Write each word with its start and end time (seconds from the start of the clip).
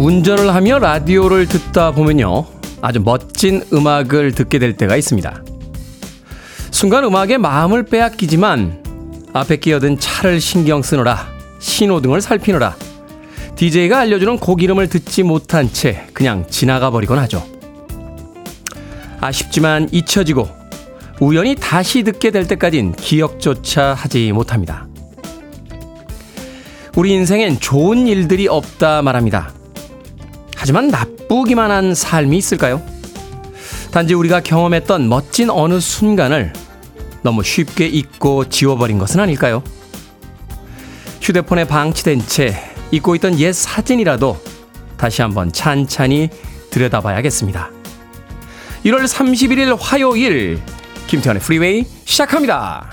운전을 0.00 0.54
하며 0.54 0.78
라디오를 0.78 1.46
듣다 1.46 1.90
보면요. 1.90 2.46
아주 2.80 3.00
멋진 3.00 3.62
음악을 3.70 4.32
듣게 4.32 4.58
될 4.58 4.74
때가 4.74 4.96
있습니다. 4.96 5.44
순간 6.70 7.04
음악에 7.04 7.36
마음을 7.36 7.84
빼앗기지만 7.84 8.82
앞에 9.34 9.56
끼어든 9.56 9.98
차를 9.98 10.40
신경 10.40 10.80
쓰느라 10.80 11.28
신호등을 11.58 12.22
살피느라 12.22 12.76
DJ가 13.56 13.98
알려주는 13.98 14.38
곡 14.38 14.62
이름을 14.62 14.88
듣지 14.88 15.22
못한 15.22 15.70
채 15.70 16.06
그냥 16.14 16.46
지나가 16.48 16.90
버리곤 16.90 17.18
하죠. 17.18 17.46
아쉽지만 19.20 19.90
잊혀지고 19.92 20.48
우연히 21.20 21.54
다시 21.54 22.04
듣게 22.04 22.30
될 22.30 22.48
때까진 22.48 22.92
기억조차 22.92 23.92
하지 23.92 24.32
못합니다. 24.32 24.88
우리 26.96 27.12
인생엔 27.12 27.60
좋은 27.60 28.06
일들이 28.06 28.48
없다 28.48 29.02
말합니다. 29.02 29.59
하지만 30.60 30.88
나쁘기만 30.88 31.70
한 31.70 31.94
삶이 31.94 32.36
있을까요? 32.36 32.82
단지 33.92 34.12
우리가 34.12 34.40
경험했던 34.40 35.08
멋진 35.08 35.48
어느 35.48 35.80
순간을 35.80 36.52
너무 37.22 37.42
쉽게 37.42 37.86
잊고 37.86 38.46
지워버린 38.46 38.98
것은 38.98 39.20
아닐까요? 39.20 39.62
휴대폰에 41.22 41.64
방치된 41.64 42.26
채 42.26 42.62
잊고 42.90 43.14
있던 43.14 43.38
옛 43.38 43.52
사진이라도 43.54 44.36
다시 44.98 45.22
한번 45.22 45.50
찬찬히 45.50 46.28
들여다봐야겠습니다. 46.68 47.70
1월 48.84 49.04
31일 49.04 49.78
화요일 49.80 50.60
김태현의 51.06 51.40
프리웨이 51.40 51.86
시작합니다. 52.04 52.92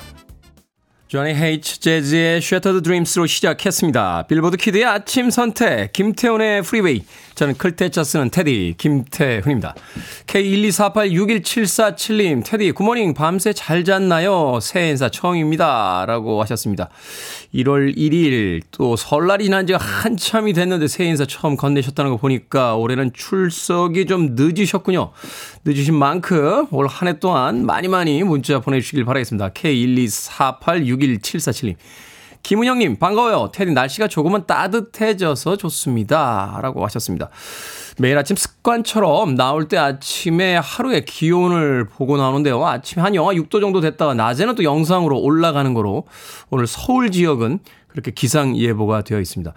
Johnny 1.09 1.33
Hates 1.33 1.79
Jazz의 1.79 2.37
Shattered 2.37 2.83
Dreams로 2.83 3.27
시작했습니다. 3.27 4.25
Billboard 4.27 4.57
kid의 4.57 4.83
아침 4.83 5.29
선택, 5.29 5.93
김태훈의 5.93 6.63
Freeway. 6.63 7.03
저는 7.37 7.53
클 7.55 7.77
태 7.77 7.93
자 7.93 8.03
쓰는 8.03 8.31
테디, 8.31 8.73
김태훈입니다. 8.79 9.75
K124861747님, 10.25 12.43
테디, 12.43 12.71
good 12.71 12.85
morning, 12.85 13.13
밤새 13.13 13.53
잘 13.53 13.83
잤나요? 13.85 14.57
새해 14.59 14.89
인사 14.89 15.07
처음입니다. 15.07 16.05
라고 16.07 16.41
하셨습니다. 16.41 16.89
1월 17.53 17.95
1일, 17.95 18.63
또 18.71 18.95
설날이 18.95 19.43
지난 19.43 19.67
지가 19.67 19.77
한참이 19.77 20.53
됐는데 20.53 20.87
새해 20.87 21.11
인사 21.11 21.25
처음 21.25 21.55
건네셨다는 21.57 22.09
거 22.09 22.17
보니까 22.17 22.75
올해는 22.75 23.13
출석이 23.13 24.07
좀 24.07 24.29
늦으셨군요. 24.35 25.11
늦으신 25.63 25.93
만큼 25.93 26.65
올 26.71 26.87
한 26.87 27.07
해 27.07 27.19
동안 27.19 27.67
많이 27.67 27.87
많이 27.87 28.23
문자 28.23 28.59
보내주시길 28.59 29.05
바라겠습니다. 29.05 29.49
K124861747님. 29.49 31.75
김은영님, 32.47 32.95
반가워요. 32.95 33.51
테디, 33.51 33.73
날씨가 33.73 34.07
조금은 34.07 34.45
따뜻해져서 34.45 35.57
좋습니다. 35.57 36.57
라고 36.61 36.85
하셨습니다. 36.85 37.29
매일 37.97 38.17
아침 38.17 38.37
습관처럼 38.37 39.35
나올 39.35 39.67
때 39.67 39.75
아침에 39.77 40.55
하루의 40.55 41.03
기온을 41.03 41.89
보고 41.89 42.15
나오는데요. 42.15 42.65
아침에 42.65 43.03
한 43.03 43.15
영하 43.15 43.33
6도 43.33 43.59
정도 43.59 43.81
됐다가 43.81 44.13
낮에는 44.13 44.55
또 44.55 44.63
영상으로 44.63 45.19
올라가는 45.19 45.73
거로 45.73 46.05
오늘 46.49 46.67
서울 46.67 47.11
지역은 47.11 47.59
그렇게 47.89 48.11
기상 48.11 48.55
예보가 48.55 49.01
되어 49.01 49.19
있습니다. 49.19 49.53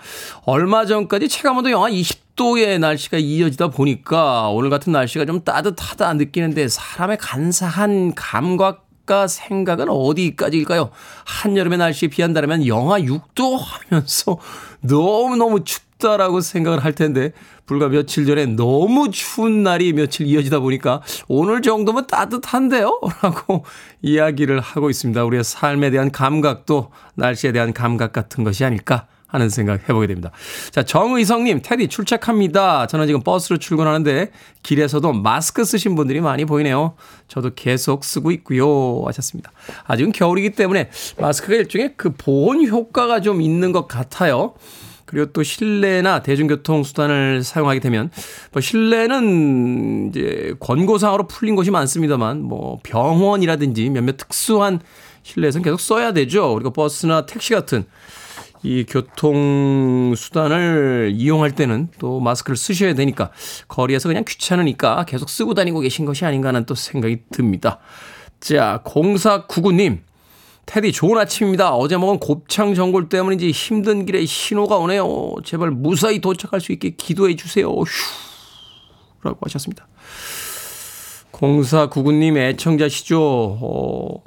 얼마 0.46 0.84
전까지 0.84 1.28
체감온도 1.28 1.70
영하 1.70 1.90
20도의 1.90 2.80
날씨가 2.80 3.18
이어지다 3.18 3.68
보니까 3.68 4.48
오늘 4.48 4.68
같은 4.68 4.92
날씨가 4.92 5.26
좀 5.26 5.44
따뜻하다 5.44 6.14
느끼는데 6.14 6.66
사람의 6.66 7.18
간사한 7.18 8.16
감각 8.16 8.89
과 9.10 9.26
생각은 9.26 9.88
어디까지일까요? 9.88 10.90
한여름의 11.24 11.78
날씨에 11.78 12.10
비한다면 12.10 12.64
영하 12.64 13.00
6도 13.00 13.58
하면서 13.58 14.38
너무너무 14.82 15.64
춥다라고 15.64 16.40
생각을 16.40 16.84
할 16.84 16.92
텐데 16.92 17.32
불과 17.66 17.88
며칠 17.88 18.24
전에 18.24 18.46
너무 18.46 19.10
추운 19.10 19.64
날이 19.64 19.94
며칠 19.94 20.28
이어지다 20.28 20.60
보니까 20.60 21.02
오늘 21.26 21.60
정도면 21.60 22.06
따뜻한데요? 22.06 23.00
라고 23.20 23.64
이야기를 24.00 24.60
하고 24.60 24.90
있습니다. 24.90 25.24
우리의 25.24 25.42
삶에 25.42 25.90
대한 25.90 26.12
감각도 26.12 26.92
날씨에 27.16 27.50
대한 27.50 27.72
감각 27.72 28.12
같은 28.12 28.44
것이 28.44 28.64
아닐까 28.64 29.08
하는 29.30 29.48
생각 29.48 29.88
해보게 29.88 30.06
됩니다. 30.06 30.30
자, 30.70 30.82
정의성님, 30.82 31.60
테디 31.62 31.88
출첵합니다. 31.88 32.86
저는 32.86 33.06
지금 33.06 33.22
버스로 33.22 33.58
출근하는데 33.58 34.30
길에서도 34.62 35.12
마스크 35.12 35.64
쓰신 35.64 35.94
분들이 35.94 36.20
많이 36.20 36.44
보이네요. 36.44 36.94
저도 37.28 37.50
계속 37.54 38.04
쓰고 38.04 38.30
있고요. 38.32 39.04
하셨습니다. 39.06 39.52
아직은 39.86 40.12
겨울이기 40.12 40.50
때문에 40.50 40.90
마스크가 41.18 41.54
일종의 41.54 41.94
그 41.96 42.12
보온 42.16 42.66
효과가 42.66 43.20
좀 43.20 43.40
있는 43.40 43.72
것 43.72 43.86
같아요. 43.88 44.54
그리고 45.10 45.32
또 45.32 45.42
실내나 45.42 46.22
대중교통 46.22 46.84
수단을 46.84 47.42
사용하게 47.42 47.80
되면 47.80 48.10
뭐 48.52 48.60
실내는 48.60 50.10
이제 50.10 50.54
권고사항으로 50.60 51.26
풀린 51.26 51.56
곳이 51.56 51.72
많습니다만 51.72 52.42
뭐 52.42 52.78
병원이라든지 52.84 53.90
몇몇 53.90 54.16
특수한 54.16 54.78
실내에서는 55.24 55.64
계속 55.64 55.80
써야 55.80 56.12
되죠. 56.12 56.54
그리고 56.54 56.70
버스나 56.70 57.26
택시 57.26 57.52
같은 57.52 57.86
이 58.62 58.84
교통 58.86 60.14
수단을 60.16 61.12
이용할 61.14 61.52
때는 61.52 61.88
또 61.98 62.20
마스크를 62.20 62.56
쓰셔야 62.56 62.94
되니까 62.94 63.30
거리에서 63.68 64.08
그냥 64.08 64.24
귀찮으니까 64.26 65.04
계속 65.06 65.30
쓰고 65.30 65.54
다니고 65.54 65.80
계신 65.80 66.04
것이 66.04 66.24
아닌가 66.24 66.48
하는 66.48 66.66
또 66.66 66.74
생각이 66.74 67.22
듭니다. 67.32 67.78
자, 68.40 68.82
0499님. 68.84 70.00
테디 70.66 70.92
좋은 70.92 71.18
아침입니다. 71.18 71.74
어제 71.74 71.96
먹은 71.96 72.20
곱창 72.20 72.74
전골 72.74 73.08
때문인지 73.08 73.50
힘든 73.50 74.06
길에 74.06 74.24
신호가 74.24 74.76
오네요. 74.76 75.34
제발 75.42 75.70
무사히 75.70 76.20
도착할 76.20 76.60
수 76.60 76.72
있게 76.72 76.90
기도해 76.90 77.34
주세요. 77.34 77.68
휴. 77.68 77.86
라고 79.22 79.38
하셨습니다. 79.42 79.88
0499님 81.32 82.36
애청자시죠. 82.36 83.18
어, 83.20 84.22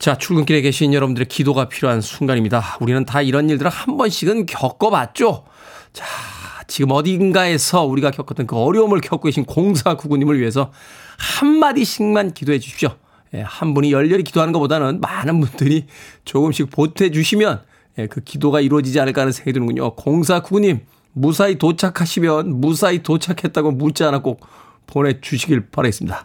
자, 0.00 0.16
출근길에 0.16 0.62
계신 0.62 0.94
여러분들의 0.94 1.28
기도가 1.28 1.68
필요한 1.68 2.00
순간입니다. 2.00 2.78
우리는 2.80 3.04
다 3.04 3.20
이런 3.20 3.50
일들을 3.50 3.70
한 3.70 3.98
번씩은 3.98 4.46
겪어봤죠. 4.46 5.44
자, 5.92 6.06
지금 6.66 6.92
어딘가에서 6.92 7.84
우리가 7.84 8.10
겪었던 8.10 8.46
그 8.46 8.56
어려움을 8.56 9.02
겪고 9.02 9.24
계신 9.24 9.44
0499님을 9.44 10.38
위해서 10.38 10.72
한마디씩만 11.18 12.32
기도해 12.32 12.60
주십시오. 12.60 12.96
예, 13.34 13.42
한 13.42 13.74
분이 13.74 13.92
열렬히 13.92 14.24
기도하는 14.24 14.54
것보다는 14.54 15.02
많은 15.02 15.38
분들이 15.38 15.84
조금씩 16.24 16.70
보태 16.70 17.10
주시면 17.10 17.60
예, 17.98 18.06
그 18.06 18.22
기도가 18.22 18.62
이루어지지 18.62 18.98
않을까 19.00 19.20
하는 19.20 19.32
생각이 19.32 19.52
드는군요. 19.52 19.96
0499님, 19.96 20.80
무사히 21.12 21.58
도착하시면 21.58 22.58
무사히 22.58 23.02
도착했다고 23.02 23.72
문자 23.72 24.06
하나 24.06 24.22
꼭 24.22 24.40
보내주시길 24.86 25.68
바라겠습니다. 25.68 26.24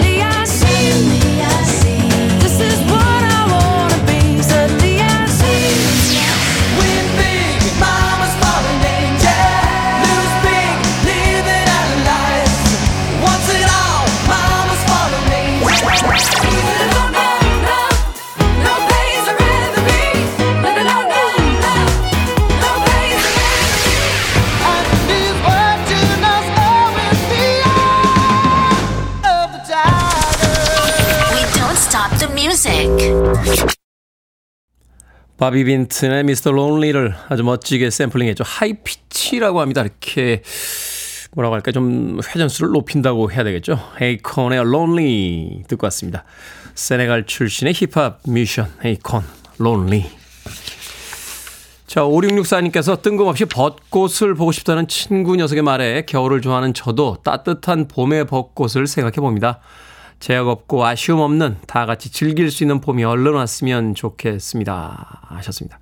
Bobby 35.37 35.63
Vinton의 35.63 36.23
Mr. 36.25 36.51
Lonely를 36.51 37.15
아주 37.29 37.43
멋지게 37.43 37.89
샘플링했죠. 37.89 38.43
high 38.45 38.80
pitch라고 38.80 39.59
합니다. 39.59 39.81
이렇게 39.81 40.43
뭐라고 41.31 41.55
할까 41.55 41.71
좀 41.71 42.19
회전수를 42.23 42.71
높인다고 42.73 43.31
해야 43.31 43.43
되겠죠. 43.43 43.79
Akon의 43.99 44.63
Lonely 44.65 45.63
듣고 45.67 45.85
왔습니다. 45.87 46.23
세네갈 46.75 47.25
출신의 47.25 47.73
힙합 47.73 48.19
뮤지션 48.27 48.71
Akon 48.83 49.23
Lonely 49.57 50.05
자, 51.87 52.01
5664님께서 52.03 53.01
뜬금없이 53.01 53.45
벚꽃을 53.45 54.35
보고 54.35 54.51
싶다는 54.51 54.87
친구 54.87 55.35
녀석의 55.35 55.63
말에 55.63 56.03
겨울을 56.05 56.41
좋아하는 56.41 56.73
저도 56.73 57.17
따뜻한 57.23 57.87
봄의 57.87 58.27
벚꽃을 58.27 58.87
생각해 58.87 59.15
봅니다. 59.15 59.59
제약 60.21 60.47
없고 60.47 60.85
아쉬움 60.85 61.19
없는 61.19 61.57
다 61.65 61.87
같이 61.87 62.11
즐길 62.11 62.51
수 62.51 62.63
있는 62.63 62.79
봄이 62.79 63.03
얼른 63.03 63.33
왔으면 63.33 63.95
좋겠습니다. 63.95 65.23
하셨습니다. 65.29 65.79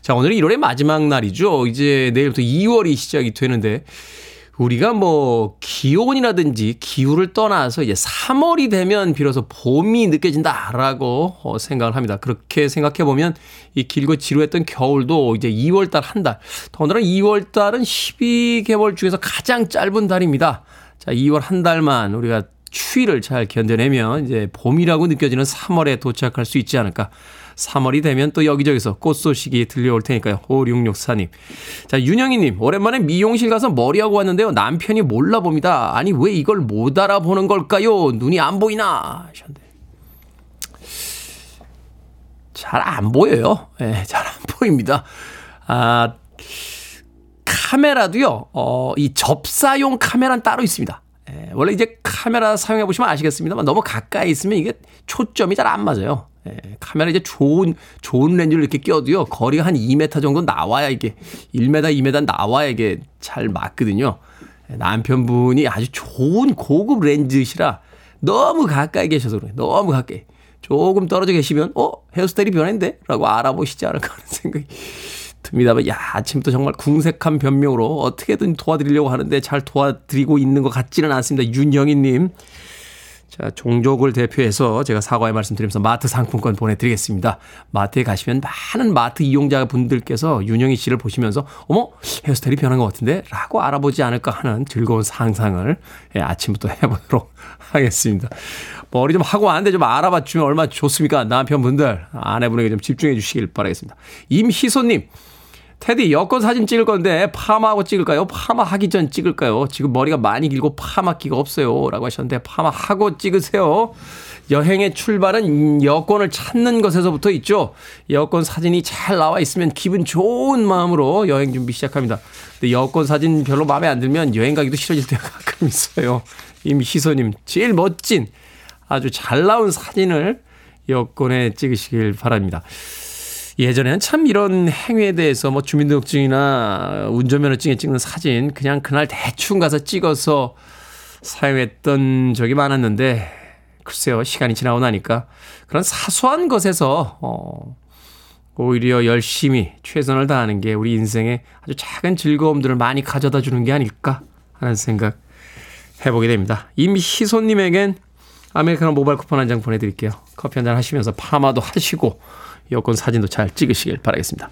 자, 0.00 0.14
오늘은 0.14 0.34
1월의 0.36 0.56
마지막 0.56 1.06
날이죠. 1.06 1.66
이제 1.66 2.10
내일부터 2.14 2.40
2월이 2.40 2.96
시작이 2.96 3.34
되는데 3.34 3.84
우리가 4.56 4.94
뭐 4.94 5.56
기온이라든지 5.60 6.78
기후를 6.80 7.34
떠나서 7.34 7.82
이제 7.82 7.92
3월이 7.92 8.70
되면 8.70 9.12
비로소 9.12 9.46
봄이 9.48 10.06
느껴진다라고 10.06 11.36
어, 11.42 11.58
생각을 11.58 11.94
합니다. 11.94 12.16
그렇게 12.16 12.68
생각해 12.68 13.04
보면 13.04 13.34
이 13.74 13.82
길고 13.82 14.16
지루했던 14.16 14.64
겨울도 14.64 15.36
이제 15.36 15.50
2월 15.50 15.90
달 15.90 16.02
한 16.04 16.22
달, 16.22 16.38
더군다나 16.72 17.00
2월 17.00 17.52
달은 17.52 17.82
12개월 17.82 18.96
중에서 18.96 19.18
가장 19.18 19.68
짧은 19.68 20.06
달입니다. 20.06 20.62
자, 20.98 21.12
2월 21.12 21.40
한 21.40 21.62
달만 21.62 22.14
우리가 22.14 22.44
추위를 22.74 23.20
잘 23.20 23.46
견뎌내면 23.46 24.24
이제 24.26 24.48
봄이라고 24.52 25.06
느껴지는 25.06 25.44
3월에 25.44 26.00
도착할 26.00 26.44
수 26.44 26.58
있지 26.58 26.76
않을까. 26.76 27.08
3월이 27.54 28.02
되면 28.02 28.32
또 28.32 28.44
여기저기서 28.44 28.94
꽃 28.94 29.14
소식이 29.14 29.66
들려올 29.66 30.02
테니까요. 30.02 30.40
5664님. 30.48 31.28
자, 31.86 32.02
윤영희님. 32.02 32.60
오랜만에 32.60 32.98
미용실 32.98 33.48
가서 33.48 33.70
머리하고 33.70 34.16
왔는데요. 34.16 34.50
남편이 34.50 35.02
몰라봅니다. 35.02 35.96
아니, 35.96 36.12
왜 36.12 36.32
이걸 36.32 36.58
못 36.58 36.98
알아보는 36.98 37.46
걸까요? 37.46 38.10
눈이 38.10 38.40
안 38.40 38.58
보이나? 38.58 39.28
하셨는데. 39.28 39.62
잘 42.54 42.80
안 42.82 43.12
보여요. 43.12 43.68
예, 43.80 43.84
네, 43.86 44.02
잘안 44.04 44.32
보입니다. 44.48 45.04
아, 45.68 46.14
카메라도요, 47.44 48.46
어, 48.52 48.94
이 48.96 49.14
접사용 49.14 49.98
카메라는 50.00 50.42
따로 50.42 50.62
있습니다. 50.64 51.02
예, 51.30 51.50
원래 51.54 51.72
이제 51.72 51.98
카메라 52.02 52.56
사용해 52.56 52.84
보시면 52.84 53.08
아시겠습니다만 53.08 53.64
너무 53.64 53.80
가까이 53.84 54.30
있으면 54.30 54.58
이게 54.58 54.72
초점이 55.06 55.54
잘 55.56 55.66
안 55.66 55.84
맞아요. 55.84 56.26
예, 56.46 56.56
카메라 56.80 57.10
이제 57.10 57.20
좋은 57.22 57.74
좋은 58.02 58.36
렌즈를 58.36 58.62
이렇게 58.62 58.76
껴도요 58.78 59.24
거리가 59.26 59.64
한 59.64 59.74
2m 59.74 60.20
정도 60.20 60.42
나와야 60.42 60.90
이게 60.90 61.14
1m 61.54 61.96
2m 62.02 62.26
나와야 62.26 62.68
이게 62.68 63.00
잘 63.20 63.48
맞거든요. 63.48 64.18
예, 64.70 64.76
남편분이 64.76 65.66
아주 65.68 65.88
좋은 65.90 66.54
고급 66.54 67.02
렌즈시라 67.04 67.80
너무 68.20 68.66
가까이 68.66 69.08
계셔서 69.08 69.38
그래요. 69.38 69.52
너무 69.56 69.92
가까이. 69.92 70.24
조금 70.60 71.06
떨어져 71.08 71.32
계시면 71.32 71.72
어 71.74 71.92
헤어스타일이 72.16 72.50
변했는데라고 72.50 73.26
알아보시지 73.26 73.84
않을까 73.84 74.12
하는 74.14 74.24
생각이 74.28 74.66
듭니다만, 75.44 75.86
야, 75.86 75.96
아침부터 76.14 76.50
정말 76.50 76.74
궁색한 76.74 77.38
변명으로 77.38 78.00
어떻게든 78.00 78.56
도와드리려고 78.56 79.08
하는데 79.10 79.40
잘 79.40 79.60
도와드리고 79.60 80.38
있는 80.38 80.62
것 80.62 80.70
같지는 80.70 81.12
않습니다. 81.12 81.52
윤영희님. 81.54 82.30
자, 83.36 83.50
종족을 83.50 84.12
대표해서 84.12 84.84
제가 84.84 85.00
사과의 85.00 85.32
말씀 85.32 85.56
드리면서 85.56 85.80
마트 85.80 86.06
상품권 86.06 86.54
보내드리겠습니다. 86.54 87.38
마트에 87.72 88.04
가시면 88.04 88.40
많은 88.74 88.94
마트 88.94 89.24
이용자 89.24 89.64
분들께서 89.64 90.46
윤영희 90.46 90.76
씨를 90.76 90.98
보시면서 90.98 91.44
어머 91.66 91.88
헤어스타일이 92.24 92.54
변한 92.54 92.78
것 92.78 92.84
같은데 92.84 93.24
라고 93.30 93.60
알아보지 93.60 94.04
않을까 94.04 94.30
하는 94.30 94.64
즐거운 94.66 95.02
상상을 95.02 95.76
예, 96.14 96.20
아침부터 96.20 96.68
해보도록 96.68 97.32
하겠습니다. 97.72 98.28
머리 98.92 99.12
좀 99.12 99.22
하고 99.22 99.46
왔는데 99.46 99.72
좀 99.72 99.82
알아봐 99.82 100.22
주면 100.22 100.46
얼마나 100.46 100.68
좋습니까? 100.68 101.24
남편분들 101.24 102.06
아내분에게 102.12 102.68
좀 102.70 102.78
집중해 102.78 103.16
주시길 103.16 103.48
바라겠습니다. 103.48 103.96
임희소님 104.28 105.08
테디 105.80 106.12
여권 106.12 106.40
사진 106.40 106.66
찍을 106.66 106.84
건데 106.86 107.30
파마하고 107.32 107.84
찍을까요? 107.84 108.26
파마하기 108.26 108.88
전 108.88 109.10
찍을까요? 109.10 109.66
지금 109.70 109.92
머리가 109.92 110.16
많이 110.16 110.48
길고 110.48 110.76
파마 110.76 111.18
기가 111.18 111.36
없어요. 111.36 111.90
라고 111.90 112.06
하셨는데 112.06 112.38
파마하고 112.38 113.18
찍으세요. 113.18 113.92
여행의 114.50 114.94
출발은 114.94 115.82
여권을 115.82 116.30
찾는 116.30 116.80
것에서부터 116.80 117.30
있죠. 117.32 117.74
여권 118.10 118.44
사진이 118.44 118.82
잘 118.82 119.18
나와 119.18 119.40
있으면 119.40 119.70
기분 119.72 120.04
좋은 120.04 120.66
마음으로 120.66 121.28
여행 121.28 121.52
준비 121.52 121.72
시작합니다. 121.72 122.18
근데 122.60 122.72
여권 122.72 123.06
사진 123.06 123.44
별로 123.44 123.64
마음에 123.64 123.86
안 123.86 124.00
들면 124.00 124.34
여행 124.36 124.54
가기도 124.54 124.76
싫어질 124.76 125.06
때가 125.06 125.22
가끔 125.28 125.68
있어요. 125.68 126.22
이미 126.62 126.84
희소님 126.84 127.32
제일 127.44 127.72
멋진 127.74 128.26
아주 128.88 129.10
잘 129.10 129.44
나온 129.44 129.70
사진을 129.70 130.40
여권에 130.88 131.54
찍으시길 131.54 132.14
바랍니다. 132.14 132.62
예전에는 133.58 134.00
참 134.00 134.26
이런 134.26 134.68
행위에 134.68 135.12
대해서 135.12 135.50
뭐 135.50 135.62
주민등록증이나 135.62 137.06
운전면허증에 137.10 137.76
찍는 137.76 137.98
사진 137.98 138.52
그냥 138.52 138.80
그날 138.80 139.06
대충 139.08 139.58
가서 139.60 139.78
찍어서 139.80 140.54
사용했던 141.22 142.34
적이 142.34 142.54
많았는데 142.54 143.28
글쎄요 143.84 144.24
시간이 144.24 144.54
지나고 144.54 144.80
나니까 144.80 145.26
그런 145.68 145.82
사소한 145.82 146.48
것에서 146.48 147.18
어 147.20 147.76
오히려 148.56 149.04
열심히 149.04 149.72
최선을 149.82 150.26
다하는 150.26 150.60
게 150.60 150.74
우리 150.74 150.92
인생에 150.94 151.42
아주 151.62 151.74
작은 151.76 152.16
즐거움들을 152.16 152.74
많이 152.76 153.02
가져다 153.02 153.40
주는 153.40 153.62
게 153.64 153.72
아닐까 153.72 154.22
하는 154.52 154.74
생각 154.74 155.18
해보게 156.04 156.28
됩니다. 156.28 156.68
임희소님에겐 156.76 157.96
아메리카노 158.52 158.92
모바일 158.92 159.18
쿠폰 159.18 159.38
한 159.40 159.48
장 159.48 159.60
보내드릴게요. 159.60 160.10
커피 160.36 160.58
한 160.58 160.64
잔 160.64 160.76
하시면서 160.76 161.12
파마도 161.12 161.60
하시고 161.60 162.20
여권 162.72 162.96
사진도 162.96 163.28
잘 163.28 163.50
찍으시길 163.50 163.98
바라겠습니다. 163.98 164.50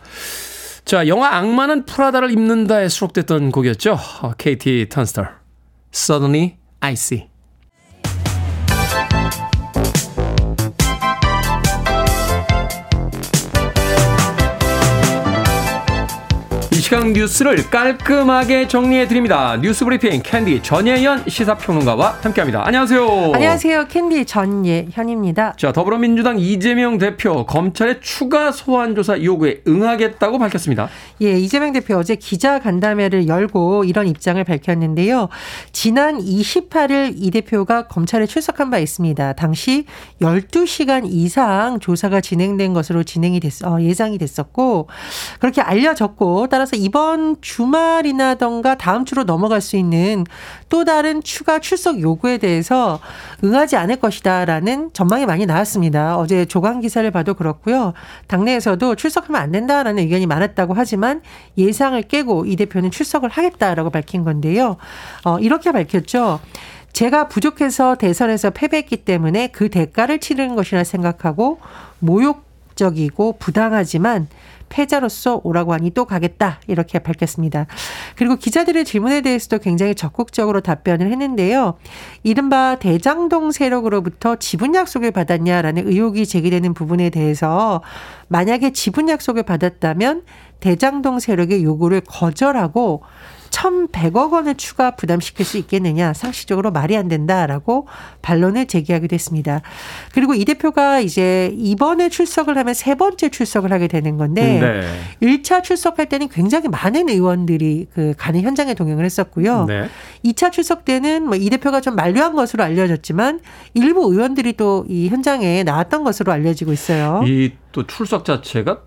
자, 0.85 1.07
영화 1.07 1.37
악마는 1.37 1.87
프라다를 1.87 2.31
입는다에 2.31 2.89
수록됐던 2.89 3.53
곡이었죠. 3.53 3.99
KT 4.37 4.89
Tunstall. 4.91 5.27
Suddenly 5.95 6.57
I 6.81 6.93
See. 6.95 7.32
시간 16.93 17.15
뉴스를 17.15 17.71
깔끔하게 17.71 18.69
정리해 18.69 19.09
드립니다. 19.09 19.57
뉴스 19.63 19.83
브리핑 19.83 20.21
캔디 20.23 20.63
전예현 20.63 21.25
시사평론가와 21.27 22.19
함께합니다. 22.21 22.67
안녕하세요. 22.67 23.33
안녕하세요. 23.33 23.87
캔디 23.87 24.27
전예현입니다. 24.27 25.55
자, 25.57 25.73
더불어민주당 25.73 26.39
이재명 26.39 26.99
대표 26.99 27.47
검찰의 27.47 28.01
추가 28.03 28.53
소환 28.53 28.95
조사 28.95 29.19
요구에 29.23 29.63
응하겠다고 29.67 30.39
밝혔습니다. 30.39 30.91
예, 31.23 31.39
이재명 31.39 31.73
대표 31.73 31.97
어제 31.97 32.15
기자 32.15 32.59
간담회를 32.59 33.27
열고 33.27 33.85
이런 33.85 34.07
입장을 34.07 34.45
밝혔는데요. 34.45 35.31
지난 35.73 36.19
28일 36.19 37.15
이 37.17 37.31
대표가 37.31 37.87
검찰에 37.89 38.27
출석한 38.27 38.69
바 38.69 38.77
있습니다. 38.77 39.33
당시 39.33 39.87
12시간 40.21 41.07
이상 41.07 41.81
조사가 41.81 42.21
진행된 42.21 42.75
것으로 42.75 43.03
진행이 43.03 43.41
됐, 43.41 43.65
어, 43.65 43.81
예상이 43.81 44.19
됐었고 44.19 44.89
그렇게 45.41 45.63
알려졌고 45.63 46.49
따라서 46.51 46.82
이번 46.83 47.37
주말이나던가 47.41 48.75
다음 48.75 49.05
주로 49.05 49.23
넘어갈 49.23 49.61
수 49.61 49.77
있는 49.77 50.25
또 50.69 50.85
다른 50.85 51.23
추가 51.23 51.61
출석 51.61 52.01
요구에 52.01 52.39
대해서 52.39 52.99
응하지 53.45 53.77
않을 53.77 53.97
것이다라는 53.97 54.91
전망이 54.93 55.25
많이 55.25 55.47
나왔습니다. 55.47 56.17
어제 56.19 56.45
조간 56.45 56.81
기사를 56.81 57.09
봐도 57.13 57.35
그렇고요. 57.35 57.93
당내에서도 58.27 58.97
출석하면 58.97 59.41
안 59.41 59.53
된다라는 59.53 60.03
의견이 60.03 60.27
많았다고 60.27 60.75
하지만 60.75 61.23
예상을 61.57 62.03
깨고 62.03 62.47
이 62.47 62.57
대표는 62.57 62.91
출석을 62.91 63.29
하겠다라고 63.29 63.91
밝힌 63.91 64.25
건데요. 64.25 64.77
어, 65.25 65.39
이렇게 65.39 65.71
밝혔죠. 65.71 66.41
제가 66.93 67.29
부족해서 67.29 67.95
대선에서 67.95 68.51
패배했기 68.51 69.05
때문에 69.05 69.49
그 69.49 69.71
대가를 69.71 70.19
치르는 70.19 70.57
것이라 70.57 70.83
생각하고 70.83 71.61
모욕적이고 72.01 73.37
부당하지만 73.39 74.27
패자로서 74.73 75.43
오라고 75.45 75.75
하니 75.75 75.91
또 75.91 76.07
가겠다 76.07 76.59
이렇게 76.67 76.99
밝혔습니다. 76.99 77.67
그리고 78.17 78.37
기자들의 78.37 78.87
질문에 78.87 79.21
대해서도 79.21 79.59
굉장히 79.59 79.95
적극적으로 79.95 80.63
답변을 80.63 81.11
했는데요. 81.13 81.75
이른바 82.23 82.77
대장동 82.81 83.53
세력으로부터 83.53 84.37
지분 84.37 84.75
약속을 84.75 85.11
받았냐라는 85.11 85.87
의혹이 85.87 86.27
제기되는 86.27 86.73
부분에 86.73 87.11
대해서 87.11 87.83
만약에 88.29 88.73
지분 88.73 89.11
약속을 89.11 89.43
받았다면 89.43 90.23
대장동 90.61 91.21
세력의 91.21 91.63
요구를 91.63 92.01
거절하고 92.01 93.03
1,100억 93.53 94.33
원을 94.33 94.55
추가 94.57 94.93
부담시킬 94.93 95.45
수 95.45 95.59
있겠느냐 95.59 96.13
상식적으로 96.15 96.71
말이 96.73 96.97
안 96.97 97.09
된다라고 97.09 97.87
반론을 98.23 98.67
제기하기도 98.67 99.15
했습니다. 99.15 99.61
그리고 100.13 100.35
이 100.35 100.45
대표가 100.45 101.01
이제 101.01 101.53
이번에 101.57 102.09
출석을 102.09 102.57
하면 102.59 102.75
세 102.75 102.95
번째 102.95 103.29
출석을 103.29 103.73
하게 103.73 103.89
되는 103.89 104.17
건데 104.17 104.59
네. 105.21 105.37
1차 105.37 105.63
출석할 105.63 106.09
때는 106.09 106.29
굉장히 106.29 106.69
많은 106.69 107.09
의원들이 107.09 107.89
그 107.95 108.15
가는 108.17 108.41
현장에 108.41 108.75
동행을 108.75 109.05
했었고요. 109.05 109.67
네. 109.67 109.89
2차 110.25 110.51
출석 110.51 110.85
때는 110.85 111.25
뭐 111.25 111.43
이 111.43 111.51
대표가 111.51 111.81
좀 111.81 111.97
만류한 111.97 112.35
것으로 112.35 112.63
알려졌지만 112.65 113.41
일부 113.75 114.11
의원들이 114.13 114.55
또 114.55 114.85
이 114.89 115.09
현장에 115.09 115.63
나왔던 115.65 116.05
것으로 116.05 116.33
알려지고 116.33 116.73
있어요. 116.73 117.23
이 117.27 117.53
또 117.73 117.87
출석 117.87 118.25
자체가 118.27 118.81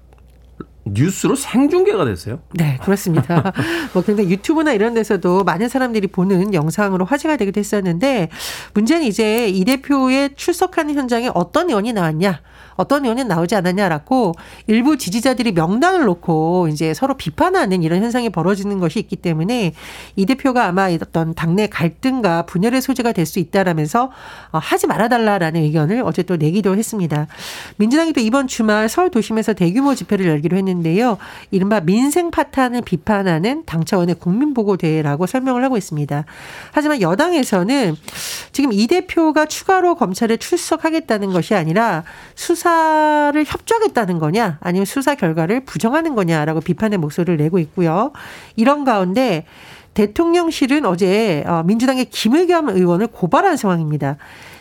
뉴스로 0.86 1.36
생중계가 1.36 2.06
됐어요? 2.06 2.40
네, 2.54 2.78
그렇습니다. 2.84 3.54
뭐 3.94 4.04
근데 4.04 4.24
유튜브나 4.28 4.74
이런 4.74 4.94
데서도 4.94 5.44
많은 5.44 5.68
사람들이 5.68 6.08
보는 6.08 6.54
영상으로 6.54 7.06
화제가 7.06 7.38
되기도 7.38 7.60
했었는데 7.60 8.30
문제는 8.74 9.06
이제 9.06 9.48
이 9.48 9.66
대표의 9.66 10.32
출석하는 10.36 10.96
현장에 10.96 11.30
어떤 11.34 11.70
의원이 11.70 11.94
나왔냐? 11.94 12.42
어떤 12.76 13.04
의원은 13.04 13.28
나오지 13.28 13.56
않았냐라고 13.56 14.34
일부 14.68 14.98
지지자들이 14.98 15.52
명단을 15.52 16.06
놓고 16.06 16.70
이제 16.70 16.94
서로 16.94 17.16
비판하는 17.16 17.84
이런 17.84 18.02
현상이 18.02 18.30
벌어지는 18.30 18.80
것이 18.80 19.00
있기 19.00 19.18
때문에 19.18 19.74
이 20.16 20.26
대표가 20.26 20.66
아마 20.66 20.90
어떤 20.90 21.34
당내 21.36 21.68
갈등과 21.68 22.46
분열의 22.48 22.82
소지가 22.82 23.12
될 23.12 23.26
수 23.26 23.40
있다라면서 23.40 24.12
어, 24.52 24.58
하지 24.58 24.88
말아달라라는 24.88 25.62
의견을 25.62 26.02
어제 26.06 26.24
또 26.24 26.38
내기도 26.38 26.76
했습니다. 26.76 27.28
민주당이 27.78 28.14
또 28.14 28.22
이번 28.22 28.48
주말 28.48 28.88
서울 28.88 29.10
도심에서 29.10 29.54
대규모 29.54 29.96
집회를 29.96 30.28
열기로 30.28 30.58
했는데요. 30.58 31.18
이른바 31.52 31.82
민생 31.82 32.32
파탄을 32.32 32.82
비판하는 32.82 33.64
당 33.66 33.84
차원의 33.84 34.16
국민보고대회라고 34.16 35.26
설명을 35.26 35.64
하고 35.64 35.78
있습니다. 35.78 36.26
하지만 36.72 37.02
여당에서는 37.02 37.96
지금 38.52 38.72
이 38.72 38.88
대표가 38.88 39.46
추가로 39.46 39.96
검찰에 39.96 40.38
출석하겠다는 40.38 41.34
것이 41.34 41.56
아니라 41.56 42.04
수사 42.36 42.65
수사를 42.66 43.44
협조하겠다는 43.46 44.18
거냐 44.18 44.58
아니면 44.60 44.86
수사 44.86 45.14
결과를 45.14 45.66
부정하는 45.66 46.16
거냐라고 46.16 46.62
비판의 46.62 46.98
목소리를 46.98 47.38
내고 47.38 47.60
있고요. 47.60 48.12
이런 48.56 48.84
가운데 48.84 49.46
대통령실은 49.94 50.86
어제 50.86 51.44
어, 51.48 51.64
민주당의 51.64 52.06
김의겸 52.06 52.70
의원을 52.70 53.08
고발한 53.08 53.56
상황입니다. 53.56 54.18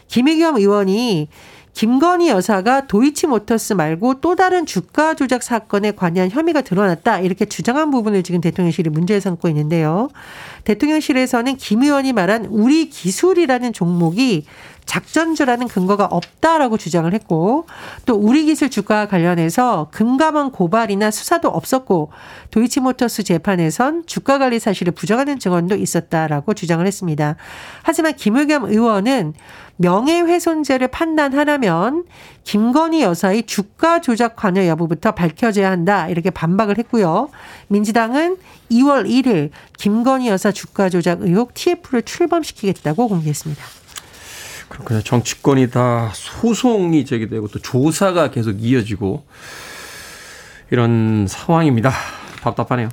김의겸 0.09 0.59
의원이 0.59 1.29
김건희 1.73 2.29
여사가 2.29 2.87
도이치모터스 2.87 3.73
말고 3.73 4.21
또 4.21 4.37
다른 4.37 4.65
주가 4.65 5.15
조작 5.15 5.43
사건에 5.43 5.91
관여한 5.91 6.31
혐의가 6.31 6.61
드러났다 6.61 7.19
이렇게 7.19 7.47
주장한 7.47 7.91
부분을 7.91 8.23
지금 8.23 8.41
대통령실이 8.41 8.91
문제 8.91 9.19
삼고 9.19 9.49
있는데요. 9.49 10.09
대통령실에서는 10.63 11.57
김 11.57 11.83
의원이 11.83 12.13
말한 12.13 12.47
우리 12.47 12.89
기술이라는 12.89 13.73
종목이 13.73 14.45
작전주라는 14.87 15.69
근거가 15.69 16.05
없다라고 16.07 16.77
주장을 16.77 17.13
했고 17.13 17.67
또 18.07 18.15
우리 18.15 18.45
기술 18.45 18.71
주가와 18.71 19.07
관련해서 19.07 19.89
금감원 19.91 20.51
고발이나 20.51 21.11
수사도 21.11 21.49
없었고 21.49 22.11
도이치모터스 22.51 23.25
재판에선 23.25 24.05
주가 24.07 24.39
관리 24.39 24.59
사실을 24.59 24.93
부정하는 24.93 25.39
증언도 25.39 25.77
있었다라고 25.77 26.55
주장을 26.55 26.87
했습니다. 26.87 27.37
하지만 27.83 28.15
김의겸 28.15 28.65
의원은 28.67 29.35
명예훼손죄를 29.77 30.89
판단하려면 30.89 32.05
김건희 32.45 33.03
여사의 33.03 33.45
주가 33.45 34.01
조작 34.01 34.37
관여 34.37 34.67
여부부터 34.67 35.13
밝혀져야 35.13 35.71
한다 35.71 36.09
이렇게 36.09 36.31
반박을 36.31 36.79
했고요. 36.79 37.29
민주당은 37.69 38.37
2월 38.71 39.09
1일 39.09 39.51
김건희 39.79 40.29
여사 40.29 40.53
주가 40.53 40.89
조작 40.89 41.23
의혹 41.23 41.55
TF를 41.55 42.03
출범시키겠다고 42.03 43.09
공개했습니다. 43.09 43.63
그렇군요. 44.75 45.03
정치권이 45.03 45.71
다 45.71 46.11
소송이 46.13 47.05
제기되고 47.05 47.49
또 47.49 47.59
조사가 47.61 48.31
계속 48.31 48.63
이어지고 48.63 49.25
이런 50.71 51.27
상황입니다. 51.29 51.93
답답하네요. 52.43 52.89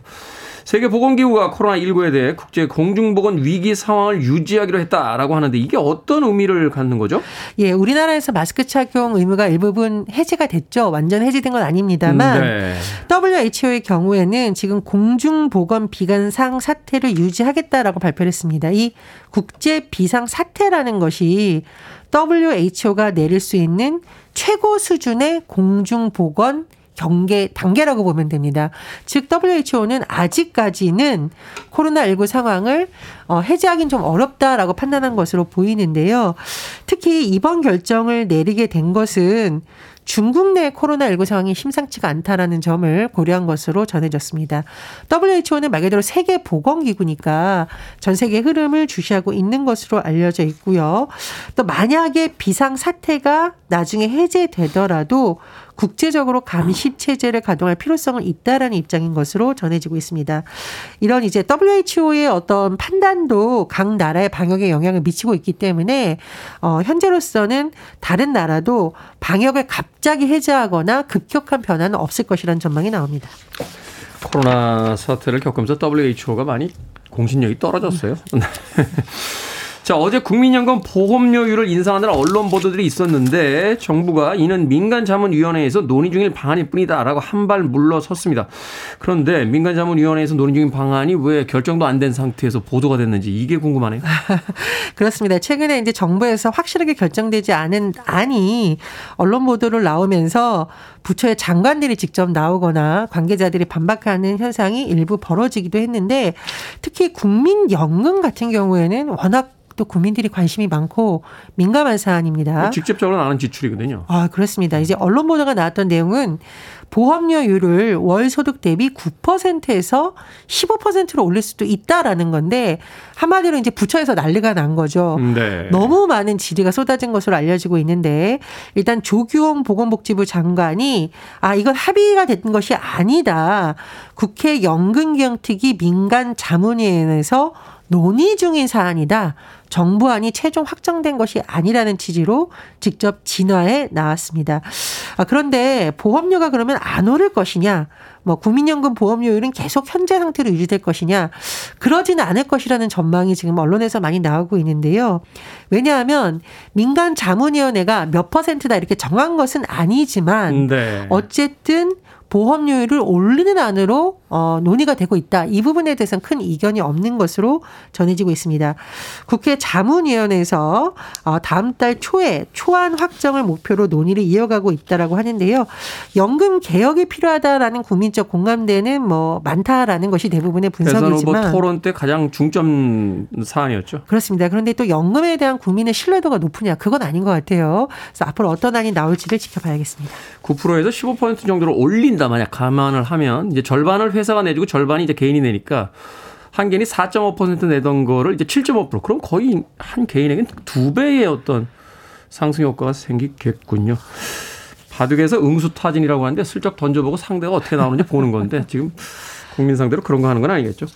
세계보건기구가 0.66 1.52
코로나19에 1.52 2.12
대해 2.12 2.36
국제 2.36 2.66
공중보건 2.66 3.44
위기 3.44 3.76
상황을 3.76 4.22
유지하기로 4.22 4.80
했다라고 4.80 5.36
하는데 5.36 5.58
이게 5.58 5.78
어떤 5.78 6.24
의미를 6.24 6.70
갖는 6.70 6.98
거죠? 6.98 7.22
예, 7.60 7.72
우리나라에서 7.72 8.32
마스크 8.32 8.66
착용 8.66 9.16
의무가 9.16 9.48
일부분 9.48 10.06
해제가 10.12 10.48
됐죠. 10.48 10.92
완전 10.92 11.22
해제된 11.24 11.54
건 11.54 11.64
아닙니다만 11.64 12.42
네. 12.42 12.76
WHO의 13.10 13.82
경우에는 13.82 14.54
지금 14.54 14.82
공중보건 14.82 15.90
비관상 15.90 16.60
사태를 16.60 17.18
유지하겠다라고 17.18 18.00
발표를 18.00 18.28
했습니다. 18.28 18.72
이 18.72 18.94
국제 19.30 19.88
비상 19.90 20.28
사태라는 20.28 21.00
것이 21.00 21.64
WHO가 22.14 23.12
내릴 23.12 23.40
수 23.40 23.56
있는 23.56 24.02
최고 24.34 24.78
수준의 24.78 25.44
공중보건 25.48 26.66
경계 26.96 27.48
단계라고 27.48 28.04
보면 28.04 28.30
됩니다. 28.30 28.70
즉 29.06 29.28
WHO는 29.32 30.04
아직까지는 30.08 31.30
코로나19 31.72 32.28
상황을 32.28 32.90
어, 33.28 33.40
해제하기는 33.40 33.90
좀 33.90 34.04
어렵다라고 34.04 34.74
판단한 34.74 35.16
것으로 35.16 35.46
보이는데요. 35.46 36.36
특히 36.86 37.26
이번 37.28 37.62
결정을 37.62 38.28
내리게 38.28 38.68
된 38.68 38.94
것은 38.94 39.62
중국 40.04 40.54
내 40.54 40.72
코로나19 40.72 41.26
상황이 41.26 41.54
심상치가 41.54 42.10
않다라는 42.10 42.60
점을 42.60 43.08
고려한 43.10 43.46
것으로 43.46 43.86
전해졌습니다. 43.86 44.64
WHO는 45.10 45.72
말 45.72 45.82
그대로 45.82 46.02
세계 46.02 46.44
보건기구니까 46.44 47.68
전 48.00 48.16
세계 48.16 48.40
흐름을 48.40 48.88
주시하고 48.88 49.32
있는 49.32 49.64
것으로 49.64 50.02
알려져 50.02 50.44
있고요. 50.44 51.08
또 51.56 51.64
만약에 51.64 52.34
비상 52.38 52.76
사태가 52.76 53.54
나중에 53.68 54.10
해제되더라도 54.10 55.40
국제적으로 55.82 56.42
감시 56.42 56.96
체제를 56.96 57.42
가동할 57.42 57.74
필요성은 57.74 58.22
있다라는 58.22 58.78
입장인 58.78 59.16
것으로 59.16 59.56
전해지고 59.56 59.98
있습니다. 59.98 60.44
이런 61.00 61.24
이제 61.24 61.44
WHO의 61.44 62.28
어떤 62.28 62.78
판단도 62.78 63.68
각 63.68 63.96
나라의 63.96 64.30
방역에 64.30 64.70
영향을 64.70 65.02
미치고 65.02 65.34
있기 65.34 65.54
때문에 65.54 66.20
어 66.62 66.82
현재로서는 66.84 67.72
다른 68.00 68.32
나라도 68.32 68.94
방역을 69.22 69.66
갑자기 69.66 70.28
해제하거나 70.28 71.04
급격한 71.04 71.64
변화는 71.64 71.98
없을 71.98 72.26
것이라는 72.26 72.60
전망이 72.60 72.92
나옵니다. 72.92 73.28
코로나 74.24 74.96
사태를 74.96 75.40
겪으면서 75.40 75.80
WHO가 75.82 76.44
많이 76.44 76.72
공신력이 77.10 77.58
떨어졌어요. 77.58 78.18
음. 79.92 79.94
자, 79.94 79.98
어제 79.98 80.20
국민연금 80.20 80.80
보험료율을 80.86 81.68
인상하느라 81.68 82.14
언론 82.14 82.50
보도들이 82.50 82.86
있었는데 82.86 83.78
정부가 83.78 84.36
이는 84.36 84.70
민간자문위원회에서 84.70 85.82
논의 85.82 86.12
중일 86.12 86.30
방안일 86.32 86.70
뿐이다라고 86.70 87.20
한 87.20 87.42
발 87.48 87.64
물러섰습니다. 87.64 88.48
그런데 89.00 89.44
민간자문위원회에서 89.46 90.36
논의 90.36 90.54
중인 90.54 90.72
방안이 90.72 91.16
왜 91.16 91.46
결정도 91.46 91.86
안 91.86 92.00
된 92.00 92.14
상태에서 92.14 92.62
보도가 92.62 92.98
됐는지 92.98 93.32
이게 93.36 93.58
궁금하네요. 93.58 94.02
그렇습니다. 94.96 95.38
최근에 95.40 95.80
이제 95.80 95.92
정부에서 95.92 96.50
확실하게 96.52 96.94
결정되지 96.94 97.52
않은 97.52 97.94
안이 98.06 98.78
언론 99.16 99.46
보도를 99.46 99.84
나오면서 99.84 100.68
부처의 101.04 101.36
장관들이 101.36 101.96
직접 101.98 102.32
나오거나 102.32 103.08
관계자들이 103.12 103.66
반박하는 103.66 104.38
현상이 104.40 104.84
일부 104.86 105.18
벌어지기도 105.18 105.78
했는데 105.80 106.34
특히 106.82 107.12
국민연금 107.12 108.22
같은 108.22 108.52
경우에는 108.52 109.10
워낙 109.10 109.52
또 109.76 109.86
국민들이 109.86 110.30
관심이 110.30 110.68
많고 110.68 111.24
민감한 111.56 111.98
사안입니다. 111.98 112.70
직접적으로 112.72 113.18
나는 113.18 113.40
지출이거든요. 113.40 114.06
아, 114.08 114.28
그렇습니다. 114.32 114.80
이제 114.80 114.96
언론 114.98 115.28
보도가 115.28 115.54
나왔던 115.54 115.88
내용은 115.88 116.40
보험료율을 116.92 117.96
월 117.96 118.30
소득 118.30 118.62
대비 118.62 118.94
9%에서 118.94 120.14
15%로 120.48 121.24
올릴 121.24 121.42
수도 121.42 121.66
있다라는 121.66 122.32
건데 122.32 122.80
한마디로 123.16 123.58
이제 123.58 123.72
부처에서 123.72 124.14
난리가 124.14 124.54
난 124.54 124.76
거죠. 124.76 125.18
네. 125.34 125.70
너무 125.72 126.06
많은 126.08 126.38
질의가 126.38 126.72
쏟아진 126.72 127.14
것으로 127.14 127.36
알려지고 127.36 127.78
있는데 127.80 128.40
일단 128.76 129.02
조규홍 129.02 129.64
보건복지부 129.64 130.26
장관이 130.26 131.12
아 131.40 131.56
이건 131.56 131.76
합의가 131.76 132.26
된 132.26 132.42
것이 132.52 132.76
아니다. 132.76 133.76
국회 134.14 134.62
연금기형특위 134.62 135.78
민간 135.78 136.36
자문위원회에서 136.36 137.54
논의 137.92 138.38
중인 138.38 138.68
사안이다. 138.68 139.36
정부안이 139.68 140.32
최종 140.32 140.64
확정된 140.64 141.18
것이 141.18 141.42
아니라는 141.46 141.98
취지로 141.98 142.50
직접 142.80 143.26
진화해 143.26 143.90
나왔습니다. 143.92 144.62
아, 145.18 145.26
그런데 145.26 145.92
보험료가 145.98 146.52
그러면 146.52 146.78
안 146.80 147.10
오를 147.10 147.34
것이냐? 147.34 147.90
뭐 148.24 148.36
국민연금 148.38 148.94
보험료율은 148.94 149.52
계속 149.52 149.94
현재 149.94 150.18
상태로 150.20 150.52
유지될 150.52 150.80
것이냐? 150.80 151.32
그러지는 151.80 152.24
않을 152.24 152.46
것이라는 152.46 152.88
전망이 152.88 153.36
지금 153.36 153.58
언론에서 153.58 154.00
많이 154.00 154.22
나오고 154.22 154.58
있는데요. 154.58 155.20
왜냐하면 155.70 156.40
민간 156.72 157.14
자문위원회가 157.14 158.06
몇 158.06 158.30
퍼센트다 158.30 158.78
이렇게 158.78 158.96
정한 158.96 159.36
것은 159.36 159.64
아니지만 159.68 160.68
네. 160.68 161.08
어쨌든 161.10 161.92
보험료율을 162.32 163.02
올리는 163.04 163.58
안으로 163.58 164.22
어, 164.30 164.62
논의가 164.64 164.94
되고 164.94 165.18
있다. 165.18 165.46
이 165.46 165.62
부분에 165.62 165.96
대해서는 165.96 166.22
큰 166.22 166.40
이견이 166.40 166.80
없는 166.80 167.18
것으로 167.18 167.62
전해지고 167.92 168.32
있습니다. 168.32 168.76
국회 169.26 169.58
자문위원회에서 169.58 170.96
어, 171.26 171.40
다음 171.40 171.74
달 171.74 172.00
초에 172.00 172.46
초안 172.54 172.98
확정을 172.98 173.44
목표로 173.44 173.88
논의를 173.88 174.24
이어가고 174.24 174.72
있다라고 174.72 175.18
하는데요. 175.18 175.66
연금 176.16 176.62
개혁이 176.62 177.06
필요하다라는 177.06 177.84
국민적 177.84 178.30
공감대는 178.30 179.06
뭐 179.06 179.42
많다라는 179.44 180.10
것이 180.10 180.30
대부분의 180.30 180.70
분석이지만 180.70 181.52
토론 181.52 181.82
때 181.82 181.92
가장 181.92 182.32
중점 182.32 183.28
사안이었죠. 183.44 184.04
그렇습니다. 184.08 184.48
그런데 184.48 184.72
또 184.72 184.88
연금에 184.88 185.36
대한 185.36 185.58
국민의 185.58 185.94
신뢰도가 185.94 186.38
높으냐 186.38 186.76
그건 186.76 187.02
아닌 187.02 187.26
것 187.26 187.32
같아요. 187.32 187.90
그래서 188.14 188.24
앞으로 188.24 188.48
어떤 188.48 188.78
안이 188.78 188.94
나올지를 188.94 189.38
지켜봐야겠습니다. 189.38 190.16
9%에서 190.42 190.90
15% 190.90 191.46
정도로 191.46 191.76
올린 191.76 192.21
듭니다. 192.22 192.28
만약 192.28 192.52
감안을 192.52 193.04
하면 193.04 193.52
이제 193.52 193.64
절반을 193.64 194.14
회사가 194.14 194.44
내주고 194.44 194.66
절반이 194.68 195.04
이제 195.04 195.14
개인이 195.14 195.40
내니까 195.42 195.92
한 196.52 196.70
개인이 196.70 196.86
4.5% 196.86 197.66
내던 197.66 198.06
거를 198.06 198.34
이제 198.36 198.44
7.5% 198.44 199.02
그럼 199.02 199.20
거의 199.22 199.64
한 199.80 200.06
개인에겐 200.06 200.46
두 200.66 200.94
배의 200.94 201.26
어떤 201.26 201.68
상승 202.30 202.66
효과가 202.66 202.94
생기겠군요. 202.94 203.98
바둑에서 204.92 205.40
응수타진이라고 205.40 206.26
하는데 206.26 206.44
슬쩍 206.44 206.76
던져보고 206.76 207.18
상대가 207.18 207.54
어떻게 207.54 207.76
나오는지 207.76 208.04
보는 208.04 208.32
건데 208.32 208.64
지금 208.68 208.92
국민 209.56 209.76
상대로 209.76 210.02
그런 210.02 210.22
거 210.22 210.30
하는 210.30 210.42
건 210.42 210.52
아니겠죠. 210.52 210.88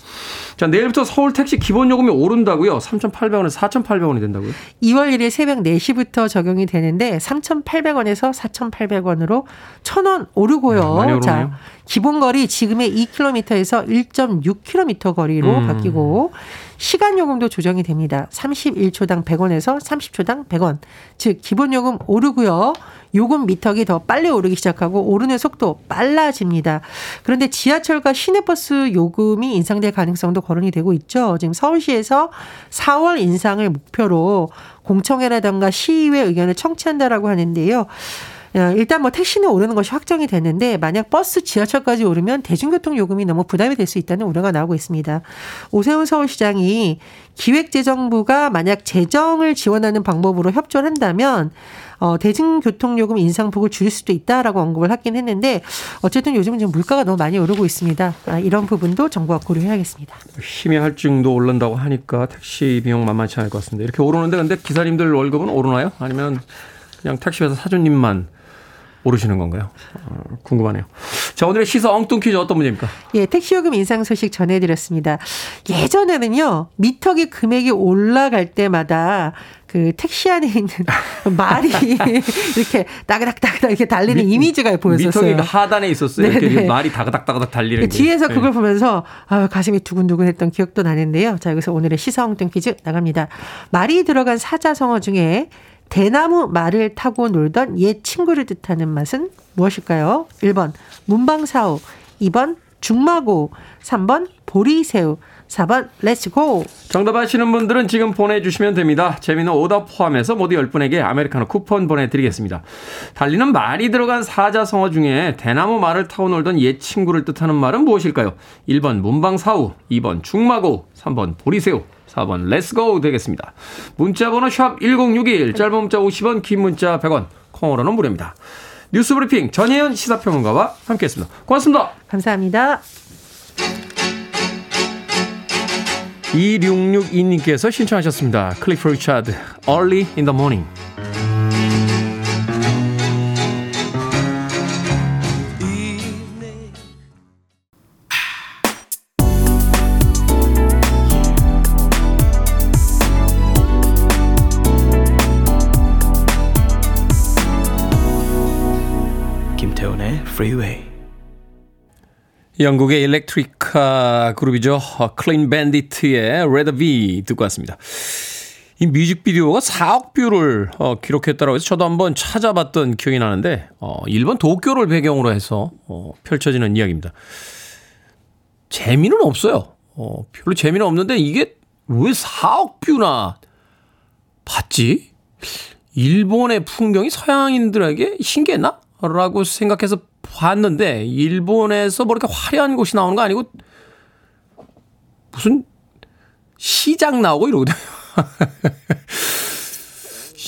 자, 0.57 0.67
내일부터 0.67 1.03
서울 1.03 1.33
택시 1.33 1.59
기본 1.59 1.89
요금이 1.89 2.09
오른다고요. 2.09 2.77
3,800원에서 2.77 3.57
4,800원이 3.57 4.21
된다고요? 4.21 4.51
2월 4.83 5.13
1일 5.13 5.29
새벽 5.29 5.59
4시부터 5.59 6.29
적용이 6.29 6.65
되는데 6.65 7.17
3,800원에서 7.17 8.33
4,800원으로 8.33 9.43
1,000원 9.83 10.27
오르고요. 10.33 10.93
오르네요. 10.93 11.19
자, 11.19 11.51
기본 11.85 12.19
거리 12.19 12.47
지금의 12.47 12.95
2km에서 12.95 13.87
1.6km 13.87 15.15
거리로 15.15 15.57
음. 15.57 15.67
바뀌고 15.67 16.31
시간 16.77 17.17
요금도 17.17 17.49
조정이 17.49 17.83
됩니다. 17.83 18.27
31초당 18.31 19.23
100원에서 19.23 19.79
30초당 19.81 20.47
100원. 20.47 20.77
즉 21.17 21.39
기본 21.41 21.73
요금 21.73 21.97
오르고요. 22.05 22.73
요금 23.15 23.45
미터기 23.45 23.85
더 23.85 23.99
빨리 23.99 24.29
오르기 24.29 24.55
시작하고 24.55 25.01
오르는 25.03 25.37
속도 25.37 25.79
빨라집니다. 25.87 26.81
그런데 27.23 27.47
지하철과 27.47 28.13
시내버스 28.13 28.93
요금이 28.93 29.55
인상될 29.55 29.93
가능성도 29.93 30.41
거론이 30.41 30.71
되고 30.71 30.91
있죠. 30.93 31.37
지금 31.39 31.53
서울시에서 31.53 32.29
4월 32.71 33.19
인상을 33.19 33.67
목표로 33.69 34.49
공청회라든가 34.83 35.71
시의회 35.71 36.21
의견을 36.21 36.55
청취한다라고 36.55 37.29
하는데요. 37.29 37.85
어, 38.55 38.73
일단 38.77 39.01
뭐 39.01 39.11
택시는 39.11 39.49
오르는 39.49 39.75
것이 39.75 39.91
확정이 39.91 40.27
됐는데 40.27 40.77
만약 40.77 41.09
버스, 41.09 41.43
지하철까지 41.43 42.05
오르면 42.05 42.41
대중교통 42.41 42.97
요금이 42.97 43.25
너무 43.25 43.43
부담이 43.43 43.75
될 43.75 43.85
수 43.85 43.99
있다는 43.99 44.25
우려가 44.25 44.51
나오고 44.51 44.73
있습니다. 44.73 45.21
오세훈 45.71 46.05
서울시장이 46.07 46.99
기획재정부가 47.35 48.49
만약 48.49 48.83
재정을 48.85 49.53
지원하는 49.55 50.01
방법으로 50.03 50.51
협조를 50.51 50.87
한다면 50.87 51.51
어, 51.99 52.17
대중교통 52.17 52.97
요금 52.97 53.17
인상폭을 53.17 53.69
줄일 53.69 53.91
수도 53.91 54.11
있다라고 54.11 54.59
언급을 54.59 54.89
하긴 54.91 55.15
했는데 55.15 55.61
어쨌든 56.01 56.35
요즘은 56.35 56.59
지금 56.59 56.71
물가가 56.71 57.03
너무 57.03 57.17
많이 57.17 57.37
오르고 57.37 57.65
있습니다. 57.65 58.13
아, 58.25 58.39
이런 58.39 58.65
부분도 58.65 59.09
정부가 59.09 59.39
고려해야겠습니다. 59.45 60.15
힘의 60.41 60.79
할증도 60.79 61.33
오른다고 61.33 61.75
하니까 61.75 62.25
택시 62.25 62.81
비용 62.83 63.05
만만치 63.05 63.39
않을 63.39 63.49
것 63.49 63.59
같습니다. 63.59 63.83
이렇게 63.83 64.01
오르는데 64.01 64.37
근데 64.37 64.57
기사님들 64.57 65.13
월급은 65.13 65.49
오르나요? 65.49 65.91
아니면 65.99 66.39
그냥 67.01 67.17
택시회사 67.17 67.53
사장님만 67.55 68.27
오르시는 69.05 69.37
건가요? 69.37 69.69
어, 70.09 70.35
궁금하네요. 70.43 70.83
자, 71.35 71.45
오늘의 71.47 71.65
시사 71.65 71.91
엉뚱 71.91 72.19
퀴즈 72.19 72.35
어떤 72.35 72.57
문제입니까? 72.57 72.87
예, 73.13 73.25
택시요금 73.27 73.73
인상 73.75 74.03
소식 74.03 74.31
전해드렸습니다. 74.31 75.19
예전에는요, 75.69 76.67
미터기 76.75 77.29
금액이 77.29 77.69
올라갈 77.71 78.47
때마다 78.51 79.33
그 79.67 79.91
택시 79.97 80.29
안에 80.29 80.47
있는 80.47 80.67
말이 81.37 81.69
이렇게 81.69 82.85
따그닥따그닥 83.05 83.69
이렇게 83.71 83.85
달리는 83.85 84.25
미- 84.25 84.33
이미지가 84.33 84.77
보였었어요. 84.77 85.31
미터기 85.35 85.47
하단에 85.47 85.87
있었어요. 85.89 86.27
이렇게 86.27 86.47
네네. 86.49 86.67
말이 86.67 86.91
다그닥다그닥 86.91 87.51
달리는 87.51 87.81
게. 87.81 87.87
뒤에서 87.87 88.27
네. 88.27 88.33
그걸 88.33 88.51
보면서 88.53 89.03
아, 89.27 89.47
가슴이 89.47 89.81
두근두근했던 89.81 90.51
기억도 90.51 90.81
나는데요. 90.81 91.37
자, 91.39 91.51
여기서 91.51 91.73
오늘의 91.73 91.97
시사홍뚱 91.97 92.49
퀴즈 92.49 92.75
나갑니다. 92.83 93.27
말이 93.69 94.03
들어간 94.03 94.37
사자성어 94.37 94.99
중에 95.01 95.49
대나무 95.89 96.47
말을 96.47 96.95
타고 96.95 97.29
놀던 97.29 97.79
옛 97.79 98.03
친구를 98.03 98.45
뜻하는 98.45 98.87
말은 98.89 99.29
무엇일까요? 99.55 100.27
1번 100.41 100.73
문방사우, 101.05 101.79
2번 102.21 102.57
죽마고우, 102.81 103.51
3번 103.81 104.27
보리새우, 104.45 105.17
4번 105.47 105.89
let's 106.01 106.41
go. 106.41 106.65
정답 106.89 107.15
아시는 107.15 107.51
분들은 107.51 107.87
지금 107.87 108.11
보내주시면 108.11 108.73
됩니다. 108.73 109.17
재밌는 109.21 109.51
오답 109.53 109.87
포함해서 109.89 110.35
모두 110.35 110.55
10분에게 110.55 111.01
아메리카노 111.01 111.47
쿠폰 111.47 111.87
보내드리겠습니다. 111.87 112.63
달리는 113.13 113.51
말이 113.51 113.89
들어간 113.89 114.21
사자성어 114.23 114.89
중에 114.91 115.35
대나무 115.37 115.79
말을 115.79 116.07
타고 116.07 116.29
놀던 116.29 116.59
옛 116.59 116.79
친구를 116.79 117.25
뜻하는 117.25 117.55
말은 117.55 117.85
무엇일까요? 117.85 118.33
1번 118.67 118.99
문방사우, 118.99 119.73
2번 119.91 120.23
죽마고우, 120.23 120.87
3번 120.95 121.37
보리새우, 121.37 121.83
4번 122.15 122.47
let's 122.47 122.86
go 122.86 123.01
되겠습니다. 123.01 123.53
문자번호 123.97 124.49
샵 124.49 124.79
1061, 124.79 125.53
짧은 125.53 125.71
문자 125.73 125.97
50원, 125.99 126.41
긴 126.41 126.61
문자 126.61 126.99
100원, 126.99 127.27
콩으로는 127.51 127.93
무료입니다. 127.93 128.35
뉴스 128.91 129.13
브리핑 129.13 129.51
전예현 129.51 129.95
시사평론가와 129.95 130.75
함께했습니다. 130.85 131.33
고맙습니다. 131.45 131.91
감사합니다. 132.07 132.81
2662님께서 136.31 137.71
신청하셨습니다. 137.71 138.55
Cliff 138.59 138.89
Richard, 138.89 139.31
Early 139.67 140.05
in 140.17 140.25
the 140.25 140.33
Morning. 140.33 140.65
Freeway. 160.35 160.83
영국의 162.59 163.03
일렉트리카 163.03 164.33
그룹이죠. 164.35 164.81
클린 165.15 165.49
밴디트의 165.49 166.41
Red 166.41 166.73
V 166.73 167.23
듣고 167.25 167.43
왔습니다. 167.45 167.77
이 168.81 168.87
뮤직비디오가 168.87 169.59
4억 169.59 170.13
view를 170.13 170.71
어, 170.77 170.99
기록했다고 170.99 171.55
해서 171.55 171.63
저도 171.63 171.85
한번 171.85 172.15
찾아봤던 172.15 172.97
기억이 172.97 173.17
나는데 173.17 173.69
어, 173.79 174.01
일본 174.07 174.37
도쿄를 174.37 174.87
배경으로 174.87 175.31
해서 175.31 175.71
어, 175.87 176.11
펼쳐지는 176.25 176.75
이야기입니다. 176.75 177.13
재미는 178.67 179.21
없어요. 179.21 179.75
어, 179.95 180.25
별로 180.33 180.53
재미는 180.53 180.85
없는데 180.85 181.15
이게 181.15 181.55
왜 181.87 182.11
4억 182.11 182.81
view나 182.81 183.39
봤지? 184.43 185.11
일본의 185.93 186.65
풍경이 186.65 187.09
서양인들에게 187.09 188.17
신기했나? 188.19 188.81
라고 189.01 189.43
생각해서 189.43 189.97
봤는데, 190.31 191.05
일본에서 191.05 192.05
뭐 192.05 192.15
이렇게 192.15 192.31
화려한 192.31 192.75
곳이 192.75 192.95
나오는 192.95 193.15
거 193.15 193.21
아니고, 193.21 193.51
무슨 195.31 195.63
시장 196.57 197.21
나오고 197.21 197.47
이러거든요. 197.47 197.75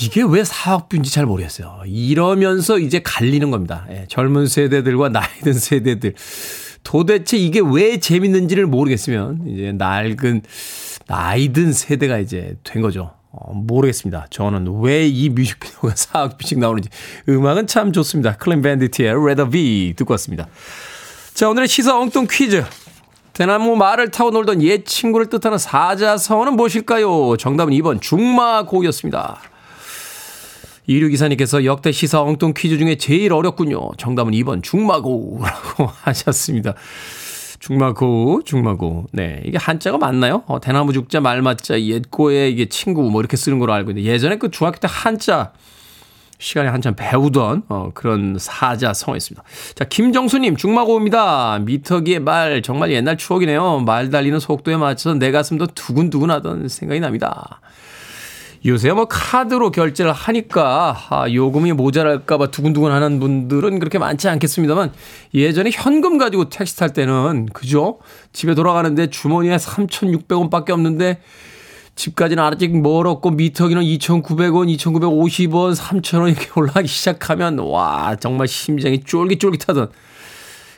이게 0.01 0.23
왜 0.23 0.43
사업뷰인지 0.43 1.11
잘 1.11 1.25
모르겠어요. 1.25 1.81
이러면서 1.85 2.77
이제 2.77 3.01
갈리는 3.03 3.49
겁니다. 3.49 3.87
예, 3.89 4.05
젊은 4.07 4.47
세대들과 4.47 5.09
나이 5.09 5.27
든 5.43 5.53
세대들. 5.53 6.13
도대체 6.83 7.37
이게 7.37 7.59
왜 7.59 7.99
재밌는지를 7.99 8.67
모르겠으면, 8.67 9.47
이제 9.47 9.71
낡은, 9.73 10.43
나이 11.07 11.51
든 11.51 11.73
세대가 11.73 12.19
이제 12.19 12.55
된 12.63 12.81
거죠. 12.81 13.16
어, 13.39 13.53
모르겠습니다. 13.53 14.27
저는 14.29 14.81
왜 14.81 15.07
이 15.07 15.29
뮤직비디오가 15.29 15.93
사학뷰씩 15.95 16.59
나오는지. 16.59 16.89
음악은 17.29 17.67
참 17.67 17.91
좋습니다. 17.93 18.35
클린 18.37 18.61
밴디트의 18.61 19.09
Red 19.11 19.43
V 19.51 19.93
듣고 19.95 20.13
왔습니다. 20.13 20.47
자, 21.33 21.49
오늘의 21.49 21.67
시사 21.67 21.97
엉뚱 21.97 22.27
퀴즈. 22.29 22.63
대나무 23.33 23.75
말을 23.75 24.09
타고 24.09 24.31
놀던 24.31 24.63
옛 24.63 24.83
친구를 24.85 25.27
뜻하는 25.27 25.59
사자성어는 25.59 26.53
무엇일까요? 26.55 27.37
정답은 27.37 27.71
2번 27.73 28.01
중마고였습니다. 28.01 29.39
이류 30.87 31.09
기사님께서 31.09 31.63
역대 31.65 31.91
시사 31.91 32.21
엉뚱 32.21 32.53
퀴즈 32.55 32.77
중에 32.79 32.95
제일 32.97 33.33
어렵군요. 33.33 33.91
정답은 33.97 34.31
2번 34.33 34.63
중마고라고 34.63 35.85
하셨습니다. 36.01 36.73
중마고, 37.59 38.41
중마고. 38.45 39.07
네. 39.11 39.41
이게 39.45 39.57
한자가 39.57 39.97
맞나요? 39.97 40.43
어, 40.47 40.59
대나무 40.59 40.93
죽자, 40.93 41.21
말 41.21 41.41
맞자, 41.41 41.79
옛고에 41.81 42.49
이게 42.49 42.65
친구 42.65 43.03
뭐 43.03 43.21
이렇게 43.21 43.35
쓰는 43.37 43.59
걸로 43.59 43.73
알고 43.73 43.91
있는데 43.91 44.09
예전에 44.09 44.37
그 44.37 44.51
중학교 44.51 44.77
때 44.79 44.87
한자 44.89 45.53
시간에 46.39 46.69
한참 46.69 46.93
배우던 46.95 47.63
어, 47.69 47.91
그런 47.93 48.37
사자 48.39 48.93
성어였습니다. 48.93 49.43
자, 49.73 49.85
김정수님, 49.85 50.55
중마고입니다. 50.55 51.59
미터기의 51.59 52.19
말, 52.19 52.61
정말 52.61 52.91
옛날 52.91 53.17
추억이네요. 53.17 53.79
말 53.79 54.11
달리는 54.11 54.39
속도에 54.39 54.77
맞춰서 54.77 55.15
내 55.15 55.31
가슴도 55.31 55.67
두근두근 55.67 56.29
하던 56.29 56.67
생각이 56.67 56.99
납니다. 56.99 57.59
요새 58.65 58.91
뭐 58.91 59.05
카드로 59.05 59.71
결제를 59.71 60.11
하니까 60.11 60.97
아, 61.09 61.31
요금이 61.31 61.73
모자랄까봐 61.73 62.47
두근두근 62.47 62.91
하는 62.91 63.19
분들은 63.19 63.79
그렇게 63.79 63.99
많지 63.99 64.27
않겠습니다만 64.29 64.91
예전에 65.33 65.69
현금 65.71 66.17
가지고 66.17 66.49
택시 66.49 66.77
탈 66.77 66.91
때는 66.91 67.47
그죠? 67.53 67.99
집에 68.33 68.55
돌아가는데 68.55 69.07
주머니에 69.07 69.57
3,600원 69.57 70.49
밖에 70.49 70.73
없는데 70.73 71.21
집까지는 71.95 72.43
아직 72.43 72.79
멀었고 72.79 73.31
미터기는 73.31 73.81
2,900원, 73.81 74.75
2,950원, 74.77 75.75
3,000원 75.75 76.29
이렇게 76.29 76.47
올라가기 76.55 76.87
시작하면 76.87 77.57
와 77.59 78.15
정말 78.19 78.47
심장이 78.47 79.01
쫄깃쫄깃하던 79.03 79.89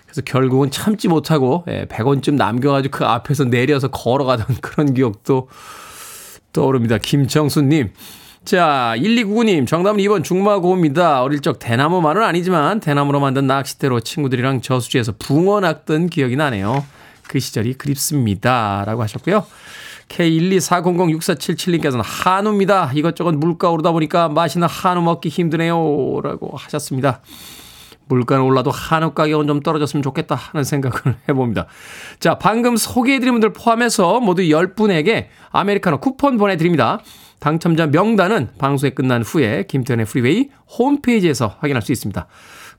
그래서 0.06 0.22
결국은 0.26 0.72
참지 0.72 1.08
못하고 1.08 1.66
예, 1.68 1.86
100원쯤 1.86 2.34
남겨가지고 2.34 2.98
그 2.98 3.06
앞에서 3.06 3.46
내려서 3.46 3.90
걸어가던 3.90 4.58
그런 4.62 4.94
기억도 4.94 5.50
떠오릅니다. 6.54 6.98
김정수님. 6.98 7.92
자, 8.46 8.94
1299님, 8.98 9.68
정답은 9.68 10.00
2번 10.00 10.24
중마고입니다. 10.24 11.22
어릴 11.22 11.42
적 11.42 11.60
대나무만은 11.60 12.24
아니지만 12.24 12.80
대나무로 12.80 13.20
만든 13.20 13.48
낚싯대로 13.48 14.00
친구들이랑 14.00 14.62
저수지에서 14.62 15.14
붕어 15.20 15.60
낚던 15.60 16.08
기억이 16.10 16.36
나네요. 16.36 16.86
그 17.28 17.40
시절이 17.40 17.74
그립습니다. 17.76 18.84
라고 18.88 19.04
하셨고요. 19.04 19.46
K124006477님께서는 20.08 22.02
한우입니다. 22.04 22.92
이것저것 22.96 23.34
물가 23.36 23.70
오르다 23.70 23.92
보니까 23.92 24.30
맛있는 24.30 24.68
한우 24.68 25.02
먹기 25.02 25.30
힘드네요. 25.30 26.22
라고 26.24 26.58
하셨습니다. 26.58 27.22
물가는 28.10 28.44
올라도 28.44 28.72
한우 28.72 29.12
가격은 29.12 29.48
좀 29.48 29.62
떨어졌으면 29.62 30.04
좋겠다 30.04 30.36
하는 30.36 30.64
생각을 30.64 31.16
해봅니다. 31.30 31.68
자, 32.20 32.38
방금 32.38 32.76
소개해드린 32.76 33.34
분들 33.36 33.54
포함해서 33.54 34.20
모두 34.20 34.42
10분에게 34.42 35.28
아메리카노 35.52 36.00
쿠폰 36.00 36.38
보내드립니다. 36.38 37.00
당첨자 37.40 37.88
명단은 37.88 38.50
방송이 38.58 38.94
끝난 38.94 39.22
후에 39.22 39.64
김태훈의 39.64 40.06
Freeway 40.06 40.50
홈페이지에서 40.78 41.56
확인할 41.60 41.82
수 41.82 41.94
있습니다. 41.94 42.28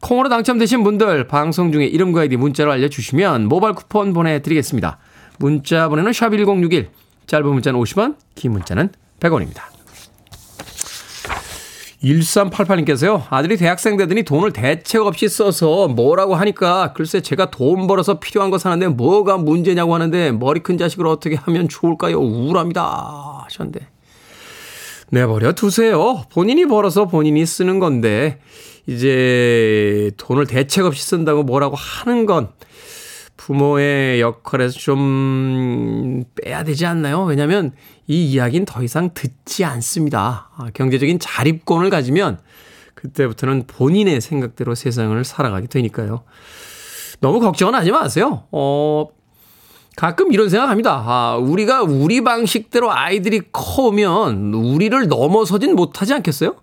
콩으로 0.01 0.29
당첨되신 0.29 0.83
분들 0.83 1.29
방송 1.29 1.73
중에 1.73 1.87
이름과 1.87 2.23
아이디 2.23 2.37
문자로 2.37 2.73
알려주시면 2.73 3.47
모바일 3.47 3.75
쿠폰 3.75 4.13
보내드리겠습니다. 4.13 4.99
문자 5.39 5.89
보내는 5.89 6.11
샵1061 6.11 6.89
짧은 7.27 7.47
문자는 7.47 7.81
50원 7.81 8.17
긴 8.35 8.53
문자는 8.53 8.91
100원입니다. 9.21 9.80
1388님께서요. 12.03 13.25
아들이 13.29 13.57
대학생 13.57 13.97
되더니 13.97 14.23
돈을 14.23 14.53
대책 14.53 15.03
없이 15.03 15.29
써서 15.29 15.89
뭐라고 15.89 16.35
하니까 16.35 16.93
글쎄 16.95 17.21
제가 17.21 17.51
돈 17.51 17.87
벌어서 17.87 18.19
필요한 18.19 18.51
거 18.51 18.59
사는데 18.59 18.89
뭐가 18.89 19.37
문제냐고 19.37 19.95
하는데 19.95 20.33
머리 20.33 20.61
큰 20.61 20.79
자식을 20.79 21.07
어떻게 21.07 21.37
하면 21.37 21.69
좋을까요? 21.69 22.19
우울합니다. 22.19 23.45
하셨는데. 23.45 23.87
내버려 25.11 25.53
두세요. 25.53 26.25
본인이 26.33 26.67
벌어서 26.67 27.07
본인이 27.07 27.45
쓰는 27.45 27.81
건데 27.81 28.39
이제 28.87 30.11
돈을 30.17 30.47
대책 30.47 30.87
없이 30.87 31.05
쓴다고 31.05 31.43
뭐라고 31.43 31.77
하는 31.77 32.27
건 32.27 32.49
부모의 33.41 34.21
역할에서 34.21 34.79
좀 34.79 36.25
빼야 36.35 36.63
되지 36.63 36.85
않나요? 36.85 37.25
왜냐하면 37.25 37.73
이 38.07 38.27
이야기는 38.27 38.67
더 38.67 38.83
이상 38.83 39.11
듣지 39.15 39.65
않습니다. 39.65 40.51
아, 40.57 40.69
경제적인 40.75 41.19
자립권을 41.19 41.89
가지면 41.89 42.39
그때부터는 42.95 43.65
본인의 43.67 44.21
생각대로 44.21 44.75
세상을 44.75 45.25
살아가게 45.25 45.69
되니까요. 45.69 46.23
너무 47.21 47.41
걱정은 47.41 47.75
하지 47.75 47.91
마세요. 47.91 48.45
어, 48.53 49.07
가끔 49.97 50.33
이런 50.35 50.51
생각합니다. 50.51 51.03
아, 51.07 51.37
우리가 51.37 51.83
우리 51.83 52.23
방식대로 52.23 52.93
아이들이 52.93 53.41
커오면 53.53 54.53
우리를 54.53 55.09
넘어서진 55.09 55.77
못하지 55.77 56.13
않겠어요? 56.13 56.57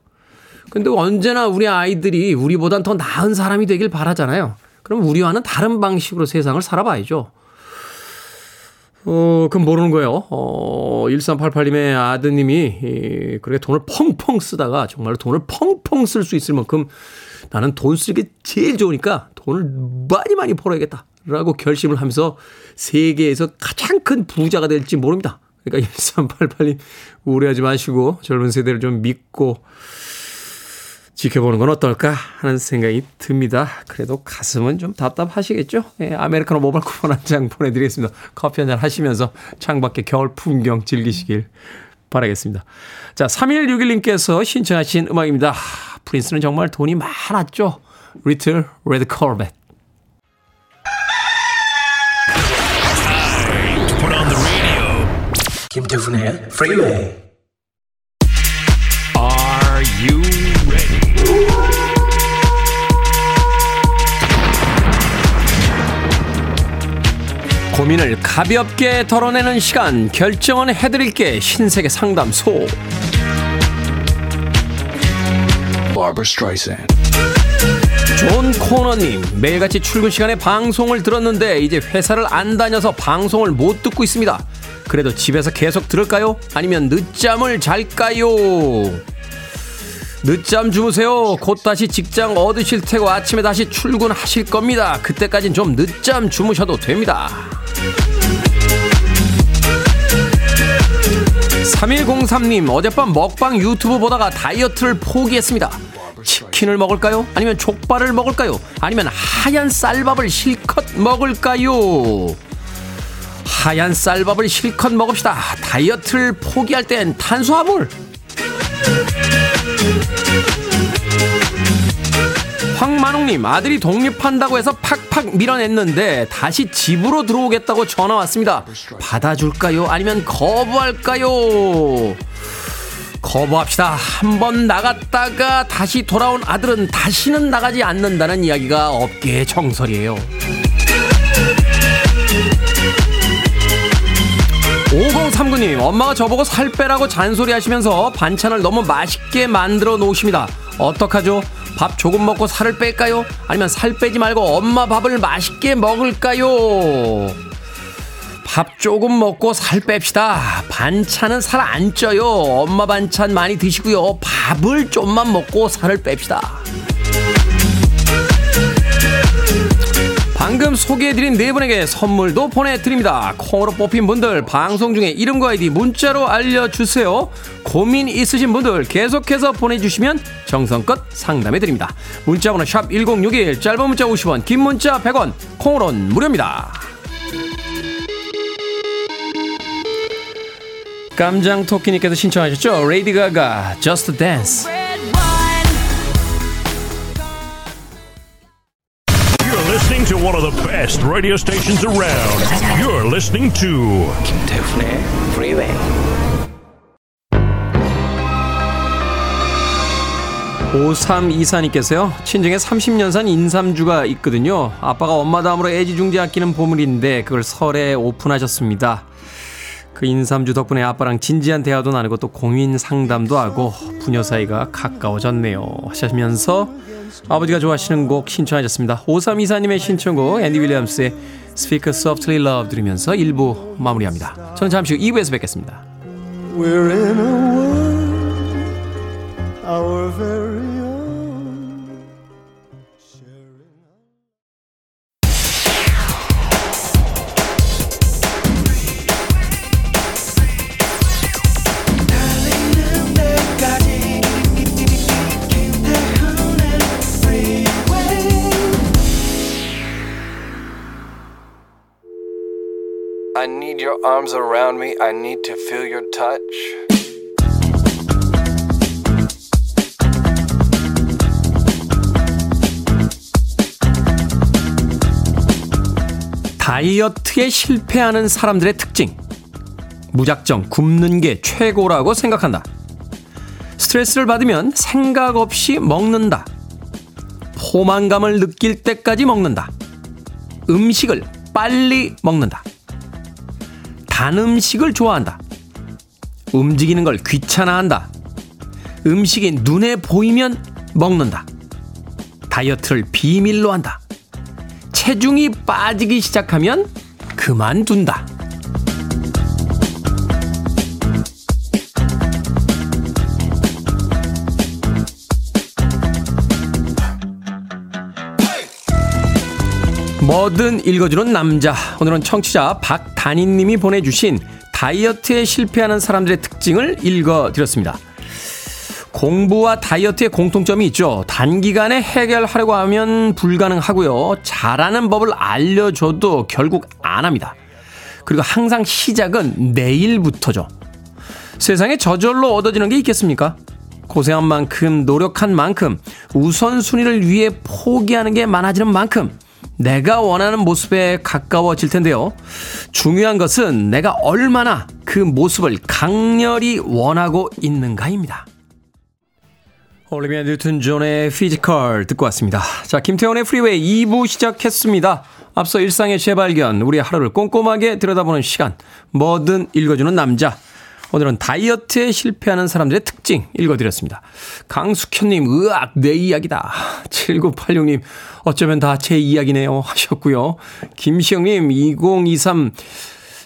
근데 0.69 0.91
언제나 0.91 1.47
우리 1.47 1.67
아이들이 1.67 2.35
우리보단 2.35 2.83
더 2.83 2.93
나은 2.93 3.33
사람이 3.33 3.65
되길 3.65 3.89
바라잖아요. 3.89 4.66
그럼 4.87 5.03
우리와는 5.03 5.43
다른 5.43 5.81
방식으로 5.81 6.25
세상을 6.25 6.61
살아봐야죠. 6.61 7.29
어, 9.03 9.47
그건 9.51 9.65
모르는 9.65 9.91
거예요. 9.91 10.23
어, 10.29 11.07
1388님의 11.09 11.93
아드님이, 11.93 12.79
이, 12.81 13.37
그렇게 13.41 13.59
돈을 13.59 13.81
펑펑 13.85 14.39
쓰다가 14.39 14.87
정말로 14.87 15.17
돈을 15.17 15.41
펑펑 15.45 16.05
쓸 16.05 16.23
수 16.23 16.37
있을 16.37 16.55
만큼 16.55 16.87
나는 17.49 17.75
돈 17.75 17.97
쓰기 17.97 18.29
제일 18.43 18.77
좋으니까 18.77 19.27
돈을 19.35 19.69
많이 20.09 20.35
많이 20.35 20.53
벌어야겠다. 20.53 21.05
라고 21.25 21.51
결심을 21.51 21.97
하면서 21.97 22.37
세계에서 22.77 23.49
가장 23.59 23.99
큰 23.99 24.25
부자가 24.25 24.69
될지 24.69 24.95
모릅니다. 24.95 25.41
그러니까 25.65 25.91
1388님 25.91 26.77
우려하지 27.25 27.61
마시고 27.61 28.19
젊은 28.21 28.51
세대를 28.51 28.79
좀 28.79 29.01
믿고 29.01 29.57
지켜보는 31.17 31.57
건 31.57 31.69
어떨까 31.69 32.11
하는 32.11 32.59
생각이 32.59 33.03
듭니다. 33.17 33.67
그래도 33.87 34.21
가슴은 34.23 34.77
좀 34.77 34.93
답답하시겠죠? 34.93 35.83
예, 36.01 36.13
아메리카노 36.13 36.59
모바일 36.59 36.83
쿠폰 36.85 37.11
한 37.11 37.19
장 37.25 37.49
보내드리겠습니다. 37.49 38.13
커피 38.35 38.61
한 38.61 38.67
잔 38.69 38.77
하시면서 38.77 39.33
창밖에 39.59 40.03
겨울 40.03 40.33
풍경 40.35 40.85
즐기시길 40.85 41.47
바라겠습니다. 42.11 42.63
자, 43.15 43.25
3161님께서 43.25 44.45
신청하신 44.45 45.07
음악입니다. 45.09 45.53
Prince는 46.05 46.39
정말 46.39 46.69
돈이 46.69 46.93
많았죠. 46.95 47.79
Little 48.23 48.65
Red 48.85 49.05
Corvette. 49.05 49.51
김태훈의 55.69 56.47
Freeway. 56.49 57.15
Are 59.15 59.83
you 60.01 60.21
고민을 67.77 68.17
가볍게 68.23 69.05
덜어내는 69.05 69.59
시간 69.59 70.11
결정은 70.11 70.73
해드릴게 70.73 71.39
신세계 71.39 71.87
상담소. 71.89 72.65
존 78.17 78.51
코너님 78.53 79.21
매일같이 79.39 79.79
출근 79.79 80.09
시간에 80.09 80.33
방송을 80.33 81.03
들었는데 81.03 81.59
이제 81.59 81.77
회사를 81.77 82.25
안 82.31 82.57
다녀서 82.57 82.91
방송을 82.91 83.51
못 83.51 83.83
듣고 83.83 84.03
있습니다 84.03 84.43
그래도 84.87 85.13
집에서 85.13 85.51
계속 85.51 85.87
들을까요? 85.87 86.37
아니면 86.55 86.89
늦잠을 86.89 87.59
잘까요? 87.59 88.27
늦잠 90.23 90.71
주무세요 90.71 91.35
곧 91.37 91.61
다시 91.63 91.87
직장 91.87 92.35
얻으실 92.35 92.81
테고 92.81 93.09
아침에 93.09 93.41
다시 93.41 93.69
출근하실 93.69 94.45
겁니다 94.45 94.99
그때까진 95.01 95.53
좀 95.53 95.75
늦잠 95.75 96.29
주무셔도 96.29 96.77
됩니다 96.77 97.29
3103님 101.75 102.69
어젯밤 102.69 103.13
먹방 103.13 103.57
유튜브 103.57 103.99
보다가 103.99 104.29
다이어트를 104.29 104.95
포기했습니다 104.95 105.69
치킨을 106.23 106.77
먹을까요? 106.77 107.25
아니면 107.35 107.57
족발을 107.57 108.11
먹을까요? 108.11 108.59
아니면 108.81 109.07
하얀 109.07 109.69
쌀밥을 109.69 110.29
실컷 110.29 110.83
먹을까요? 110.95 112.35
하얀 113.45 113.93
쌀밥을 113.93 114.49
실컷 114.49 114.93
먹읍시다. 114.93 115.35
다이어트를 115.61 116.33
포기할 116.33 116.83
땐 116.83 117.15
탄수화물. 117.17 117.89
황만웅님 122.77 123.43
아들이 123.45 123.79
독립한다고 123.79 124.57
해서 124.57 124.71
팍팍 124.81 125.35
밀어냈는데 125.35 126.27
다시 126.29 126.69
집으로 126.71 127.25
들어오겠다고 127.25 127.87
전화 127.87 128.15
왔습니다. 128.15 128.65
받아줄까요? 129.01 129.87
아니면 129.87 130.23
거부할까요? 130.23 131.27
거부합시다. 133.21 133.95
한번 133.95 134.67
나갔다가 134.67 135.67
다시 135.67 136.03
돌아온 136.03 136.41
아들은 136.45 136.87
다시는 136.87 137.49
나가지 137.49 137.83
않는다는 137.83 138.43
이야기가 138.43 138.91
업계의 138.91 139.45
정설이에요. 139.47 140.15
5039님, 144.97 145.79
엄마가 145.79 146.15
저보고 146.15 146.43
살 146.43 146.71
빼라고 146.71 147.07
잔소리 147.07 147.51
하시면서 147.51 148.11
반찬을 148.13 148.61
너무 148.63 148.81
맛있게 148.81 149.45
만들어 149.45 149.95
놓으십니다. 149.97 150.47
어떡하죠? 150.79 151.43
밥 151.77 151.97
조금 151.99 152.25
먹고 152.25 152.47
살을 152.47 152.79
뺄까요? 152.79 153.23
아니면 153.47 153.67
살 153.69 153.93
빼지 153.93 154.17
말고 154.17 154.41
엄마 154.41 154.87
밥을 154.87 155.19
맛있게 155.19 155.75
먹을까요? 155.75 156.47
밥 158.43 158.79
조금 158.79 159.19
먹고 159.19 159.53
살 159.53 159.81
뺍시다. 159.81 160.39
반찬은 160.69 161.41
살 161.41 161.61
안 161.61 161.93
쪄요. 161.93 162.25
엄마 162.25 162.87
반찬 162.87 163.33
많이 163.35 163.55
드시고요. 163.57 164.17
밥을 164.19 164.89
좀만 164.89 165.31
먹고 165.31 165.67
살을 165.69 166.01
뺍시다. 166.01 166.39
방금 170.37 170.75
소개해드린 170.75 171.33
네 171.33 171.51
분에게 171.51 171.87
선물도 171.87 172.49
보내드립니다. 172.49 173.33
콩으로 173.37 173.71
뽑힌 173.71 174.05
분들 174.05 174.43
방송 174.43 174.93
중에 174.93 175.09
이름과 175.09 175.49
아이디 175.49 175.71
문자로 175.71 176.27
알려주세요. 176.27 177.29
고민 177.63 178.07
있으신 178.07 178.53
분들 178.53 178.83
계속해서 178.83 179.51
보내주시면 179.53 180.19
정성껏 180.45 181.05
상담해드립니다. 181.09 181.91
문자번호 182.25 182.65
샵 182.65 182.89
1061 182.91 183.59
짧은 183.59 183.87
문자 183.87 184.05
50원 184.05 184.45
긴 184.45 184.59
문자 184.59 185.01
100원 185.01 185.33
콩으로는 185.57 186.09
무료입니다. 186.09 186.71
깜장 191.15 191.65
토끼님께서 191.65 192.13
신청하셨죠? 192.13 192.87
레이디 192.87 193.11
가가 193.11 193.75
Just 193.79 194.15
Dance 194.15 194.76
to 200.07 200.15
one 200.15 200.35
of 200.35 200.41
the 200.41 200.55
best 200.65 201.03
radio 201.03 201.35
stations 201.35 201.83
around. 201.83 202.39
You're 202.79 203.05
listening 203.05 203.51
to 203.55 204.07
김태훈의 204.23 205.03
Freeway. 205.33 205.67
5324님께서요, 210.71 212.13
친정에 212.23 212.55
30년 212.55 213.11
산 213.11 213.27
인삼주가 213.27 214.05
있거든요. 214.05 214.71
아빠가 214.79 215.15
엄마 215.15 215.43
다음으로 215.43 215.69
애지중지 215.69 216.17
아끼는 216.21 216.53
보물인데, 216.53 217.23
그걸 217.23 217.43
설에 217.43 217.93
오픈하셨습니다. 217.93 219.03
그 219.93 220.05
인삼주 220.05 220.53
덕분에 220.53 220.83
아빠랑 220.83 221.19
진지한 221.19 221.63
대화도 221.63 221.91
나누고 221.91 222.15
또 222.15 222.29
공인 222.29 222.77
상담도 222.77 223.37
하고 223.37 223.73
부녀 223.99 224.23
사이가 224.23 224.69
가까워졌네요. 224.71 225.65
하시면서 225.89 226.69
아버지가 227.29 227.59
좋아하시는 227.59 228.07
곡 228.07 228.29
신청하셨습니다. 228.29 229.03
5324님의 229.07 229.79
신청곡 229.79 230.41
앤디 230.41 230.59
윌리엄스의 230.59 231.13
Speak 231.53 231.89
Softly 231.89 232.41
Love 232.41 232.69
들으면서 232.69 233.13
1부 233.13 233.77
마무리합니다. 233.77 234.55
저는 234.55 234.69
잠시 234.69 234.95
후 234.95 234.99
2부에서 234.99 235.31
뵙겠습니다. 235.31 235.81
Arms 264.03 264.33
around 264.33 264.79
me. 264.79 264.95
I 264.99 265.11
need 265.11 265.43
to 265.43 265.55
feel 265.55 265.85
your 265.85 266.03
touch. 266.11 266.41
다이어트에 276.59 277.49
실패하는 277.49 278.27
사람들의 278.27 278.77
특징. 278.77 279.15
무작정 280.13 280.69
굶는 280.69 281.21
게 281.21 281.41
최고라고 281.41 282.13
생각한다. 282.13 282.63
스트레스를 283.77 284.25
받으면 284.25 284.71
생각 284.75 285.37
없이 285.37 285.79
먹는다. 285.79 286.45
포만감을 287.71 288.39
느낄 288.39 288.83
때까지 288.83 289.25
먹는다. 289.25 289.71
음식을 290.69 291.23
빨리 291.53 292.15
먹는다. 292.21 292.63
단 294.17 294.35
음식을 294.35 294.95
좋아한다. 294.95 295.37
움직이는 296.51 297.03
걸 297.03 297.17
귀찮아한다. 297.17 298.09
음식이 299.05 299.59
눈에 299.61 299.95
보이면 299.95 300.57
먹는다. 300.95 301.45
다이어트를 302.49 303.05
비밀로 303.11 303.71
한다. 303.71 303.99
체중이 304.91 305.51
빠지기 305.67 306.19
시작하면 306.19 306.89
그만둔다. 307.35 308.25
뭐든 320.27 320.85
읽어주는 320.85 321.31
남자. 321.31 321.73
오늘은 322.01 322.21
청취자 322.21 322.79
박단희님이 322.81 323.77
보내주신 323.77 324.39
다이어트에 324.73 325.45
실패하는 325.45 326.01
사람들의 326.01 326.41
특징을 326.41 326.97
읽어드렸습니다. 327.01 327.97
공부와 329.13 329.79
다이어트의 329.79 330.29
공통점이 330.29 330.85
있죠. 330.87 331.23
단기간에 331.27 332.01
해결하려고 332.01 332.73
하면 332.75 333.35
불가능하고요. 333.35 334.35
잘하는 334.43 335.09
법을 335.09 335.31
알려줘도 335.31 336.47
결국 336.47 336.89
안 337.01 337.23
합니다. 337.23 337.55
그리고 338.25 338.41
항상 338.41 338.83
시작은 338.83 339.71
내일부터죠. 339.75 340.67
세상에 341.57 341.95
저절로 341.95 342.53
얻어지는 342.53 342.89
게 342.89 342.97
있겠습니까? 342.97 343.55
고생한 344.07 344.43
만큼, 344.43 345.05
노력한 345.05 345.55
만큼, 345.55 345.97
우선순위를 346.33 347.25
위해 347.25 347.49
포기하는 347.63 348.33
게 348.33 348.45
많아지는 348.45 348.91
만큼, 348.91 349.31
내가 349.77 350.21
원하는 350.21 350.59
모습에 350.59 351.19
가까워질 351.23 351.89
텐데요. 351.89 352.33
중요한 352.91 353.37
것은 353.37 353.89
내가 353.89 354.11
얼마나 354.11 354.87
그 355.05 355.19
모습을 355.19 355.77
강렬히 355.87 356.79
원하고 356.79 357.49
있는가입니다. 357.61 358.45
올리비아 360.09 360.43
뉴튼 360.43 360.79
존의 360.79 361.29
Physical 361.29 362.05
듣고 362.05 362.25
왔습니다. 362.25 362.61
자, 362.85 363.01
김태훈의 363.01 363.43
Freeway 363.43 364.05
2부 364.05 364.25
시작했습니다. 364.25 365.23
앞서 365.53 365.79
일상의 365.79 366.17
재발견, 366.17 366.81
우리의 366.81 367.03
하루를 367.03 367.29
꼼꼼하게 367.29 367.99
들여다보는 367.99 368.41
시간, 368.41 368.75
뭐든 369.11 369.67
읽어주는 369.73 370.15
남자. 370.15 370.55
오늘은 371.13 371.37
다이어트에 371.37 372.11
실패하는 372.11 372.67
사람들의 372.67 373.01
특징 373.05 373.45
읽어드렸습니다. 373.57 374.21
강숙현님, 374.67 375.45
으악, 375.49 375.91
내 375.95 376.13
이야기다. 376.13 376.71
7986님, 377.09 378.01
어쩌면 378.43 378.79
다 378.79 378.97
제 378.97 379.17
이야기네요. 379.17 379.79
하셨고요. 379.79 380.57
김시영님, 380.97 381.71
2023, 381.71 382.71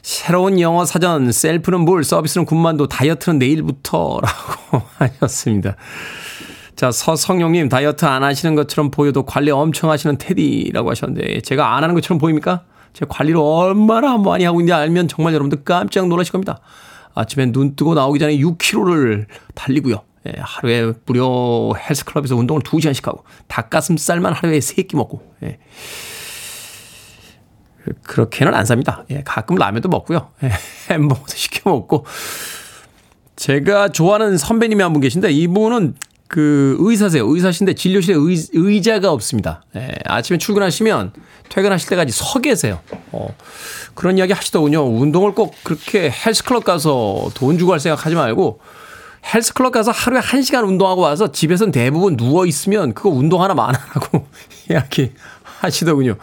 새로운 0.02 0.60
영어 0.60 0.86
사전, 0.86 1.32
셀프는 1.32 1.82
물, 1.82 2.04
서비스는 2.04 2.46
군만도, 2.46 2.88
다이어트는 2.88 3.38
내일부터라고 3.38 4.82
하셨습니다. 4.98 5.76
자, 6.76 6.90
서성용님, 6.90 7.70
다이어트 7.70 8.06
안 8.06 8.24
하시는 8.24 8.56
것처럼 8.56 8.90
보여도 8.90 9.24
관리 9.24 9.52
엄청 9.52 9.92
하시는 9.92 10.18
테디라고 10.18 10.90
하셨는데, 10.90 11.42
제가 11.42 11.76
안 11.76 11.84
하는 11.84 11.94
것처럼 11.94 12.18
보입니까? 12.18 12.64
제가 12.94 13.14
관리를 13.14 13.40
얼마나 13.40 14.18
많이 14.18 14.46
하고 14.46 14.62
있는지 14.62 14.74
알면 14.74 15.08
정말 15.08 15.34
여러분들 15.34 15.64
깜짝 15.64 16.08
놀라실 16.08 16.32
겁니다. 16.32 16.60
아침에 17.16 17.52
눈 17.52 17.76
뜨고 17.76 17.94
나오기 17.94 18.20
전에 18.20 18.38
6km를 18.38 19.26
달리고요. 19.56 20.02
예, 20.28 20.34
하루에 20.40 20.94
무료 21.06 21.74
헬스클럽에서 21.76 22.36
운동을 22.36 22.62
2시간씩 22.62 23.06
하고, 23.06 23.24
닭가슴살만 23.48 24.34
하루에 24.34 24.60
3끼 24.60 24.96
먹고, 24.96 25.22
예. 25.44 25.58
그렇게는 28.04 28.54
안 28.54 28.66
삽니다. 28.66 29.06
예, 29.10 29.24
가끔 29.26 29.56
라면도 29.56 29.90
먹고요. 29.90 30.30
예, 30.44 30.52
햄버거도 30.94 31.36
시켜 31.36 31.70
먹고. 31.72 32.06
제가 33.36 33.90
좋아하는 33.90 34.38
선배님이 34.38 34.84
한 34.84 34.94
분 34.94 35.02
계신데, 35.02 35.32
이분은 35.32 35.96
그 36.32 36.78
의사세요. 36.80 37.28
의사신데 37.28 37.74
진료실에 37.74 38.16
의, 38.18 38.38
의자가 38.54 39.12
없습니다. 39.12 39.64
예, 39.76 39.90
아침에 40.06 40.38
출근하시면 40.38 41.12
퇴근하실 41.50 41.90
때까지 41.90 42.14
서 42.14 42.40
계세요. 42.40 42.80
어, 43.12 43.36
그런 43.96 44.18
이야기 44.18 44.32
하시더군요. 44.32 44.82
운동을 44.82 45.34
꼭 45.34 45.54
그렇게 45.62 46.10
헬스클럽 46.10 46.64
가서 46.64 47.30
돈 47.34 47.58
주고 47.58 47.74
할 47.74 47.82
생각 47.82 48.06
하지 48.06 48.16
말고 48.16 48.62
헬스클럽 49.34 49.74
가서 49.74 49.92
하루에 49.92 50.22
한 50.22 50.42
시간 50.42 50.64
운동하고 50.64 51.02
와서 51.02 51.34
집에서는 51.34 51.74
대부분 51.74 52.16
누워 52.16 52.46
있으면 52.46 52.94
그거 52.94 53.10
운동 53.10 53.44
하나 53.44 53.54
많아라고 53.54 54.26
이야기 54.72 55.12
하시더군요. 55.44 56.16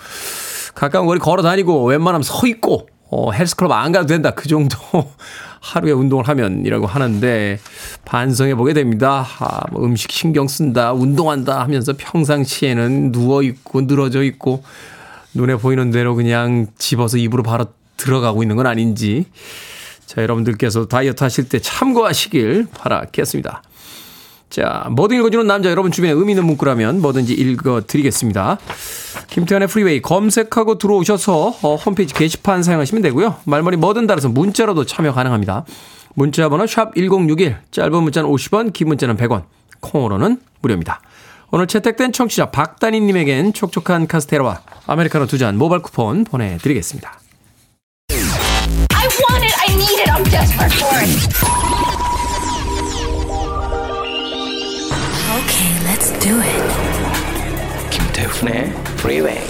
가까운 0.75 1.07
거리 1.07 1.21
걸어 1.21 1.43
다니고 1.43 1.85
웬만하면 1.85 2.23
서 2.23 2.47
있고 2.47 2.89
어, 3.11 3.31
헬스클럽 3.33 3.71
안 3.73 3.93
가도 3.93 4.07
된다. 4.07 4.31
그 4.31 4.49
정도 4.49 4.79
하루에 5.61 5.93
운동을 5.93 6.29
하면이라고 6.29 6.87
하는데 6.87 7.59
반성해 8.05 8.55
보게 8.55 8.73
됩니다. 8.73 9.27
아, 9.39 9.61
뭐 9.71 9.85
음식 9.85 10.13
신경 10.13 10.49
쓴다, 10.49 10.93
운동한다 10.93 11.61
하면서 11.61 11.95
평상시에는 11.97 13.13
누워 13.13 13.43
있고 13.43 13.83
늘어져 13.83 14.23
있고 14.23 14.63
눈에 15.35 15.57
보이는 15.57 15.91
대로 15.91 16.15
그냥 16.15 16.67
집어서 16.79 17.17
입으로 17.17 17.43
바로 17.43 17.67
들어가고 17.97 18.43
있는 18.43 18.57
건 18.57 18.67
아닌지 18.67 19.27
자 20.07 20.23
여러분들께서 20.23 20.87
다이어트 20.87 21.23
하실 21.23 21.49
때 21.49 21.59
참고하시길 21.59 22.69
바라겠습니다. 22.75 23.63
자, 24.51 24.87
뭐든 24.91 25.19
읽어주는 25.19 25.47
남자 25.47 25.71
여러분 25.71 25.93
주변에 25.93 26.13
의미 26.15 26.33
있는 26.33 26.47
문구라면 26.47 27.01
뭐든지 27.03 27.35
읽어드리겠습니다. 27.35 28.59
김태훈의 29.29 29.69
Freeway 29.69 30.01
검색하고 30.01 30.79
들어오셔서 30.79 31.57
어, 31.63 31.75
홈페이지 31.77 32.15
게시판 32.15 32.63
사용하시면 32.63 33.03
되고요. 33.03 33.37
말머리 33.45 33.77
뭐든 33.77 34.07
달아서 34.07 34.31
문자로도 34.31 34.87
참여 34.87 35.13
가능합니다. 35.13 35.65
문자 36.15 36.49
번호 36.49 36.67
샵 36.67 36.95
1061, 36.97 37.59
짧은 37.71 38.03
문자는 38.03 38.29
50원, 38.31 38.73
긴 38.73 38.89
문자는 38.89 39.17
100원, 39.17 39.45
콩으로는 39.81 40.41
무료입니다. 40.63 41.01
오늘 41.51 41.67
채택된 41.67 42.13
청취자 42.13 42.51
박다니님에겐 42.51 43.53
촉촉한 43.53 44.07
카스테라와 44.07 44.61
아메리카노 44.87 45.27
두 45.27 45.39
잔 45.39 45.57
모바일 45.57 45.83
쿠폰 45.83 46.25
보내드리겠습니다. 46.25 47.21
Want 56.19 56.49
it. 56.49 57.91
김태훈의 57.91 58.73
Freeway. 58.99 59.41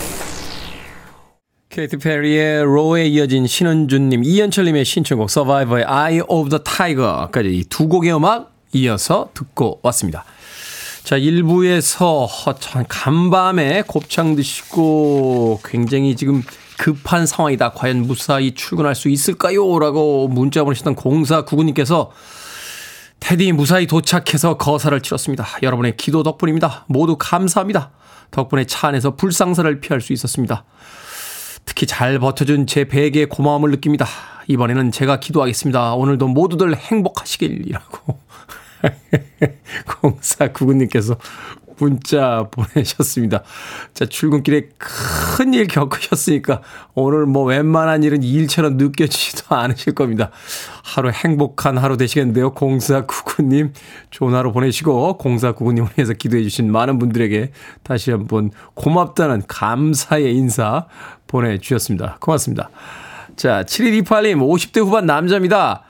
케이티 1.70 1.96
페리의 1.96 2.64
로에 2.64 3.06
이어진 3.06 3.46
신은주님, 3.46 4.22
이현철님의 4.24 4.84
신청곡 4.84 5.30
서바이버의 5.30 5.84
Eye 5.88 6.20
of 6.28 6.50
the 6.50 6.62
Tiger까지 6.62 7.56
이두 7.56 7.88
곡의 7.88 8.14
음악 8.14 8.52
이어서 8.74 9.30
듣고 9.32 9.80
왔습니다. 9.82 10.24
자, 11.04 11.18
1부에서 11.18 12.28
참 12.60 12.84
간밤에 12.86 13.82
곱창 13.86 14.36
드시고 14.36 15.60
굉장히 15.64 16.16
지금 16.16 16.42
급한 16.76 17.24
상황이다. 17.24 17.72
과연 17.72 18.02
무사히 18.02 18.54
출근할 18.54 18.94
수 18.94 19.08
있을까요? 19.08 19.78
라고 19.78 20.28
문자 20.28 20.64
보내셨던 20.64 20.96
공사 20.96 21.42
구구님께서 21.42 22.10
테디 23.20 23.52
무사히 23.52 23.86
도착해서 23.86 24.56
거사를 24.56 24.98
치렀습니다. 25.00 25.46
여러분의 25.62 25.96
기도 25.96 26.22
덕분입니다. 26.22 26.84
모두 26.88 27.16
감사합니다. 27.18 27.90
덕분에 28.30 28.64
차 28.64 28.88
안에서 28.88 29.16
불상사를 29.16 29.80
피할 29.80 30.00
수 30.00 30.12
있었습니다. 30.12 30.64
특히 31.64 31.86
잘 31.86 32.18
버텨준 32.18 32.66
제 32.66 32.84
베개에 32.84 33.26
고마움을 33.26 33.70
느낍니다. 33.70 34.06
이번에는 34.46 34.90
제가 34.90 35.20
기도하겠습니다. 35.20 35.94
오늘도 35.94 36.28
모두들 36.28 36.74
행복하시길이라고. 36.76 38.18
0499님께서 40.20 41.18
문자 41.78 42.48
보내셨습니다. 42.52 43.42
자, 43.94 44.06
출근길에 44.06 44.68
큰 44.78 45.48
일 45.54 45.66
겪으셨으니까 45.66 46.62
오늘 46.94 47.26
뭐 47.26 47.44
웬만한 47.44 48.02
일은 48.02 48.22
일처럼 48.22 48.76
느껴지지도 48.76 49.54
않으실 49.56 49.94
겁니다. 49.94 50.30
하루 50.82 51.10
행복한 51.10 51.78
하루 51.78 51.96
되시겠는데요. 51.96 52.54
0499님 52.54 53.72
좋은 54.10 54.34
하루 54.34 54.52
보내시고 54.52 55.18
0499님을 55.18 55.96
위해서 55.96 56.12
기도해 56.12 56.42
주신 56.42 56.70
많은 56.70 56.98
분들에게 56.98 57.52
다시 57.82 58.10
한번 58.10 58.50
고맙다는 58.74 59.42
감사의 59.48 60.34
인사 60.34 60.86
보내주셨습니다. 61.26 62.18
고맙습니다. 62.20 62.70
자, 63.36 63.62
7128님 63.64 64.38
50대 64.38 64.80
후반 64.80 65.06
남자입니다. 65.06 65.84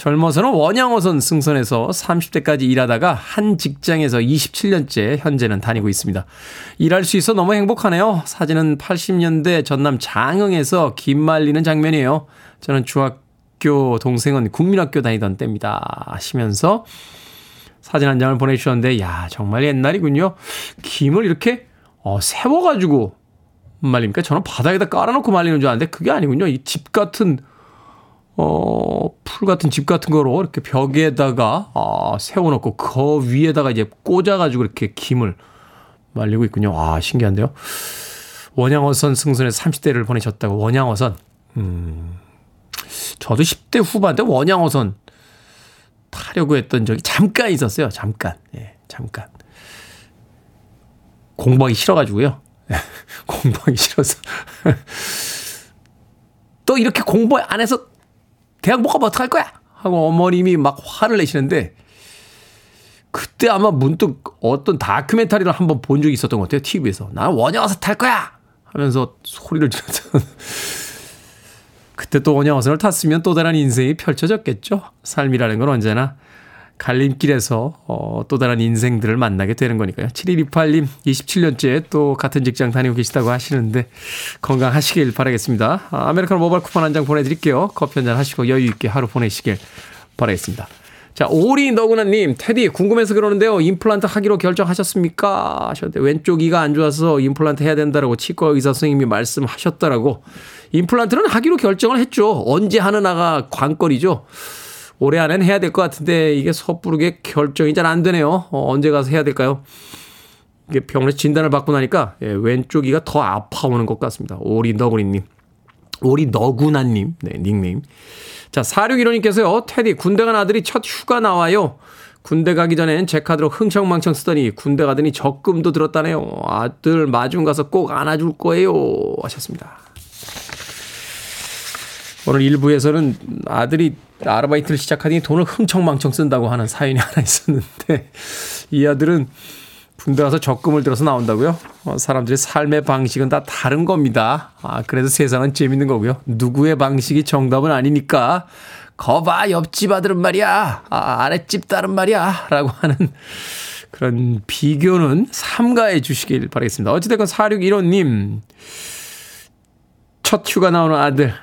젊어서는 0.00 0.54
원양어선 0.54 1.20
승선해서 1.20 1.88
30대까지 1.88 2.62
일하다가 2.62 3.12
한 3.12 3.58
직장에서 3.58 4.16
27년째 4.20 5.18
현재는 5.18 5.60
다니고 5.60 5.90
있습니다. 5.90 6.24
일할 6.78 7.04
수 7.04 7.18
있어 7.18 7.34
너무 7.34 7.52
행복하네요. 7.52 8.22
사진은 8.24 8.78
80년대 8.78 9.62
전남 9.62 9.98
장흥에서 10.00 10.94
김 10.94 11.20
말리는 11.20 11.62
장면이에요. 11.62 12.26
저는 12.62 12.86
중학교 12.86 13.98
동생은 13.98 14.52
국민학교 14.52 15.02
다니던 15.02 15.36
때입니다. 15.36 16.06
하시면서 16.06 16.86
사진 17.82 18.08
한 18.08 18.18
장을 18.18 18.38
보내주셨는데, 18.38 19.00
야, 19.00 19.28
정말 19.30 19.64
옛날이군요. 19.64 20.34
김을 20.80 21.26
이렇게, 21.26 21.66
어, 22.02 22.20
세워가지고 22.22 23.16
말립니까? 23.80 24.22
저는 24.22 24.44
바닥에다 24.44 24.88
깔아놓고 24.88 25.30
말리는 25.30 25.60
줄 25.60 25.68
알았는데, 25.68 25.90
그게 25.90 26.10
아니군요. 26.10 26.46
이 26.46 26.60
집 26.64 26.90
같은 26.90 27.38
어, 28.42 29.10
풀 29.22 29.46
같은 29.46 29.70
집 29.70 29.84
같은 29.84 30.10
거로 30.10 30.40
이렇게 30.40 30.62
벽에다가 30.62 31.70
아, 31.74 32.16
세워놓고 32.18 32.76
그 32.76 33.30
위에다가 33.30 33.70
이제 33.70 33.90
꽂아가지고 34.02 34.64
이렇게 34.64 34.94
김을 34.94 35.36
말리고 36.12 36.46
있군요. 36.46 36.78
아, 36.78 37.00
신기한데요. 37.00 37.52
원양어선 38.54 39.14
승선에 39.14 39.50
30대를 39.50 40.06
보내셨다고 40.06 40.56
원양어선. 40.56 41.18
음, 41.58 42.18
저도 43.18 43.42
10대 43.42 43.84
후반 43.84 44.16
때 44.16 44.22
원양어선 44.26 44.94
타려고 46.08 46.56
했던 46.56 46.86
적이 46.86 47.02
잠깐 47.02 47.50
있었어요. 47.50 47.90
잠깐. 47.90 48.38
예, 48.56 48.76
잠깐. 48.88 49.28
공부하기 51.36 51.74
싫어가지고요. 51.74 52.40
공부하기 53.26 53.76
싫어서. 53.76 54.16
또 56.64 56.78
이렇게 56.78 57.02
공부 57.02 57.38
안 57.38 57.60
해서 57.60 57.90
대학 58.62 58.80
못 58.80 58.88
가면 58.88 59.08
어떡할 59.08 59.28
거야? 59.28 59.52
하고 59.74 60.08
어머님이 60.08 60.56
막 60.56 60.78
화를 60.84 61.16
내시는데 61.18 61.74
그때 63.10 63.48
아마 63.48 63.70
문득 63.70 64.22
어떤 64.40 64.78
다큐멘터리를 64.78 65.50
한번 65.50 65.80
본 65.80 66.02
적이 66.02 66.14
있었던 66.14 66.38
것 66.38 66.46
같아요. 66.48 66.60
TV에서. 66.62 67.10
나는 67.12 67.34
원양어선 67.34 67.78
탈 67.80 67.94
거야! 67.96 68.32
하면서 68.64 69.16
소리를 69.24 69.68
지르던. 69.70 70.22
그때 71.96 72.20
또 72.20 72.34
원양어선을 72.34 72.78
탔으면 72.78 73.22
또 73.22 73.34
다른 73.34 73.54
인생이 73.54 73.94
펼쳐졌겠죠. 73.94 74.82
삶이라는 75.02 75.58
건 75.58 75.68
언제나 75.68 76.16
갈림길에서 76.80 77.74
어, 77.86 78.22
또 78.26 78.38
다른 78.38 78.58
인생들을 78.58 79.16
만나게 79.18 79.52
되는 79.54 79.76
거니까요. 79.76 80.08
7128님 80.08 80.86
27년째 81.06 81.84
또 81.90 82.14
같은 82.14 82.42
직장 82.42 82.70
다니고 82.70 82.94
계시다고 82.94 83.30
하시는데 83.30 83.86
건강하시길 84.40 85.12
바라겠습니다. 85.12 85.82
아, 85.90 86.08
아메리카노 86.08 86.40
모바일 86.40 86.62
쿠폰 86.62 86.82
한 86.82 86.90
장 86.94 87.04
보내드릴게요. 87.04 87.68
커피 87.74 88.00
한 88.00 88.06
잔 88.06 88.16
하시고 88.16 88.48
여유 88.48 88.64
있게 88.64 88.88
하루 88.88 89.06
보내시길 89.06 89.58
바라겠습니다. 90.16 90.66
자, 91.12 91.26
오리 91.28 91.70
너구나님, 91.72 92.34
테디 92.38 92.68
궁금해서 92.68 93.12
그러는데요. 93.14 93.60
임플란트 93.60 94.06
하기로 94.06 94.38
결정하셨습니까? 94.38 95.68
하셨는데 95.70 96.00
왼쪽 96.00 96.40
이가 96.40 96.60
안 96.60 96.72
좋아서 96.72 97.20
임플란트 97.20 97.62
해야 97.62 97.74
된다라고 97.74 98.16
치과 98.16 98.46
의사 98.46 98.72
선생님이 98.72 99.04
말씀하셨더라고. 99.04 100.22
임플란트는 100.72 101.26
하기로 101.26 101.56
결정을 101.58 101.98
했죠. 101.98 102.42
언제 102.46 102.78
하는 102.78 103.04
아가 103.04 103.48
관건이죠. 103.50 104.24
올해 105.00 105.18
안에는 105.18 105.44
해야 105.44 105.58
될 105.58 105.72
것 105.72 105.82
같은데 105.82 106.34
이게 106.34 106.52
섣부르게 106.52 107.18
결정이 107.22 107.74
잘 107.74 107.86
안 107.86 108.02
되네요. 108.02 108.46
어, 108.50 108.70
언제 108.72 108.90
가서 108.90 109.10
해야 109.10 109.22
될까요? 109.24 109.62
이게 110.70 110.80
병원에서 110.80 111.16
진단을 111.16 111.50
받고 111.50 111.72
나니까 111.72 112.14
예, 112.22 112.26
왼쪽 112.28 112.86
이가 112.86 113.02
더 113.04 113.20
아파오는 113.22 113.86
것 113.86 113.98
같습니다. 113.98 114.36
오리 114.40 114.74
너구리님. 114.74 115.22
오리 116.02 116.26
너구나님. 116.26 117.16
네, 117.22 117.38
닉네임. 117.42 117.82
자, 118.52 118.60
4615님께서요. 118.62 119.66
테디, 119.66 119.94
군대 119.94 120.24
간 120.24 120.34
아들이 120.36 120.62
첫 120.62 120.82
휴가 120.84 121.18
나와요. 121.20 121.78
군대 122.22 122.54
가기 122.54 122.76
전엔 122.76 123.06
제 123.06 123.20
카드로 123.20 123.48
흥청망청 123.48 124.12
쓰더니 124.14 124.50
군대 124.50 124.84
가더니 124.84 125.12
적금도 125.12 125.72
들었다네요. 125.72 126.42
아들 126.44 127.06
마중 127.06 127.44
가서 127.44 127.70
꼭 127.70 127.90
안아줄 127.90 128.34
거예요. 128.38 128.72
하셨습니다. 129.22 129.78
오늘 132.26 132.42
일부에서는 132.42 133.16
아들이 133.46 133.94
아르바이트를 134.24 134.76
시작하더니 134.76 135.20
돈을 135.20 135.44
흥청망청 135.44 136.12
쓴다고 136.12 136.48
하는 136.48 136.66
사연이 136.66 136.98
하나 137.00 137.22
있었는데 137.22 138.10
이 138.70 138.86
아들은 138.86 139.28
가서 140.16 140.38
적금을 140.38 140.82
들어서 140.82 141.04
나온다고요? 141.04 141.58
어, 141.84 141.98
사람들의 141.98 142.36
삶의 142.38 142.82
방식은 142.82 143.28
다 143.28 143.42
다른 143.42 143.84
겁니다. 143.84 144.52
아, 144.62 144.82
그래서 144.86 145.08
세상은 145.08 145.52
재밌는 145.52 145.86
거고요. 145.86 146.20
누구의 146.24 146.76
방식이 146.76 147.24
정답은 147.24 147.70
아니니까 147.70 148.46
거봐 148.96 149.50
옆집 149.50 149.92
아들은 149.92 150.18
말이야. 150.18 150.84
아, 150.88 151.24
아랫집 151.24 151.68
딸은 151.68 151.90
말이야. 151.90 152.46
라고 152.48 152.68
하는 152.68 152.96
그런 153.90 154.40
비교는 154.46 155.26
삼가해 155.30 156.00
주시길 156.00 156.48
바라겠습니다. 156.48 156.92
어찌됐건 156.92 157.26
4615님 157.26 158.40
첫 160.22 160.44
휴가 160.46 160.70
나오는 160.70 160.96
아들 160.96 161.34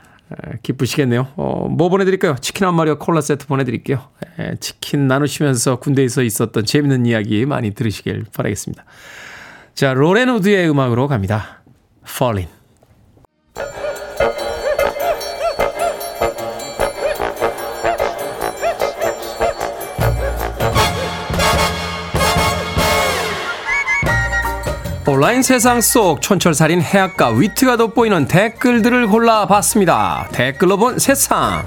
기쁘시겠네요. 0.62 1.28
어, 1.36 1.68
뭐 1.70 1.90
보내드릴까요? 1.90 2.36
치킨 2.42 2.68
한 2.68 2.76
마리와 2.76 2.98
콜라 2.98 3.22
세트 3.22 3.48
보내드릴게요. 3.48 4.02
에, 4.40 4.56
치킨 4.60 5.08
나누시면서 5.08 5.78
군대에서 5.80 6.24
있었던 6.24 6.66
재밌는 6.66 7.06
이야기 7.06 7.46
많이 7.46 7.72
들으시길 7.72 8.26
바라겠습니다. 8.34 8.84
자, 9.74 9.94
로렌 9.94 10.30
우드의 10.30 10.70
음악으로 10.70 11.08
갑니다. 11.08 11.62
Fallin'. 12.06 12.57
온라인 25.10 25.42
세상 25.42 25.80
속 25.80 26.22
촌철살인 26.22 26.82
해악과 26.82 27.30
위트가 27.30 27.78
돋보이는 27.78 28.28
댓글들을 28.28 29.08
골라봤습니다. 29.08 30.28
댓글로 30.34 30.76
본 30.76 31.00
세상. 31.00 31.66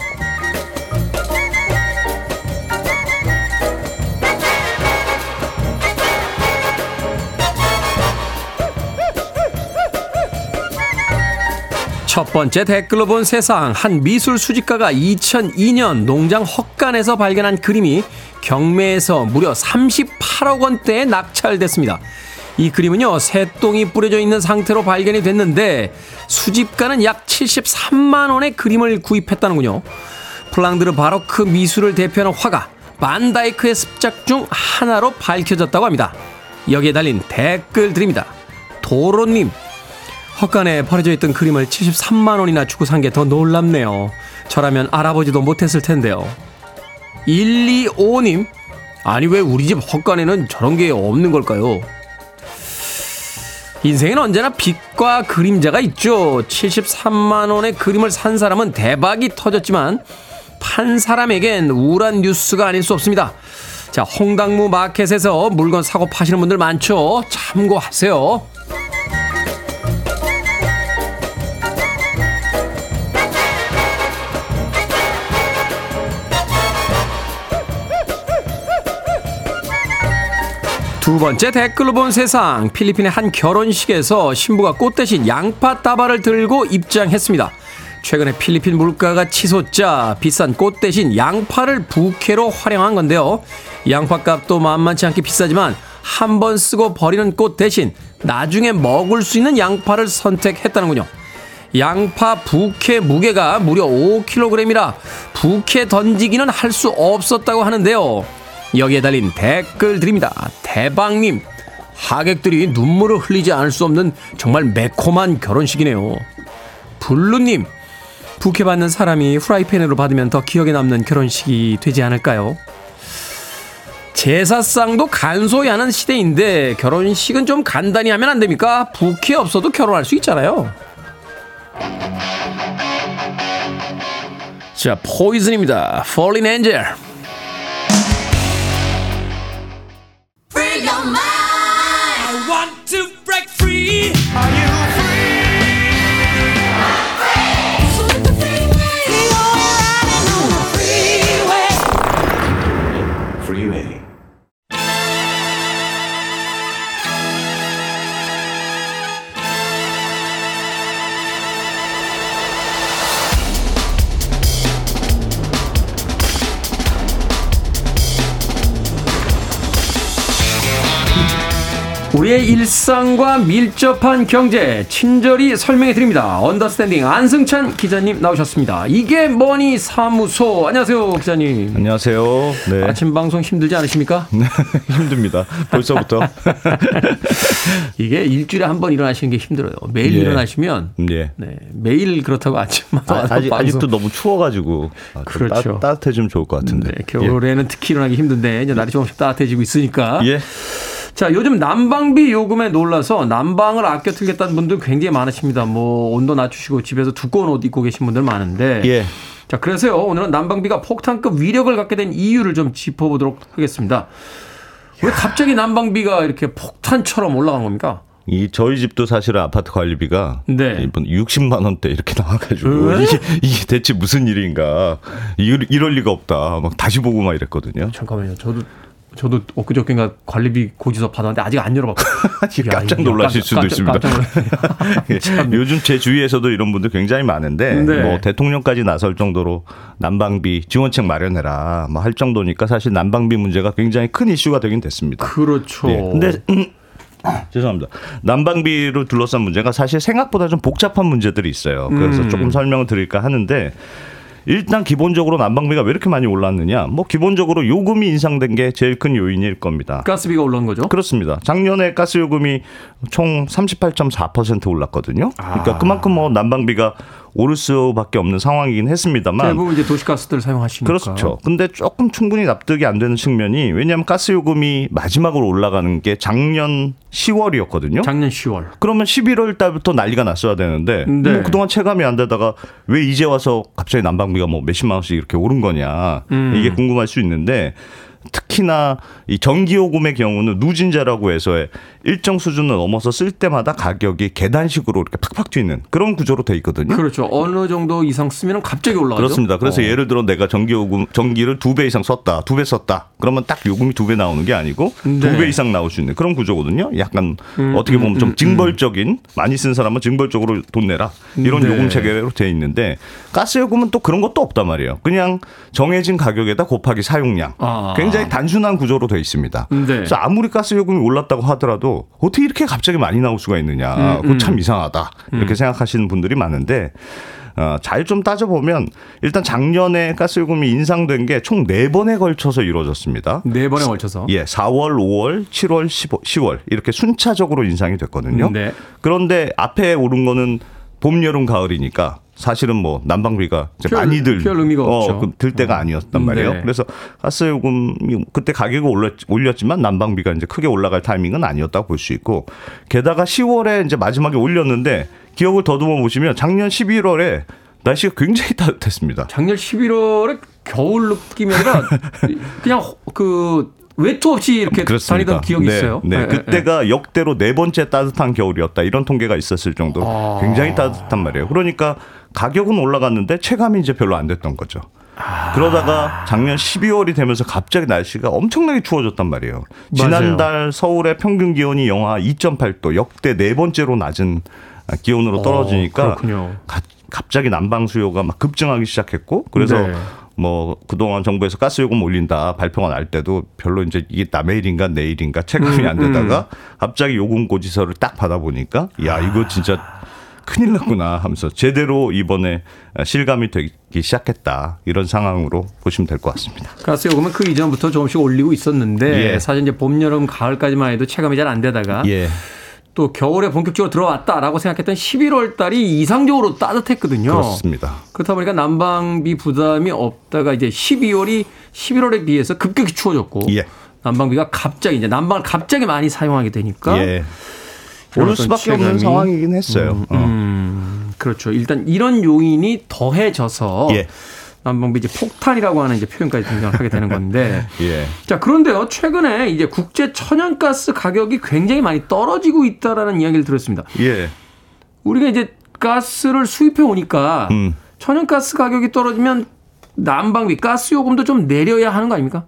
첫 12.05 12.25
번째 12.35 12.65
댓글로 12.65 13.07
본 13.07 13.25
세상 13.25 13.73
한 13.75 14.03
미술 14.03 14.37
수집가가 14.37 14.93
2002년 14.93 16.05
농장 16.05 16.43
헛간에서 16.43 17.17
발견한 17.17 17.57
그림이 17.63 18.05
경매에서 18.43 19.25
무려 19.25 19.53
38억 19.53 20.61
원대에 20.61 21.07
낙찰됐습니다. 21.07 22.01
이 22.61 22.71
그림은요, 22.71 23.19
새똥이 23.19 23.87
뿌려져 23.87 24.19
있는 24.21 24.39
상태로 24.39 24.85
발견이 24.85 25.23
됐는데, 25.23 25.95
수집가는 26.29 27.03
약 27.05 27.25
73만 27.25 28.31
원의 28.31 28.51
그림을 28.53 29.01
구입했다는군요. 29.01 29.81
플랑드르 30.51 30.93
바로크 30.93 31.41
미술을 31.43 31.95
대표하는 31.95 32.37
화가 32.37 32.69
반다이크의 33.01 33.75
습작 33.75 34.27
중 34.27 34.47
하나로 34.51 35.13
밝혀졌다고 35.13 35.87
합니다. 35.87 36.13
여기에 36.71 36.93
달린 36.93 37.23
댓글 37.29 37.95
드립니다. 37.95 38.27
도로님, 38.83 39.51
헛간에 40.43 40.83
버려져 40.85 41.13
있던 41.13 41.33
그림을 41.33 41.65
73만 41.65 42.41
원이나 42.41 42.67
주고 42.67 42.85
산 42.85 43.01
게 43.01 43.09
더 43.09 43.25
놀랍네요. 43.25 44.11
저라면 44.49 44.89
알아보지도 44.91 45.41
못했을 45.41 45.81
텐데요. 45.81 46.29
125님, 47.27 48.47
아니 49.05 49.27
왜 49.29 49.41
우리 49.41 49.67
집 49.67 49.79
헛간에는 49.79 50.49
저런 50.49 50.77
게 50.77 50.91
없는 50.91 51.31
걸까요? 51.33 51.81
인생엔 53.83 54.19
언제나 54.19 54.51
빛과 54.51 55.23
그림자가 55.23 55.81
있죠. 55.81 56.43
73만 56.47 57.51
원의 57.51 57.73
그림을 57.73 58.11
산 58.11 58.37
사람은 58.37 58.73
대박이 58.73 59.31
터졌지만 59.35 60.01
판 60.59 60.99
사람에겐 60.99 61.71
우울한 61.71 62.21
뉴스가 62.21 62.67
아닐 62.67 62.83
수 62.83 62.93
없습니다. 62.93 63.33
자, 63.91 64.03
홍당무 64.03 64.69
마켓에서 64.69 65.49
물건 65.51 65.83
사고 65.83 66.07
파시는 66.07 66.39
분들 66.41 66.59
많죠. 66.59 67.25
참고하세요. 67.31 68.43
두 81.11 81.19
번째 81.19 81.51
댓글로 81.51 81.93
본 81.93 82.13
세상. 82.13 82.71
필리핀의 82.71 83.11
한 83.11 83.33
결혼식에서 83.33 84.33
신부가 84.33 84.75
꽃 84.75 84.95
대신 84.95 85.27
양파 85.27 85.83
따발을 85.83 86.23
들고 86.23 86.67
입장했습니다. 86.67 87.51
최근에 88.03 88.39
필리핀 88.39 88.77
물가가 88.77 89.29
치솟자 89.29 90.19
비싼 90.21 90.55
꽃 90.55 90.79
대신 90.79 91.17
양파를 91.17 91.87
부케로 91.87 92.51
활용한 92.51 92.95
건데요. 92.95 93.43
양파 93.91 94.23
값도 94.23 94.61
만만치 94.61 95.05
않게 95.07 95.23
비싸지만 95.23 95.75
한 96.01 96.39
번 96.39 96.57
쓰고 96.57 96.95
버리는 96.95 97.35
꽃 97.35 97.57
대신 97.57 97.93
나중에 98.23 98.71
먹을 98.71 99.23
수 99.23 99.37
있는 99.37 99.59
양파를 99.59 100.07
선택했다는군요. 100.07 101.05
양파 101.77 102.37
부케 102.37 103.01
무게가 103.01 103.59
무려 103.59 103.85
5kg이라 103.85 104.95
부케 105.33 105.89
던지기는 105.89 106.49
할 106.49 106.71
수 106.71 106.89
없었다고 106.91 107.65
하는데요. 107.65 108.25
여기에 108.77 109.01
달린 109.01 109.33
댓글 109.35 110.01
드립니다. 110.01 110.33
대박님, 110.63 111.43
하객들이 111.95 112.69
눈물을 112.69 113.19
흘리지 113.19 113.53
않을 113.53 113.71
수 113.71 113.85
없는 113.85 114.13
정말 114.39 114.65
매콤한 114.65 115.41
결혼식이네요. 115.41 116.17
블루님, 117.01 117.67
부케 118.39 118.65
받는 118.65 118.89
사람이 118.89 119.37
후라이팬으로 119.37 119.97
받으면 119.97 120.31
더 120.31 120.41
기억에 120.41 120.73
남는 120.73 121.05
결혼식이 121.05 121.79
되지 121.81 122.03
않을까요? 122.03 122.57
제사상도 124.15 125.07
간소히 125.07 125.69
하는 125.69 125.91
시대인데 125.91 126.75
결혼식은 126.79 127.47
좀 127.47 127.65
간단히 127.65 128.11
하면 128.11 128.29
안 128.29 128.39
됩니까? 128.39 128.91
부케 128.93 129.35
없어도 129.35 129.71
결혼할 129.71 130.05
수 130.05 130.15
있잖아요. 130.17 130.71
자, 134.75 134.97
포이즌입니다. 135.03 136.05
Falling 136.07 136.47
Angel. 136.47 137.10
우리의 172.31 172.47
일상과 172.49 173.39
밀접한 173.39 174.27
경제 174.29 174.87
친절히 174.89 175.57
설명해 175.57 175.95
드립니다. 175.95 176.39
언더스탠딩 176.41 177.05
안승찬 177.05 177.77
기자님 177.77 178.21
나오셨습니다. 178.21 178.87
이게 178.87 179.27
뭐니 179.27 179.79
사무소 179.79 180.69
안녕하세요 180.69 181.13
기자님. 181.15 181.73
안녕하세요. 181.75 182.25
네. 182.71 182.85
아침 182.85 183.13
방송 183.15 183.41
힘들지 183.41 183.75
않으십니까? 183.75 184.29
힘듭니다. 184.89 185.45
벌써부터. 185.71 186.21
이게 187.99 188.23
일주일에 188.25 188.65
한 188.65 188.81
번 188.81 188.93
일어나시는 188.93 189.31
게 189.31 189.37
힘들어요. 189.37 189.73
매일 189.93 190.15
예. 190.15 190.19
일어나시면 190.21 190.93
예. 191.11 191.33
네, 191.37 191.57
매일 191.75 192.23
그렇다고 192.23 192.59
아침마다 192.59 193.25
아, 193.25 193.27
방송- 193.27 193.53
아직도 193.59 193.89
너무 193.89 194.09
추워가지고 194.11 194.91
아, 195.15 195.19
좀 195.19 195.25
그렇죠. 195.25 195.79
따, 195.81 195.95
따뜻해지면 195.95 196.29
좋을 196.29 196.45
것 196.47 196.61
같은데. 196.61 196.93
네, 196.93 197.05
겨울에는 197.09 197.67
특히 197.69 197.93
일어나기 197.95 198.15
힘든데 198.15 198.63
이제 198.63 198.73
날이 198.75 198.91
조금씩 198.93 199.17
따뜻해지고 199.17 199.61
있으니까. 199.63 200.21
예. 200.25 200.39
자, 201.15 201.33
요즘 201.33 201.59
난방비 201.59 202.33
요금에 202.33 202.71
놀라서 202.71 203.27
난방을 203.27 203.85
아껴 203.85 204.11
틀겠다는 204.11 204.55
분들 204.55 204.79
굉장히 204.81 205.13
많으십니다. 205.13 205.65
뭐 205.65 206.15
온도 206.15 206.35
낮추시고 206.35 206.83
집에서 206.83 207.13
두꺼운 207.13 207.49
옷 207.49 207.65
입고 207.65 207.83
계신 207.83 208.07
분들 208.07 208.23
많은데. 208.23 208.83
예. 208.85 209.05
자, 209.49 209.59
그래서요. 209.59 209.97
오늘은 209.97 210.31
난방비가 210.31 210.81
폭탄급 210.81 211.41
위력을 211.41 211.75
갖게 211.77 211.97
된 211.97 212.13
이유를 212.13 212.55
좀 212.55 212.73
짚어보도록 212.73 213.41
하겠습니다. 213.53 214.07
왜 215.03 215.11
갑자기 215.11 215.55
난방비가 215.55 216.25
이렇게 216.25 216.53
폭탄처럼 216.53 217.35
올라간 217.37 217.65
겁니까? 217.65 218.03
이 218.27 218.49
저희 218.53 218.79
집도 218.79 219.07
사실은 219.07 219.41
아파트 219.41 219.73
관리비가 219.73 220.43
네. 220.47 220.79
이번 220.83 221.05
60만 221.05 221.65
원대 221.65 221.89
이렇게 221.89 222.15
나와가지고 222.17 222.69
왜? 222.69 223.03
이게, 223.03 223.19
이게 223.43 223.65
대체 223.67 223.93
무슨 223.93 224.29
일인가 224.29 224.99
이럴, 225.37 225.67
이럴 225.69 225.95
리가 225.95 226.11
없다 226.13 226.61
막 226.61 226.77
다시 226.77 227.01
보고 227.01 227.23
막 227.23 227.35
이랬거든요. 227.35 227.91
잠깐만요. 227.93 228.37
저도 228.37 228.61
저도 229.17 229.41
엊그저께인가 229.57 230.13
관리비 230.25 230.71
고지서 230.77 231.11
받았는데 231.11 231.43
아직 231.43 231.59
안 231.59 231.77
열어봤거든요. 231.77 232.67
야, 232.73 232.79
깜짝 232.79 233.03
놀라실 233.03 233.43
수도 233.43 233.61
깜짝- 233.61 233.73
있습니다. 233.73 233.93
깜짝 233.99 234.09
놀랐네요. 234.11 235.05
예, 235.11 235.19
참. 235.21 235.53
요즘 235.53 235.79
제 235.81 235.99
주위에서도 235.99 236.49
이런 236.51 236.71
분들 236.73 236.91
굉장히 236.91 237.23
많은데 237.25 237.75
네. 237.83 238.03
뭐 238.03 238.21
대통령까지 238.21 238.85
나설 238.85 239.17
정도로 239.17 239.65
난방비 239.99 240.67
지원책 240.69 241.05
마련해라 241.07 241.89
뭐 241.91 242.01
할 242.03 242.15
정도니까 242.15 242.67
사실 242.67 242.93
난방비 242.93 243.37
문제가 243.37 243.73
굉장히 243.73 244.09
큰 244.09 244.29
이슈가 244.29 244.61
되긴 244.61 244.81
됐습니다. 244.81 245.27
그렇죠. 245.27 245.87
네. 245.89 245.97
근데 246.13 246.33
음, 246.51 246.67
죄송합니다. 247.53 247.89
난방비로 248.23 249.05
둘러싼 249.07 249.43
문제가 249.43 249.73
사실 249.73 250.01
생각보다 250.01 250.49
좀 250.49 250.61
복잡한 250.61 251.05
문제들이 251.07 251.51
있어요. 251.51 251.89
그래서 251.91 252.23
음. 252.23 252.29
조금 252.31 252.51
설명을 252.51 252.87
드릴까 252.87 253.23
하는데 253.23 253.73
일단 254.47 254.85
기본적으로 254.85 255.37
난방비가 255.37 255.83
왜 255.83 255.91
이렇게 255.91 256.09
많이 256.09 256.27
올랐느냐? 256.27 256.87
뭐 256.87 257.05
기본적으로 257.07 257.67
요금이 257.67 258.07
인상된 258.09 258.55
게 258.55 258.73
제일 258.73 258.99
큰 258.99 259.17
요인일 259.17 259.61
겁니다. 259.61 260.03
가스비가 260.07 260.43
올라온 260.43 260.67
거죠? 260.67 260.89
그렇습니다. 260.89 261.39
작년에 261.43 261.95
가스 261.95 262.19
요금이 262.19 262.63
총 263.11 263.47
38.4% 263.47 264.67
올랐거든요. 264.67 265.31
아. 265.39 265.51
그러니까 265.51 265.79
그만큼 265.79 266.13
뭐 266.13 266.29
난방비가 266.29 266.95
오를 267.35 267.57
수밖에 267.57 268.19
없는 268.19 268.39
상황이긴 268.39 268.89
했습니다만 268.89 269.49
대부분 269.49 269.73
이제 269.75 269.85
도시가스들 269.85 270.41
사용하시니까. 270.41 270.87
그렇죠. 270.87 271.39
근데 271.45 271.69
조금 271.69 272.11
충분히 272.11 272.45
납득이 272.45 272.87
안 272.87 272.99
되는 272.99 273.17
측면이 273.17 273.73
왜냐하면 273.73 274.05
가스 274.05 274.33
요금이 274.33 274.89
마지막으로 274.91 275.47
올라가는 275.47 276.01
게 276.03 276.17
작년 276.17 276.95
10월이었거든요. 277.11 278.03
작년 278.03 278.29
10월. 278.31 278.67
그러면 278.79 279.05
11월 279.05 279.57
달부터 279.59 279.93
난리가 279.93 280.25
났어야 280.25 280.57
되는데 280.57 281.05
네. 281.07 281.33
뭐 281.33 281.43
그동안 281.43 281.69
체감이 281.69 282.05
안 282.05 282.17
되다가 282.17 282.55
왜 282.87 283.05
이제 283.05 283.25
와서 283.25 283.63
갑자기 283.77 284.03
난방비가 284.03 284.47
뭐 284.47 284.63
몇십만 284.63 284.97
원씩 284.97 285.17
이렇게 285.17 285.37
오른 285.37 285.61
거냐 285.61 286.25
음. 286.31 286.55
이게 286.57 286.71
궁금할 286.71 287.07
수 287.07 287.21
있는데 287.21 287.75
특히나 288.33 288.99
이 289.27 289.39
전기요금의 289.39 290.15
경우는 290.15 290.57
누진제라고 290.59 291.31
해서 291.33 291.53
일정 292.05 292.39
수준을 292.39 292.69
넘어서 292.77 293.11
쓸 293.11 293.31
때마다 293.31 293.73
가격이 293.73 294.31
계단식으로 294.35 295.01
이렇게 295.01 295.17
팍팍 295.19 295.51
뛰는 295.51 295.83
그런 295.91 296.17
구조로 296.17 296.43
돼 296.45 296.55
있거든요. 296.57 296.97
그렇죠. 296.97 297.29
어느 297.31 297.69
정도 297.69 298.05
이상 298.05 298.31
쓰면 298.31 298.63
갑자기 298.63 298.97
올라가죠. 298.97 299.17
그렇습니다. 299.17 299.59
그래서 299.59 299.81
어. 299.81 299.85
예를 299.85 300.07
들어 300.09 300.23
내가 300.23 300.49
전기요금 300.49 301.07
전기를 301.13 301.59
두 301.59 301.75
배 301.75 301.87
이상 301.87 302.03
썼다, 302.03 302.43
두 302.43 302.57
배 302.57 302.65
썼다. 302.65 303.09
그러면 303.21 303.45
딱 303.47 303.59
요금이 303.65 303.95
두 303.95 304.07
배 304.07 304.17
나오는 304.17 304.45
게 304.45 304.53
아니고 304.55 304.93
네. 305.05 305.21
두배 305.21 305.49
이상 305.49 305.73
나올 305.73 305.91
수 305.91 306.01
있는 306.01 306.15
그런 306.15 306.35
구조거든요. 306.35 306.91
약간 306.99 307.37
음, 307.59 307.75
어떻게 307.77 307.97
보면 307.97 308.17
음, 308.17 308.19
좀 308.19 308.29
음, 308.31 308.37
징벌적인 308.37 309.19
많이 309.37 309.57
쓴 309.57 309.73
사람은 309.75 310.01
징벌적으로 310.01 310.63
돈 310.73 310.87
내라 310.87 311.11
이런 311.37 311.61
네. 311.63 311.69
요금 311.69 311.89
체계로 311.89 312.31
돼 312.31 312.49
있는데 312.51 312.97
가스 313.33 313.59
요금은 313.59 313.91
또 313.91 313.99
그런 314.01 314.21
것도 314.21 314.41
없단 314.43 314.67
말이에요. 314.67 314.99
그냥 315.03 315.39
정해진 315.73 316.17
가격에다 316.17 316.65
곱하기 316.65 317.03
사용량. 317.03 317.55
아. 317.59 317.95
굉장히 318.11 318.29
단순한 318.29 318.77
구조로 318.77 319.07
돼 319.07 319.19
있습니다. 319.21 319.69
네. 319.71 319.87
그래서 319.87 320.17
아무리 320.17 320.49
가스 320.49 320.75
요금이 320.75 320.99
올랐다고 320.99 321.43
하더라도 321.43 322.09
어떻게 322.19 322.45
이렇게 322.45 322.67
갑자기 322.67 322.99
많이 322.99 323.21
나올 323.21 323.39
수가 323.39 323.59
있느냐. 323.59 323.95
음, 324.17 324.23
그거 324.23 324.39
참 324.39 324.55
음. 324.55 324.59
이상하다. 324.59 325.11
이렇게 325.33 325.55
생각하시는 325.55 326.09
분들이 326.09 326.35
많은데 326.35 326.93
어, 327.57 327.77
잘 327.83 328.05
좀 328.05 328.23
따져보면 328.23 328.89
일단 329.23 329.43
작년에 329.43 330.15
가스요금이 330.15 330.71
인상된 330.71 331.27
게 331.27 331.41
총 331.43 331.65
네번에 331.67 332.17
걸쳐서 332.17 332.63
이루어졌습니다. 332.63 333.43
네 333.45 333.69
번에 333.69 333.85
걸쳐서. 333.85 334.27
예, 334.31 334.45
4월, 334.45 334.93
5월, 334.97 335.47
7월, 335.47 335.89
15, 335.89 336.21
10월 336.23 336.61
이렇게 336.71 336.93
순차적으로 336.93 337.65
인상이 337.65 337.97
됐거든요. 337.99 338.51
네. 338.51 338.73
그런데 339.01 339.51
앞에 339.57 339.95
오른 339.95 340.25
거는 340.25 340.61
봄, 341.01 341.25
여름, 341.25 341.45
가을이니까 341.47 342.19
사실은 342.41 342.77
뭐 342.77 343.01
난방비가 343.05 343.69
이제 343.79 343.89
별- 343.91 343.99
많이들 344.01 344.39
별 344.39 344.59
의미가 344.61 344.83
없죠. 344.83 345.19
그, 345.21 345.31
들 345.37 345.53
때가 345.53 345.79
아니었단 345.79 346.23
말이에요. 346.25 346.55
네. 346.55 346.61
그래서 346.63 346.85
가스 347.21 347.45
요금이 347.45 348.25
그때 348.33 348.53
가격이 348.53 348.87
올렸, 348.87 349.13
올렸지만 349.29 349.83
난방비가 349.83 350.33
이제 350.33 350.47
크게 350.47 350.67
올라갈 350.67 351.03
타이밍은 351.03 351.45
아니었다고 351.45 351.87
볼 351.89 351.99
수 351.99 352.15
있고 352.15 352.47
게다가 352.89 353.25
10월에 353.25 353.85
이제 353.85 353.97
마지막에 353.97 354.37
올렸는데 354.39 355.07
기억을 355.37 355.65
더듬어 355.65 356.01
보시면 356.01 356.35
작년 356.35 356.69
11월에 356.71 357.43
날씨가 357.85 358.15
굉장히 358.17 358.55
따뜻했습니다. 358.55 359.27
작년 359.29 359.57
11월에 359.57 360.41
겨울 360.65 361.11
느낌이 361.11 361.55
아니라 361.55 361.83
그냥 362.63 362.83
그 363.15 363.73
외투 363.97 364.33
없이 364.33 364.55
이렇게 364.55 364.83
다니던 364.85 365.43
기억이 365.43 365.67
네, 365.67 365.77
있어요. 365.77 366.01
네, 366.05 366.17
예, 366.17 366.23
예, 366.23 366.27
그때가 366.27 366.89
역대로 366.89 367.37
네 367.37 367.55
번째 367.55 367.91
따뜻한 367.91 368.33
겨울이었다 368.33 368.83
이런 368.83 369.05
통계가 369.05 369.37
있었을 369.37 369.75
정도 369.75 370.01
로 370.01 370.07
아. 370.09 370.39
굉장히 370.41 370.75
따뜻한 370.75 371.19
말이에요. 371.19 371.49
그러니까 371.49 371.97
가격은 372.35 372.79
올라갔는데 372.79 373.39
체감이 373.39 373.81
이제 373.81 373.93
별로 373.93 374.17
안 374.17 374.27
됐던 374.27 374.57
거죠. 374.57 374.81
아. 375.17 375.53
그러다가 375.53 376.25
작년 376.27 376.57
12월이 376.57 377.15
되면서 377.15 377.45
갑자기 377.45 377.87
날씨가 377.87 378.29
엄청나게 378.31 378.83
추워졌단 378.83 379.27
말이에요. 379.27 379.65
맞아요. 379.99 380.11
지난달 380.21 380.73
서울의 380.73 381.19
평균 381.19 381.53
기온이 381.55 381.89
영하 381.89 382.19
2.8도 382.19 382.95
역대 382.95 383.37
네 383.37 383.55
번째로 383.55 383.97
낮은 383.97 384.41
기온으로 385.03 385.43
떨어지니까 385.43 386.17
어. 386.25 386.57
가- 386.67 386.81
갑자기 387.11 387.51
난방 387.51 387.87
수요가 387.87 388.23
막 388.23 388.39
급증하기 388.39 388.87
시작했고 388.87 389.45
그래서 389.51 389.79
네. 389.87 389.95
뭐 390.37 390.77
그동안 390.89 391.23
정부에서 391.23 391.59
가스 391.59 391.83
요금 391.83 392.03
올린다 392.03 392.57
발표가 392.57 392.89
날 392.89 393.07
때도 393.11 393.43
별로 393.57 393.83
이제 393.83 394.07
이게 394.09 394.25
남의 394.31 394.59
일인가 394.59 394.89
내 394.89 395.05
일인가 395.11 395.43
체감이 395.43 395.81
음, 395.81 395.87
안 395.89 395.99
되다가 395.99 396.47
갑자기 396.79 397.17
요금 397.17 397.47
고지서를 397.47 397.95
딱 397.95 398.17
받아보니까 398.17 398.89
야 399.05 399.19
이거 399.21 399.47
진짜 399.49 400.00
큰일 400.45 400.73
났구나 400.73 401.19
하면서 401.19 401.49
제대로 401.49 402.13
이번에 402.13 402.63
실감이 403.05 403.51
되기 403.51 403.73
시작했다 404.03 404.79
이런 404.85 405.07
상황으로 405.07 405.67
보시면 405.83 406.07
될 406.07 406.19
것 406.19 406.35
같습니다. 406.35 406.71
가스 406.83 407.09
요금은 407.09 407.33
그 407.33 407.49
이전부터 407.51 407.91
조금씩 407.91 408.21
올리고 408.21 408.53
있었는데 408.53 409.35
예. 409.35 409.39
사실 409.39 409.63
이제 409.63 409.77
봄, 409.77 410.01
여름, 410.03 410.27
가을까지만 410.27 410.93
해도 410.93 411.07
체감이 411.07 411.37
잘 411.37 411.47
안 411.49 411.61
되다가 411.61 412.03
예. 412.07 412.29
또 412.95 413.13
겨울에 413.13 413.51
본격적으로 413.51 413.89
들어왔다라고 413.91 414.59
생각했던 414.59 414.95
11월 414.95 415.57
달이 415.57 416.01
이상적으로 416.01 416.57
따뜻했거든요. 416.57 417.31
그렇습니다. 417.31 417.95
그렇다 418.13 418.35
보니까 418.35 418.53
난방비 418.53 419.37
부담이 419.37 419.91
없다가 419.93 420.53
이제 420.53 420.69
12월이 420.69 421.45
11월에 421.73 422.27
비해서 422.27 422.59
급격히 422.59 422.93
추워졌고 422.93 423.43
예. 423.51 423.67
난방비가 424.03 424.51
갑자기 424.51 424.97
이제 424.97 425.07
난방을 425.09 425.43
갑자기 425.43 425.87
많이 425.87 426.09
사용하게 426.09 426.51
되니까 426.51 426.99
예. 426.99 427.25
오를 428.17 428.37
수밖에 428.37 428.73
없는 428.73 428.97
체감이- 428.97 429.01
상황이긴 429.01 429.55
했어요. 429.55 430.05
어. 430.09 430.17
음, 430.17 431.13
그렇죠. 431.19 431.53
일단 431.53 431.87
이런 431.87 432.25
요인이 432.25 432.85
더해져서 432.89 433.89
예. 433.93 434.07
난방비 434.63 434.99
이제 434.99 435.09
폭탄이라고 435.19 435.81
하는 435.83 435.97
이제 435.97 436.07
표현까지 436.07 436.47
등장을 436.47 436.75
하게 436.75 436.89
되는 436.89 437.09
건데. 437.09 437.67
예. 437.81 438.05
자, 438.27 438.39
그런데요. 438.39 438.89
최근에 438.89 439.49
이제 439.49 439.67
국제 439.67 440.13
천연가스 440.13 440.93
가격이 440.93 441.41
굉장히 441.43 441.81
많이 441.81 442.03
떨어지고 442.09 442.65
있다라는 442.65 443.21
이야기를 443.21 443.45
들었습니다. 443.45 443.85
예. 444.01 444.29
우리가 445.05 445.29
이제 445.29 445.55
가스를 445.79 446.47
수입해 446.47 446.83
오니까 446.83 447.49
음. 447.53 447.75
천연가스 447.99 448.57
가격이 448.59 448.93
떨어지면 448.93 449.47
난방비, 449.95 450.57
가스 450.59 450.95
요금도 450.95 451.25
좀 451.25 451.47
내려야 451.47 451.91
하는 451.95 452.09
거 452.09 452.15
아닙니까? 452.17 452.45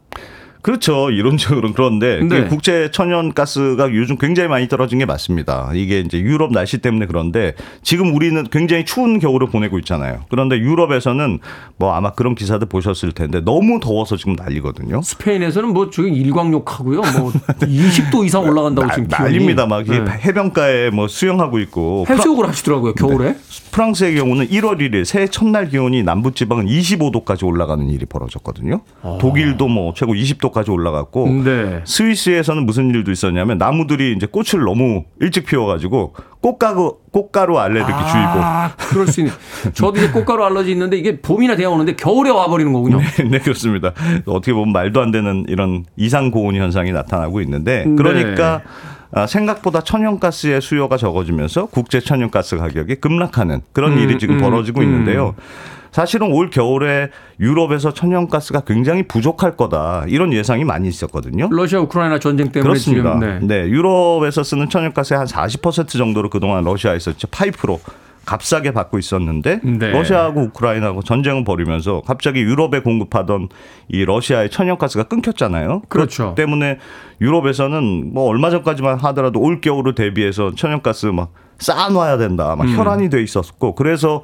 그렇죠. 0.62 1.10
이론적으로는 1.10 1.74
그런데 1.74 2.20
그 2.20 2.34
네. 2.34 2.44
국제 2.44 2.90
천연가스가 2.92 3.92
요즘 3.92 4.16
굉장히 4.16 4.48
많이 4.48 4.68
떨어진 4.68 5.00
게 5.00 5.04
맞습니다. 5.04 5.72
이게 5.74 5.98
이제 5.98 6.20
유럽 6.20 6.52
날씨 6.52 6.78
때문에 6.78 7.06
그런데 7.06 7.54
지금 7.82 8.14
우리는 8.14 8.44
굉장히 8.44 8.84
추운 8.84 9.18
겨울을 9.18 9.48
보내고 9.48 9.80
있잖아요. 9.80 10.20
그런데 10.30 10.56
유럽에서는 10.58 11.40
뭐 11.78 11.94
아마 11.94 12.12
그런 12.12 12.36
기사들 12.36 12.68
보셨을 12.68 13.10
텐데 13.10 13.40
너무 13.40 13.80
더워서 13.80 14.16
지금 14.16 14.36
난리거든요. 14.36 15.02
스페인에서는 15.02 15.70
뭐 15.72 15.90
저기 15.90 16.10
일광욕하고요. 16.10 17.00
뭐 17.18 17.32
20도 17.58 18.24
이상 18.24 18.44
올라간다고 18.44 18.88
지금 18.92 19.08
기온이. 19.08 19.24
난립니다. 19.24 19.66
막 19.66 19.84
네. 19.84 19.98
해변가에 19.98 20.90
뭐 20.90 21.08
수영하고 21.08 21.58
있고 21.58 22.06
해수욕을 22.08 22.48
하시더라고요. 22.48 22.94
겨울에. 22.94 23.34
프랑스의 23.72 24.14
경우는 24.14 24.48
1월 24.48 24.78
1일 24.78 25.04
새해 25.04 25.26
첫날 25.26 25.68
기온이 25.68 26.04
남부 26.04 26.32
지방은 26.32 26.66
25도까지 26.66 27.44
올라가는 27.44 27.88
일이 27.88 28.06
벌어졌거든요. 28.06 28.82
독일도 29.20 29.66
뭐 29.66 29.92
최고 29.96 30.12
20도 30.12 30.51
까지 30.52 30.70
올라갔고 30.70 31.28
네. 31.44 31.80
스위스에서는 31.84 32.64
무슨 32.64 32.90
일도 32.90 33.10
있었냐면 33.10 33.58
나무들이 33.58 34.12
이제 34.12 34.26
꽃을 34.26 34.64
너무 34.64 35.04
일찍 35.20 35.46
피워가지고 35.46 36.14
꽃가루 36.40 36.98
꽃가루 37.10 37.58
알레르기 37.58 37.90
주의보. 37.90 38.30
아, 38.34 38.72
그럴 38.76 39.06
수 39.06 39.20
있네. 39.20 39.32
저도 39.74 39.98
이제 39.98 40.10
꽃가루 40.10 40.44
알러지 40.44 40.70
있는데 40.72 40.96
이게 40.96 41.20
봄이나 41.20 41.56
되어 41.56 41.70
오는데 41.70 41.94
겨울에 41.96 42.30
와버리는 42.30 42.72
거군요. 42.72 43.00
네, 43.30 43.38
그렇습니다. 43.38 43.92
어떻게 44.26 44.52
보면 44.52 44.72
말도 44.72 45.00
안 45.00 45.10
되는 45.10 45.44
이런 45.48 45.84
이상 45.96 46.30
고온 46.30 46.54
현상이 46.54 46.92
나타나고 46.92 47.40
있는데 47.40 47.84
네. 47.86 47.94
그러니까 47.96 48.62
아, 49.14 49.26
생각보다 49.26 49.82
천연가스의 49.82 50.62
수요가 50.62 50.96
적어지면서 50.96 51.66
국제 51.66 52.00
천연가스 52.00 52.56
가격이 52.56 52.96
급락하는 52.96 53.60
그런 53.72 53.98
일이 53.98 54.18
지금 54.18 54.36
음, 54.36 54.40
벌어지고 54.40 54.80
음. 54.80 54.84
있는데요. 54.84 55.34
사실은 55.92 56.32
올 56.32 56.50
겨울에 56.50 57.10
유럽에서 57.38 57.92
천연가스가 57.92 58.62
굉장히 58.62 59.02
부족할 59.04 59.56
거다 59.56 60.06
이런 60.08 60.32
예상이 60.32 60.64
많이 60.64 60.88
있었거든요. 60.88 61.48
러시아 61.52 61.80
우크라이나 61.80 62.18
전쟁 62.18 62.50
때문에 62.50 62.68
그렇습니다. 62.68 63.14
지금 63.20 63.46
네. 63.46 63.62
네. 63.62 63.68
유럽에서 63.68 64.42
쓰는 64.42 64.68
천연가스의 64.70 65.18
한 65.18 65.26
40% 65.26 65.88
정도를 65.88 66.30
그동안 66.30 66.64
러시아에서 66.64 67.12
파이프로 67.30 67.78
값싸게 68.24 68.70
받고 68.70 68.98
있었는데 68.98 69.60
네. 69.62 69.90
러시아하고 69.90 70.42
우크라이나하고 70.42 71.02
전쟁을 71.02 71.44
벌이면서 71.44 72.02
갑자기 72.06 72.40
유럽에 72.40 72.80
공급하던 72.80 73.48
이 73.88 74.04
러시아의 74.04 74.48
천연가스가 74.50 75.04
끊겼잖아요. 75.04 75.82
그렇죠. 75.88 76.34
때문에 76.36 76.78
유럽에서는 77.20 78.14
뭐 78.14 78.28
얼마 78.28 78.48
전까지만 78.50 78.98
하더라도 78.98 79.40
올 79.40 79.60
겨울을 79.60 79.94
대비해서 79.94 80.52
천연가스 80.54 81.06
막 81.06 81.32
쌓아놔야 81.58 82.16
된다. 82.16 82.54
막 82.56 82.64
음. 82.64 82.76
혈안이 82.76 83.10
돼 83.10 83.22
있었고 83.22 83.74
그래서 83.74 84.22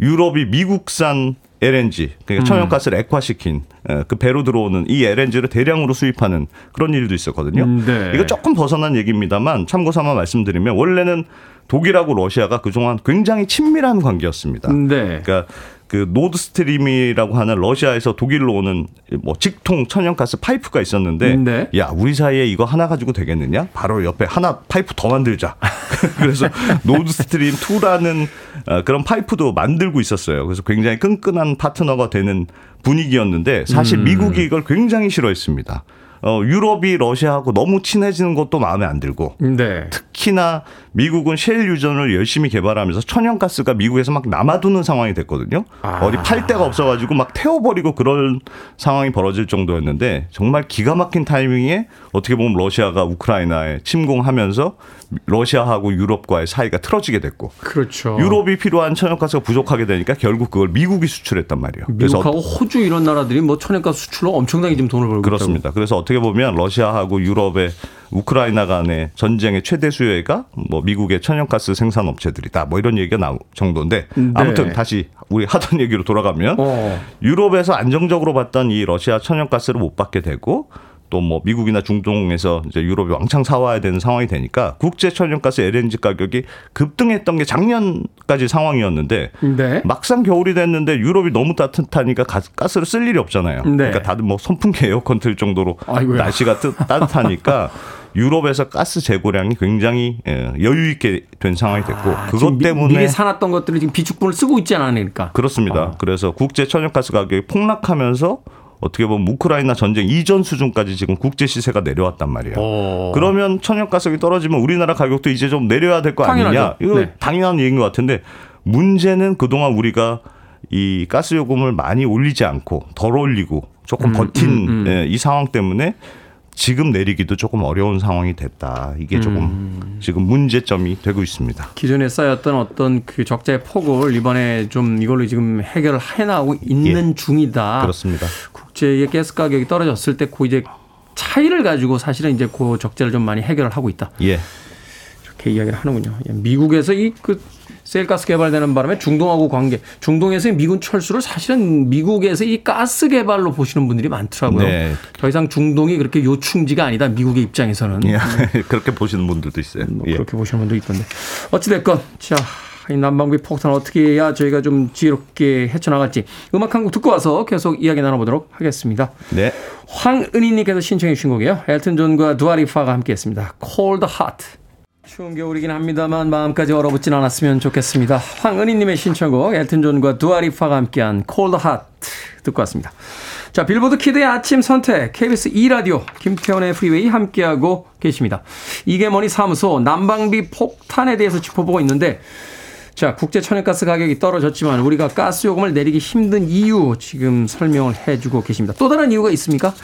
유럽이 0.00 0.46
미국산 0.46 1.36
LNG 1.62 2.12
그러니까 2.24 2.42
음. 2.42 2.44
천연가스를 2.44 2.98
액화시킨 2.98 3.62
에, 3.88 4.04
그 4.08 4.16
배로 4.16 4.44
들어오는 4.44 4.84
이 4.88 5.04
LNG를 5.04 5.48
대량으로 5.48 5.94
수입하는 5.94 6.46
그런 6.72 6.92
일도 6.92 7.14
있었거든요. 7.14 7.64
음, 7.64 7.84
네. 7.86 8.12
이거 8.14 8.26
조금 8.26 8.54
벗어난 8.54 8.94
얘기입니다만 8.96 9.66
참고 9.66 9.90
삼아 9.90 10.14
말씀드리면 10.14 10.76
원래는 10.76 11.24
독일하고 11.68 12.14
러시아가 12.14 12.60
그동안 12.60 12.98
굉장히 13.04 13.46
친밀한 13.46 14.00
관계였습니다. 14.00 14.72
네. 14.72 15.20
그러니까 15.22 15.46
그 15.88 16.06
Nord 16.08 16.36
Stream이라고 16.36 17.36
하는 17.36 17.54
러시아에서 17.56 18.16
독일로 18.16 18.54
오는 18.54 18.88
뭐 19.22 19.34
직통 19.38 19.86
천연가스 19.86 20.38
파이프가 20.38 20.80
있었는데 20.80 21.36
네. 21.36 21.68
야 21.76 21.90
우리 21.94 22.14
사이에 22.14 22.44
이거 22.44 22.64
하나 22.64 22.88
가지고 22.88 23.12
되겠느냐? 23.12 23.68
바로 23.72 24.04
옆에 24.04 24.24
하나 24.24 24.58
파이프 24.68 24.94
더 24.96 25.08
만들자. 25.08 25.56
그래서 26.18 26.48
Nord 26.82 27.12
Stream 27.12 27.54
2라는 27.54 28.26
어, 28.66 28.82
그런 28.82 29.04
파이프도 29.04 29.52
만들고 29.52 30.00
있었어요. 30.00 30.44
그래서 30.46 30.62
굉장히 30.62 30.98
끈끈한 30.98 31.56
파트너가 31.56 32.10
되는 32.10 32.46
분위기였는데 32.82 33.64
사실 33.66 33.98
음. 33.98 34.04
미국이 34.04 34.42
이걸 34.42 34.64
굉장히 34.64 35.08
싫어했습니다. 35.10 35.84
어, 36.26 36.42
유럽이 36.42 36.96
러시아하고 36.96 37.52
너무 37.52 37.82
친해지는 37.82 38.34
것도 38.34 38.58
마음에 38.58 38.84
안 38.84 38.98
들고 38.98 39.36
네. 39.38 39.88
특히나 39.90 40.64
미국은 40.90 41.36
셰일 41.36 41.68
유전을 41.68 42.16
열심히 42.16 42.48
개발하면서 42.48 43.02
천연가스가 43.02 43.74
미국에서 43.74 44.10
막 44.10 44.28
남아도는 44.28 44.82
상황이 44.82 45.14
됐거든요. 45.14 45.64
아. 45.82 46.00
어디 46.02 46.16
팔 46.16 46.48
데가 46.48 46.64
없어가지고 46.64 47.14
막 47.14 47.32
태워버리고 47.32 47.94
그런 47.94 48.40
상황이 48.76 49.12
벌어질 49.12 49.46
정도였는데 49.46 50.26
정말 50.32 50.66
기가 50.66 50.96
막힌 50.96 51.24
타이밍에 51.24 51.86
어떻게 52.12 52.34
보면 52.34 52.54
러시아가 52.54 53.04
우크라이나에 53.04 53.80
침공하면서 53.84 54.76
러시아하고 55.26 55.92
유럽과의 55.92 56.46
사이가 56.48 56.78
틀어지게 56.78 57.20
됐고 57.20 57.52
그렇죠. 57.58 58.16
유럽이 58.18 58.56
필요한 58.56 58.94
천연가스가 58.94 59.42
부족하게 59.44 59.86
되니까 59.86 60.14
결국 60.14 60.50
그걸 60.50 60.68
미국이 60.68 61.06
수출했단 61.06 61.60
말이에요. 61.60 61.86
미국하고 61.88 62.40
호주 62.40 62.80
이런 62.80 63.04
나라들이 63.04 63.40
뭐 63.40 63.58
천연가스 63.58 64.06
수출로 64.06 64.34
엄청나게 64.34 64.74
지금 64.74 64.88
돈을 64.88 65.06
벌고 65.06 65.22
그렇습니다. 65.22 65.70
그래서 65.70 65.96
어떻게 65.96 66.15
보면 66.20 66.54
러시아하고 66.54 67.22
유럽의 67.22 67.70
우크라이나 68.10 68.66
간의 68.66 69.10
전쟁의 69.14 69.62
최대 69.62 69.90
수혜가 69.90 70.46
뭐 70.70 70.80
미국의 70.82 71.20
천연가스 71.20 71.74
생산 71.74 72.08
업체들이다. 72.08 72.66
뭐 72.66 72.78
이런 72.78 72.98
얘기가 72.98 73.16
나올 73.16 73.38
정도인데 73.54 74.06
네. 74.14 74.30
아무튼 74.34 74.72
다시 74.72 75.08
우리 75.28 75.44
하던 75.44 75.80
얘기로 75.80 76.04
돌아가면 76.04 76.56
어. 76.58 77.00
유럽에서 77.22 77.72
안정적으로 77.72 78.32
받던 78.34 78.70
이 78.70 78.84
러시아 78.84 79.18
천연가스를 79.18 79.80
못 79.80 79.96
받게 79.96 80.20
되고 80.20 80.68
또 81.10 81.20
뭐 81.20 81.40
미국이나 81.44 81.80
중동에서 81.80 82.62
이제 82.66 82.82
유럽이 82.82 83.10
왕창 83.12 83.42
사와야 83.42 83.80
되는 83.80 83.98
상황이 84.00 84.26
되니까 84.26 84.76
국제 84.78 85.10
천연가스 85.10 85.60
LNG 85.62 85.96
가격이 85.98 86.42
급등했던 86.72 87.36
게 87.38 87.44
작년까지 87.44 88.48
상황이었는데 88.48 89.30
네. 89.56 89.82
막상 89.84 90.22
겨울이 90.22 90.54
됐는데 90.54 90.98
유럽이 90.98 91.30
너무 91.32 91.54
따뜻하니까 91.56 92.24
가, 92.24 92.40
가스를 92.54 92.86
쓸 92.86 93.06
일이 93.08 93.18
없잖아요. 93.18 93.62
네. 93.64 93.76
그러니까 93.76 94.02
다들 94.02 94.24
뭐 94.24 94.36
선풍기 94.38 94.86
에어컨 94.86 95.18
틀 95.18 95.36
정도로 95.36 95.78
아이고야. 95.86 96.18
날씨가 96.22 96.60
뜨, 96.60 96.74
따뜻하니까 96.74 97.70
유럽에서 98.16 98.68
가스 98.68 99.00
재고량이 99.00 99.56
굉장히 99.60 100.18
예, 100.26 100.52
여유 100.62 100.90
있게 100.92 101.24
된 101.38 101.54
상황이 101.54 101.84
됐고 101.84 102.10
아, 102.10 102.26
그것 102.30 102.50
미- 102.52 102.64
때문에 102.64 102.94
미리 102.94 103.08
사놨던 103.08 103.50
것들을 103.50 103.78
지금 103.80 103.92
비축분을 103.92 104.32
쓰고 104.32 104.58
있지 104.60 104.74
않으니까. 104.74 105.32
그렇습니다. 105.32 105.82
어. 105.82 105.94
그래서 105.98 106.30
국제 106.30 106.66
천연가스 106.66 107.12
가격이 107.12 107.46
폭락하면서 107.46 108.38
어떻게 108.80 109.06
보면 109.06 109.26
우크라이나 109.28 109.74
전쟁 109.74 110.06
이전 110.06 110.42
수준까지 110.42 110.96
지금 110.96 111.16
국제 111.16 111.46
시세가 111.46 111.80
내려왔단 111.80 112.30
말이에요. 112.30 112.54
어. 112.58 113.12
그러면 113.14 113.60
천연가스가 113.60 114.18
떨어지면 114.18 114.60
우리나라 114.60 114.94
가격도 114.94 115.30
이제 115.30 115.48
좀 115.48 115.66
내려야 115.68 116.02
될 116.02 116.14
거 116.14 116.24
아니냐? 116.24 116.76
이거 116.80 116.98
네. 117.00 117.12
당연한 117.18 117.58
얘기인 117.58 117.76
것 117.76 117.84
같은데 117.84 118.22
문제는 118.64 119.36
그동안 119.36 119.72
우리가 119.74 120.20
이 120.70 121.06
가스 121.08 121.34
요금을 121.34 121.72
많이 121.72 122.04
올리지 122.04 122.44
않고 122.44 122.86
덜 122.94 123.16
올리고 123.16 123.68
조금 123.84 124.12
버틴 124.12 124.86
예, 124.88 125.06
이 125.06 125.16
상황 125.16 125.46
때문에 125.46 125.94
지금 126.54 126.90
내리기도 126.90 127.36
조금 127.36 127.62
어려운 127.62 127.98
상황이 127.98 128.34
됐다. 128.34 128.94
이게 128.98 129.20
조금 129.20 129.98
지금 130.00 130.22
문제점이 130.22 131.02
되고 131.02 131.22
있습니다. 131.22 131.68
기존에 131.74 132.08
쌓였던 132.08 132.54
어떤 132.56 133.04
그 133.04 133.24
적자의 133.24 133.62
폭을 133.62 134.14
이번에 134.16 134.68
좀 134.70 135.00
이걸로 135.02 135.26
지금 135.26 135.60
해결을 135.62 136.00
해나가고 136.00 136.56
있는 136.66 137.14
중이다. 137.14 137.76
예. 137.76 137.82
그렇습니다. 137.82 138.26
국제의 138.76 139.06
가스 139.08 139.34
가격이 139.34 139.66
떨어졌을 139.68 140.16
때 140.16 140.26
그 140.26 140.46
이제 140.46 140.62
차이를 141.14 141.62
가지고 141.62 141.98
사실은 141.98 142.34
이제 142.34 142.46
그 142.52 142.76
적자를 142.78 143.10
좀 143.10 143.22
많이 143.22 143.40
해결을 143.40 143.70
하고 143.70 143.88
있다. 143.88 144.10
예. 144.22 144.38
이렇게 145.24 145.50
이야기를 145.50 145.78
하는군요. 145.78 146.14
예, 146.28 146.32
미국에서 146.32 146.92
이 146.92 147.12
그 147.22 147.40
셀가스 147.84 148.26
개발되는 148.26 148.74
바람에 148.74 148.98
중동하고 148.98 149.48
관계, 149.48 149.80
중동에서의 150.00 150.56
미군 150.56 150.80
철수를 150.80 151.22
사실은 151.22 151.88
미국에서 151.88 152.42
이 152.42 152.64
가스 152.64 153.08
개발로 153.08 153.52
보시는 153.52 153.86
분들이 153.86 154.08
많더라고요. 154.08 154.66
네. 154.66 154.94
더 155.16 155.28
이상 155.28 155.48
중동이 155.48 155.96
그렇게 155.96 156.24
요충지가 156.24 156.84
아니다. 156.84 157.06
미국의 157.08 157.44
입장에서는. 157.44 158.00
예. 158.08 158.18
그렇게 158.66 158.92
보시는 158.92 159.26
분들도 159.28 159.60
있어요. 159.60 159.84
뭐 159.88 160.04
예. 160.08 160.14
그렇게 160.14 160.36
보시는 160.36 160.62
분도 160.62 160.74
있던데. 160.74 161.04
어찌 161.52 161.70
됐건, 161.70 162.00
자, 162.18 162.34
이 162.90 162.96
난방비 162.96 163.38
폭탄 163.38 163.72
어떻게 163.72 164.00
해야 164.00 164.32
저희가 164.34 164.62
좀 164.62 164.90
지혜롭게 164.92 165.68
헤쳐나갈지 165.74 166.24
음악 166.54 166.74
한 166.74 166.84
곡 166.84 166.92
듣고 166.92 167.10
와서 167.10 167.44
계속 167.44 167.82
이야기 167.82 168.00
나눠보도록 168.02 168.48
하겠습니다. 168.52 169.10
네. 169.30 169.52
황은희님께서 169.88 170.80
신청해 170.80 171.14
주신 171.14 171.30
곡이에요. 171.30 171.62
엘튼 171.66 171.96
존과 171.96 172.36
두아리파가 172.36 172.92
함께했습니다. 172.92 173.54
Cold 173.64 174.06
Heart. 174.06 174.44
추운 175.06 175.34
겨울이긴 175.34 175.70
합니다만 175.70 176.30
마음까지 176.30 176.72
얼어붙진 176.72 177.12
않았으면 177.14 177.60
좋겠습니다. 177.60 178.16
황은희님의 178.18 178.96
신청곡 178.96 179.54
엘튼 179.54 179.82
존과 179.82 180.18
두아리파가 180.18 180.76
함께한 180.76 181.24
Cold 181.32 181.56
Heart 181.64 181.86
듣고 182.44 182.60
왔습니다. 182.62 182.92
자 183.52 183.64
Billboard 183.64 183.96
Kid의 183.96 184.24
아침 184.24 184.60
선택 184.60 185.12
KBS 185.12 185.48
2 185.54 185.68
라디오 185.68 186.04
김태훈의 186.20 186.74
Freeway 186.74 187.08
함께하고 187.08 187.86
계십니다. 188.00 188.42
이게 188.84 189.08
머니 189.08 189.28
사무소 189.28 189.80
난방비 189.80 190.50
폭탄에 190.50 191.16
대해서 191.16 191.40
짚어보고 191.40 191.80
있는데 191.80 192.20
자, 192.96 193.14
국제 193.14 193.42
천연가스 193.42 193.84
가격이 193.84 194.18
떨어졌지만 194.18 194.80
우리가 194.80 195.08
가스 195.08 195.46
요금을 195.46 195.74
내리기 195.74 195.98
힘든 195.98 196.48
이유 196.48 196.94
지금 196.98 197.46
설명을 197.46 197.92
해주고 198.08 198.42
계십니다. 198.42 198.74
또 198.78 198.88
다른 198.88 199.12
이유가 199.12 199.30
있습니까? 199.32 199.74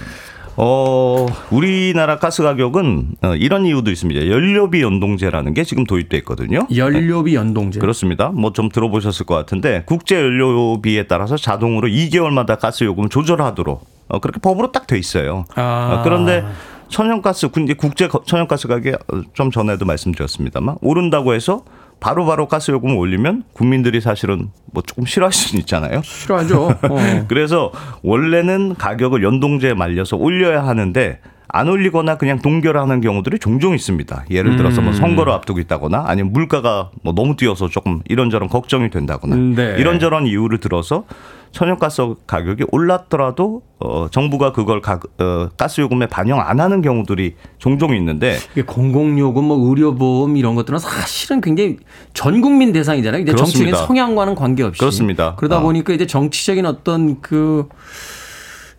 어, 0.56 1.26
우리나라 1.50 2.18
가스 2.18 2.42
가격은 2.42 3.08
어, 3.22 3.34
이런 3.36 3.66
이유도 3.66 3.90
있습니다. 3.90 4.28
연료비 4.28 4.80
연동제라는 4.80 5.52
게 5.52 5.62
지금 5.64 5.84
도입돼 5.84 6.16
있거든요. 6.18 6.66
연료비 6.74 7.34
연동제. 7.34 7.80
그렇습니다. 7.80 8.30
뭐 8.30 8.50
좀 8.52 8.70
들어보셨을 8.70 9.26
것 9.26 9.34
같은데 9.34 9.82
국제 9.84 10.16
연료비에 10.16 11.06
따라서 11.06 11.36
자동으로 11.36 11.88
2개월마다 11.88 12.58
가스 12.58 12.84
요금을 12.84 13.10
조절하도록 13.10 13.86
어, 14.08 14.18
그렇게 14.20 14.40
법으로 14.40 14.72
딱 14.72 14.86
돼 14.86 14.98
있어요. 14.98 15.44
아. 15.54 15.98
어, 15.98 16.02
그런데 16.02 16.44
천연가스 16.88 17.48
국제 17.78 18.08
거- 18.08 18.22
천연가스 18.24 18.68
가격 18.68 19.06
좀 19.34 19.50
전에도 19.50 19.84
말씀드렸습니다만 19.84 20.76
오른다고 20.80 21.32
해서 21.34 21.64
바로 22.02 22.26
바로 22.26 22.48
가스 22.48 22.72
요금을 22.72 22.96
올리면 22.96 23.44
국민들이 23.52 24.00
사실은 24.00 24.48
뭐 24.72 24.82
조금 24.82 25.06
싫어할 25.06 25.32
수는 25.32 25.60
있잖아요. 25.60 26.02
싫어하죠. 26.02 26.70
어. 26.90 27.24
그래서 27.28 27.70
원래는 28.02 28.74
가격을 28.74 29.22
연동제에 29.22 29.74
말려서 29.74 30.16
올려야 30.16 30.66
하는데 30.66 31.20
안 31.46 31.68
올리거나 31.68 32.16
그냥 32.16 32.40
동결하는 32.40 33.02
경우들이 33.02 33.38
종종 33.38 33.74
있습니다. 33.74 34.24
예를 34.30 34.56
들어서 34.56 34.80
뭐 34.80 34.92
선거를 34.92 35.32
앞두고 35.32 35.60
있다거나 35.60 36.04
아니면 36.08 36.32
물가가 36.32 36.90
뭐 37.04 37.14
너무 37.14 37.36
뛰어서 37.36 37.68
조금 37.68 38.00
이런저런 38.08 38.48
걱정이 38.48 38.90
된다거나 38.90 39.36
네. 39.36 39.76
이런저런 39.78 40.26
이유를 40.26 40.58
들어서 40.58 41.04
천연가스 41.52 42.14
가격이 42.26 42.64
올랐더라도 42.72 43.62
어 43.78 44.08
정부가 44.10 44.52
그걸 44.52 44.80
가, 44.80 44.98
어, 45.18 45.48
가스 45.56 45.80
요금에 45.80 46.06
반영 46.06 46.40
안 46.40 46.60
하는 46.60 46.82
경우들이 46.82 47.36
종종 47.58 47.94
있는데 47.94 48.38
이게 48.52 48.62
공공요금, 48.62 49.44
뭐 49.44 49.68
의료보험 49.68 50.36
이런 50.36 50.54
것들은 50.54 50.78
사실은 50.78 51.40
굉장히 51.40 51.76
전 52.14 52.40
국민 52.40 52.72
대상이잖아요. 52.72 53.22
이제 53.22 53.34
정치적인. 53.34 53.74
성향과는 53.74 54.34
관계없이. 54.34 54.80
그렇습니다. 54.80 55.34
그러다 55.36 55.58
어. 55.58 55.60
보니까 55.60 55.92
이제 55.92 56.06
정치적인 56.06 56.64
어떤 56.66 57.20
그 57.20 57.68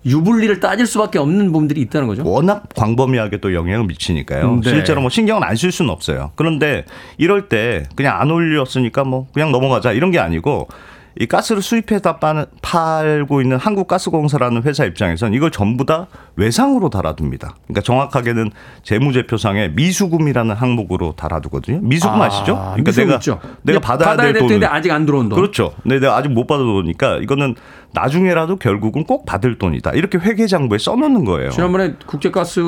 유불리를 0.06 0.60
따질 0.60 0.86
수밖에 0.86 1.20
없는 1.20 1.48
부분들이 1.48 1.82
있다는 1.82 2.08
거죠. 2.08 2.24
워낙 2.26 2.64
광범위하게 2.76 3.38
또 3.38 3.54
영향을 3.54 3.86
미치니까요. 3.86 4.60
네. 4.64 4.70
실제로 4.70 5.02
뭐 5.02 5.10
신경을 5.10 5.48
안쓸 5.48 5.72
수는 5.72 5.92
없어요. 5.92 6.32
그런데 6.36 6.86
이럴 7.18 7.48
때 7.48 7.84
그냥 7.96 8.20
안 8.20 8.30
올렸으니까 8.30 9.04
뭐 9.04 9.28
그냥 9.34 9.52
넘어가자 9.52 9.92
이런 9.94 10.12
게 10.12 10.20
아니고 10.20 10.68
이 11.20 11.28
가스를 11.28 11.62
수입해다 11.62 12.18
빠- 12.18 12.46
팔고 12.62 13.42
있는 13.42 13.58
한국가스공사라는 13.58 14.64
회사 14.64 14.84
입장에서는 14.86 15.34
이걸 15.36 15.52
전부 15.52 15.86
다 15.86 16.08
외상으로 16.36 16.90
달아둡니다. 16.90 17.56
그러니까 17.68 17.82
정확하게는 17.82 18.50
재무제표상에 18.82 19.70
미수금이라는 19.70 20.56
항목으로 20.56 21.14
달아두거든요. 21.16 21.80
미수금 21.82 22.20
아, 22.22 22.26
아, 22.26 22.30
시죠 22.30 22.56
그러니까 22.56 22.84
미수금 22.90 23.06
내가 23.08 23.16
있죠. 23.18 23.40
내가 23.62 23.80
근데 23.80 23.80
받아야, 23.80 24.16
될 24.18 24.34
돈을 24.34 24.50
텐데 24.50 24.66
아직 24.66 24.92
안 24.92 25.06
들어온 25.06 25.30
돈. 25.30 25.36
그렇죠. 25.40 25.74
근데 25.84 26.00
내가 26.00 26.18
아직 26.18 26.30
못 26.30 26.48
받아놓으니까 26.48 27.18
이거는 27.18 27.56
나중에라도 27.94 28.56
결국은 28.56 29.04
꼭 29.04 29.26
받을 29.26 29.60
돈이다. 29.60 29.92
이렇게 29.92 30.18
회계장부에 30.18 30.80
써놓는 30.80 31.26
거예요. 31.26 31.52
지난번에 31.52 31.94
국제가스 32.08 32.62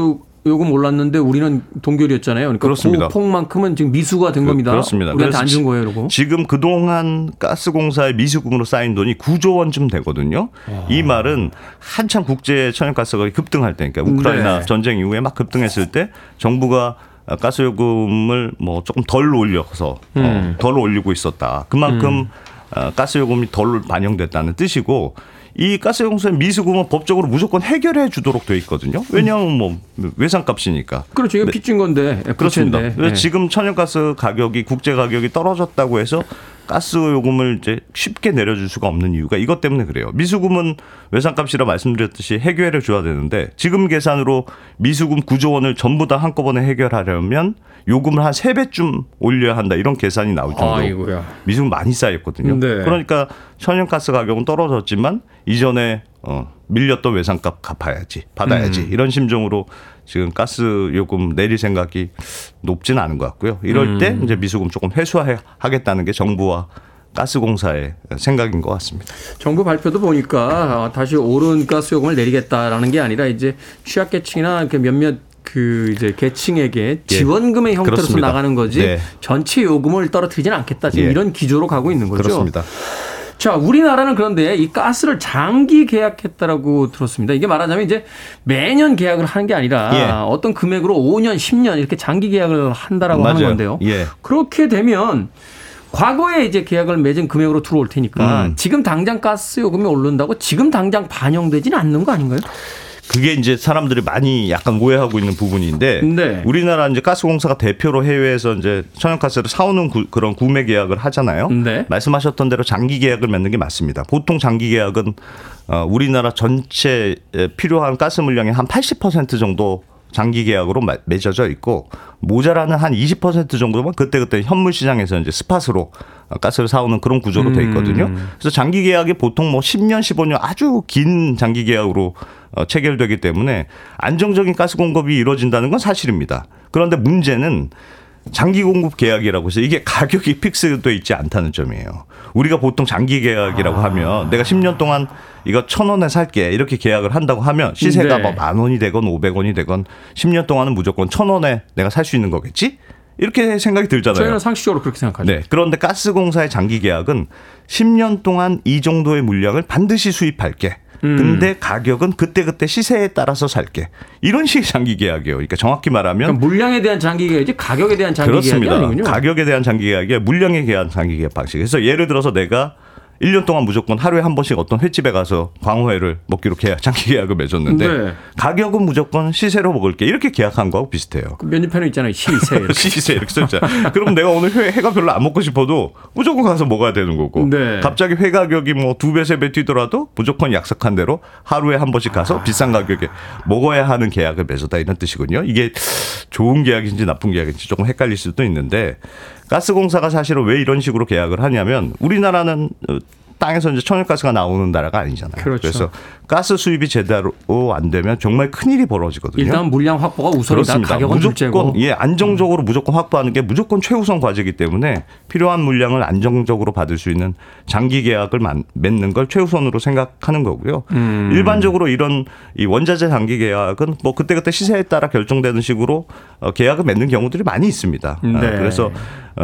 요금 0.47 0.71
올랐는데 0.71 1.17
우리는 1.17 1.63
동결이었잖아요. 1.81 2.45
그러니까 2.45 2.61
그렇습니다. 2.61 3.07
그 3.07 3.13
폭만큼은 3.13 3.75
지금 3.75 3.91
미수가 3.91 4.31
된 4.31 4.45
겁니다. 4.45 4.71
그 4.71 4.75
렇습니다. 4.77 5.13
우리한테 5.13 5.23
그래서 5.25 5.39
안준 5.39 5.63
거예요, 5.63 5.83
이러고. 5.83 6.07
지금 6.09 6.45
그동안 6.45 7.31
가스공사의 7.39 8.13
미수금으로 8.13 8.63
쌓인 8.63 8.93
돈이 8.93 9.15
9조 9.15 9.57
원쯤 9.57 9.87
되거든요. 9.87 10.49
이 10.87 11.01
말은 11.01 11.49
한참 11.79 12.25
국제 12.25 12.71
천연가스가 12.71 13.27
급등할 13.31 13.75
때, 13.75 13.89
그러니까 13.89 14.13
우크라이나 14.13 14.59
네. 14.59 14.65
전쟁 14.67 14.99
이후에 14.99 15.19
막 15.19 15.33
급등했을 15.33 15.91
때 15.91 16.11
정부가 16.37 16.95
가스 17.41 17.63
요금을 17.63 18.51
뭐 18.59 18.83
조금 18.83 19.01
덜 19.01 19.33
올려서 19.33 19.97
음. 20.17 20.23
어, 20.23 20.61
덜 20.61 20.77
올리고 20.77 21.11
있었다. 21.11 21.65
그만큼 21.69 22.27
어, 22.75 22.91
가스 22.95 23.17
요금이 23.17 23.47
덜 23.51 23.81
반영됐다는 23.81 24.53
뜻이고 24.53 25.15
이 25.57 25.77
가스공사의 25.77 26.35
미수금은 26.35 26.89
법적으로 26.89 27.27
무조건 27.27 27.61
해결해 27.61 28.09
주도록 28.09 28.45
돼 28.45 28.57
있거든요. 28.57 29.03
왜냐하면 29.11 29.57
뭐 29.57 29.77
외상값이니까. 30.17 31.05
그렇죠. 31.13 31.37
이거 31.37 31.49
빚진 31.49 31.77
건데. 31.77 32.21
네. 32.25 32.33
그렇습니다. 32.33 32.77
부채인데. 32.79 32.95
그래서 32.95 33.15
네. 33.15 33.21
지금 33.21 33.47
천연가스 33.47 34.15
가격이 34.17 34.63
국제 34.63 34.93
가격이 34.93 35.29
떨어졌다고 35.29 35.99
해서 35.99 36.23
가스 36.67 36.97
요금을 36.97 37.59
이제 37.61 37.79
쉽게 37.93 38.31
내려줄 38.31 38.67
수가 38.67 38.87
없는 38.87 39.13
이유가 39.13 39.37
이것 39.37 39.61
때문에 39.61 39.85
그래요. 39.85 40.11
미수금은 40.13 40.75
외상값이라 41.11 41.63
말씀드렸듯이 41.63 42.39
해결해 42.39 42.81
줘야 42.81 43.01
되는데 43.03 43.49
지금 43.55 43.87
계산으로 43.87 44.47
미수금 44.77 45.21
9조 45.21 45.53
원을 45.53 45.75
전부 45.75 46.07
다 46.07 46.17
한꺼번에 46.17 46.61
해결하려면 46.65 47.55
요금을 47.87 48.25
한 48.25 48.31
3배쯤 48.31 49.05
올려야 49.19 49.55
한다 49.55 49.75
이런 49.75 49.95
계산이 49.95 50.33
나올 50.33 50.49
정도로 50.51 50.73
아이고야. 50.73 51.23
미수금 51.43 51.69
많이 51.69 51.93
쌓였거든요. 51.93 52.55
네. 52.55 52.83
그러니까 52.83 53.27
천연가스 53.57 54.11
가격은 54.11 54.45
떨어졌지만 54.45 55.21
이전에 55.45 56.03
어, 56.21 56.51
밀렸던 56.67 57.13
외상값 57.13 57.61
갚아야지 57.61 58.23
받아야지 58.35 58.81
음. 58.81 58.89
이런 58.91 59.09
심정으로 59.09 59.65
지금 60.05 60.31
가스 60.31 60.91
요금 60.93 61.35
내릴 61.35 61.57
생각이 61.57 62.09
높지는 62.61 63.01
않은 63.03 63.17
것 63.17 63.25
같고요. 63.25 63.59
이럴 63.63 63.87
음. 63.87 63.97
때 63.97 64.17
이제 64.23 64.35
미수금 64.35 64.69
조금 64.69 64.91
회수하겠다는 64.91 66.05
게 66.05 66.11
정부와 66.11 66.67
가스공사의 67.15 67.95
생각인 68.17 68.61
것 68.61 68.71
같습니다. 68.71 69.13
정부 69.37 69.63
발표도 69.63 69.99
보니까 70.01 70.91
다시 70.93 71.15
오른 71.15 71.65
가스 71.65 71.95
요금을 71.95 72.15
내리겠다라는 72.15 72.91
게 72.91 72.99
아니라 72.99 73.25
이제 73.25 73.55
취약계층이나 73.85 74.67
그 74.67 74.77
몇몇 74.77 75.15
그 75.43 75.93
이제 75.95 76.13
계층에게 76.17 77.03
지원금의 77.07 77.75
형태로서 77.75 78.01
예. 78.01 78.03
그렇습니다. 78.03 78.27
나가는 78.27 78.55
거지 78.55 78.79
네. 78.79 78.99
전체 79.21 79.61
요금을 79.61 80.09
떨어뜨리지는 80.09 80.57
않겠다 80.57 80.89
지금 80.89 81.05
예. 81.05 81.11
이런 81.11 81.31
기조로 81.31 81.67
가고 81.67 81.91
있는 81.91 82.09
거죠. 82.09 82.23
그렇습니다. 82.23 82.63
자, 83.37 83.55
우리나라는 83.55 84.15
그런데 84.15 84.55
이 84.55 84.71
가스를 84.71 85.19
장기 85.19 85.85
계약했다라고 85.85 86.91
들었습니다. 86.91 87.33
이게 87.33 87.47
말하자면 87.47 87.83
이제 87.85 88.05
매년 88.43 88.95
계약을 88.95 89.25
하는 89.25 89.45
게 89.47 89.53
아니라 89.53 89.91
예. 89.93 90.11
어떤 90.27 90.53
금액으로 90.53 90.95
5년, 90.95 91.35
10년 91.35 91.77
이렇게 91.77 91.95
장기 91.95 92.29
계약을 92.29 92.71
한다라고 92.73 93.23
하는 93.23 93.35
맞아요. 93.35 93.47
건데요. 93.49 93.79
예. 93.83 94.05
그렇게 94.21 94.67
되면 94.67 95.29
과거에 95.91 96.45
이제 96.45 96.63
계약을 96.63 96.97
맺은 96.97 97.27
금액으로 97.27 97.61
들어올 97.61 97.87
테니까 97.87 98.45
음. 98.47 98.53
지금 98.57 98.83
당장 98.83 99.21
가스 99.21 99.61
요금이 99.61 99.85
오른다고 99.85 100.37
지금 100.39 100.69
당장 100.69 101.07
반영되지는 101.07 101.77
않는 101.77 102.03
거 102.03 102.11
아닌가요? 102.11 102.39
그게 103.07 103.33
이제 103.33 103.55
사람들이 103.55 104.01
많이 104.01 104.49
약간 104.49 104.79
오해하고 104.79 105.19
있는 105.19 105.35
부분인데 105.35 106.01
네. 106.01 106.41
우리나라 106.45 106.87
이제 106.87 107.01
가스공사가 107.01 107.57
대표로 107.57 108.03
해외에서 108.03 108.53
이제 108.55 108.83
천연가스를 108.93 109.49
사오는 109.49 109.89
구- 109.89 110.07
그런 110.09 110.35
구매 110.35 110.65
계약을 110.65 110.97
하잖아요. 110.97 111.49
네. 111.49 111.85
말씀하셨던 111.87 112.49
대로 112.49 112.63
장기 112.63 112.99
계약을 112.99 113.27
맺는 113.27 113.51
게 113.51 113.57
맞습니다. 113.57 114.03
보통 114.03 114.39
장기 114.39 114.69
계약은 114.69 115.13
어, 115.67 115.85
우리나라 115.87 116.31
전체 116.31 117.15
에 117.33 117.47
필요한 117.55 117.97
가스 117.97 118.21
물량의 118.21 118.53
한 118.53 118.67
80% 118.67 119.39
정도 119.39 119.83
장기 120.15 120.45
계약으로 120.45 120.79
마- 120.81 120.95
맺어져 121.05 121.49
있고 121.49 121.89
모자라는 122.21 122.77
한 122.77 122.93
20% 122.93 123.59
정도만 123.59 123.93
그때그때 123.93 124.41
현물 124.41 124.71
시장에서 124.73 125.19
이제 125.19 125.29
스팟으로 125.29 125.91
어, 126.29 126.37
가스를 126.39 126.67
사오는 126.67 127.01
그런 127.01 127.19
구조로 127.21 127.51
돼 127.53 127.63
있거든요. 127.65 128.09
그래서 128.39 128.49
장기 128.49 128.81
계약이 128.83 129.15
보통 129.15 129.51
뭐 129.51 129.59
10년, 129.59 129.99
15년 129.99 130.39
아주 130.41 130.81
긴 130.87 131.35
장기 131.37 131.65
계약으로 131.65 132.15
어, 132.53 132.65
체결되기 132.65 133.17
때문에 133.21 133.67
안정적인 133.97 134.55
가스 134.55 134.77
공급이 134.77 135.15
이루어진다는 135.17 135.69
건 135.69 135.77
사실입니다. 135.77 136.45
그런데 136.71 136.95
문제는 136.95 137.69
장기 138.31 138.63
공급 138.63 138.97
계약이라고 138.97 139.47
해서 139.47 139.59
이게 139.61 139.83
가격이 139.83 140.39
픽스되어 140.39 140.91
있지 140.93 141.13
않다는 141.13 141.51
점이에요. 141.51 142.05
우리가 142.33 142.59
보통 142.59 142.85
장기 142.85 143.21
계약이라고 143.21 143.77
하면 143.79 144.29
내가 144.29 144.43
10년 144.43 144.77
동안 144.77 145.07
이거 145.45 145.65
천 145.67 145.89
원에 145.89 146.09
살게 146.09 146.51
이렇게 146.51 146.75
계약을 146.77 147.13
한다고 147.13 147.41
하면 147.41 147.73
시세가 147.75 148.17
네. 148.17 148.21
뭐만 148.23 148.57
원이 148.57 148.79
되건 148.79 149.05
500원이 149.05 149.55
되건 149.55 149.85
10년 150.15 150.47
동안은 150.47 150.73
무조건 150.73 151.09
천 151.09 151.29
원에 151.29 151.61
내가 151.75 151.89
살 151.89 152.03
수 152.05 152.15
있는 152.15 152.29
거겠지? 152.29 152.77
이렇게 153.17 153.57
생각이 153.57 153.87
들잖아요. 153.87 154.17
저희는 154.17 154.39
상식적으로 154.39 154.81
그렇게 154.81 154.99
생각하죠. 154.99 155.31
네. 155.31 155.41
그런데 155.49 155.77
가스공사의 155.77 156.49
장기 156.49 156.79
계약은 156.79 157.27
10년 157.67 158.23
동안 158.23 158.59
이 158.65 158.81
정도의 158.81 159.21
물량을 159.21 159.61
반드시 159.63 160.11
수입할게. 160.11 160.77
음. 161.05 161.17
근데 161.17 161.55
가격은 161.59 162.13
그때그때 162.13 162.65
시세에 162.67 163.09
따라서 163.09 163.47
살게. 163.47 163.89
이런 164.21 164.45
식의 164.45 164.63
장기 164.63 164.97
계약이에요. 164.97 165.35
그러니까 165.35 165.55
정확히 165.55 165.89
말하면 165.89 166.17
그러니까 166.27 166.45
물량에 166.45 166.81
대한 166.81 166.99
장기 166.99 167.27
계약이지 167.27 167.55
가격에 167.57 167.95
대한 167.95 168.13
장기 168.13 168.31
계약이 168.31 168.47
그렇습니다. 168.49 168.75
아니군요. 168.77 169.03
가격에 169.03 169.45
대한 169.45 169.63
장기 169.63 169.85
계약이 169.85 170.19
물량에 170.19 170.65
대한 170.65 170.89
장기 170.89 171.17
계약 171.17 171.33
방식. 171.33 171.57
그래서 171.57 171.83
예를 171.83 172.07
들어서 172.07 172.33
내가 172.33 172.75
1년 173.25 173.45
동안 173.45 173.63
무조건 173.63 173.97
하루에 173.97 174.21
한 174.21 174.35
번씩 174.35 174.57
어떤 174.59 174.79
횟집에 174.79 175.11
가서 175.11 175.51
광어회를 175.63 176.19
먹기로 176.27 176.55
계약, 176.55 176.81
장기 176.81 177.05
계약을 177.05 177.35
맺었는데 177.35 177.87
네. 177.87 178.13
가격은 178.37 178.83
무조건 178.85 179.31
시세로 179.31 179.73
먹을게. 179.73 180.05
이렇게 180.05 180.29
계약한 180.29 180.69
거하고 180.69 180.91
비슷해요. 180.91 181.23
그 181.39 181.45
메뉴판에 181.45 181.87
있잖아요. 181.87 182.11
시세. 182.13 182.55
이렇게. 182.55 182.73
시세 182.77 183.13
이렇게 183.13 183.33
써있잖아. 183.33 183.89
그럼 183.91 184.13
내가 184.13 184.29
오늘 184.29 184.53
회, 184.53 184.71
회가 184.71 184.93
별로 184.93 185.11
안 185.11 185.23
먹고 185.23 185.41
싶어도 185.41 185.93
무조건 186.13 186.43
가서 186.43 186.65
먹어야 186.65 186.93
되는 186.93 187.17
거고. 187.17 187.47
네. 187.49 187.79
갑자기 187.81 188.13
회 188.15 188.29
가격이 188.29 188.73
뭐 188.73 188.95
두 188.99 189.11
배, 189.11 189.23
세 189.23 189.37
배 189.37 189.51
뛰더라도 189.51 190.09
무조건 190.15 190.53
약속한 190.53 190.95
대로 190.95 191.19
하루에 191.43 191.75
한 191.77 191.91
번씩 191.91 192.11
가서 192.13 192.43
비싼 192.43 192.71
가격에 192.71 193.07
먹어야 193.45 193.89
하는 193.89 194.09
계약을 194.11 194.45
맺었다 194.47 194.77
이런 194.77 194.95
뜻이군요. 194.97 195.43
이게 195.45 195.71
좋은 196.29 196.63
계약인지 196.63 197.05
나쁜 197.05 197.31
계약인지 197.31 197.67
조금 197.67 197.85
헷갈릴 197.87 198.17
수도 198.17 198.43
있는데 198.43 198.97
가스공사가 199.49 200.09
사실은 200.09 200.43
왜 200.45 200.59
이런 200.61 200.81
식으로 200.81 201.05
계약을 201.05 201.41
하냐면 201.41 201.93
우리나라는 201.99 202.69
어, 202.89 202.97
땅에서 203.37 203.69
이제 203.71 203.81
천연가스가 203.81 204.31
나오는 204.31 204.71
나라가 204.71 204.99
아니잖아요. 204.99 205.43
그렇죠. 205.43 205.67
래서 205.67 205.91
가스 206.25 206.55
수입이 206.55 206.87
제대로 206.87 207.33
안 207.75 207.91
되면 207.91 208.17
정말 208.17 208.49
큰 208.49 208.71
일이 208.71 208.85
벌어지거든요. 208.85 209.43
일단 209.43 209.65
물량 209.69 210.01
확보가 210.01 210.29
우선이다. 210.29 210.79
가격은 210.79 211.19
둘째고. 211.19 211.63
무조건 211.63 211.81
예 211.81 211.91
안정적으로 211.91 212.63
무조건 212.63 212.95
확보하는 212.95 213.33
게 213.33 213.41
무조건 213.41 213.81
최우선 213.81 214.21
과제이기 214.21 214.53
때문에 214.53 215.03
필요한 215.27 215.59
물량을 215.59 216.01
안정적으로 216.01 216.71
받을 216.71 216.97
수 216.97 217.11
있는 217.11 217.33
장기 217.65 218.03
계약을 218.03 218.39
만- 218.39 218.63
맺는 218.73 219.13
걸 219.13 219.27
최우선으로 219.27 219.79
생각하는 219.79 220.43
거고요. 220.43 220.83
음. 220.91 221.29
일반적으로 221.33 221.89
이런 221.89 222.23
이 222.57 222.65
원자재 222.65 223.09
장기 223.09 223.37
계약은 223.37 223.95
뭐 224.01 224.15
그때 224.15 224.33
그때 224.33 224.49
시세에 224.49 224.83
따라 224.83 225.09
결정되는 225.09 225.59
식으로 225.59 226.07
어, 226.39 226.51
계약을 226.51 226.85
맺는 226.85 227.09
경우들이 227.09 227.43
많이 227.43 227.67
있습니다. 227.67 228.19
어, 228.23 228.27
네. 228.27 228.39
그래서 228.39 228.85
어, 228.87 228.91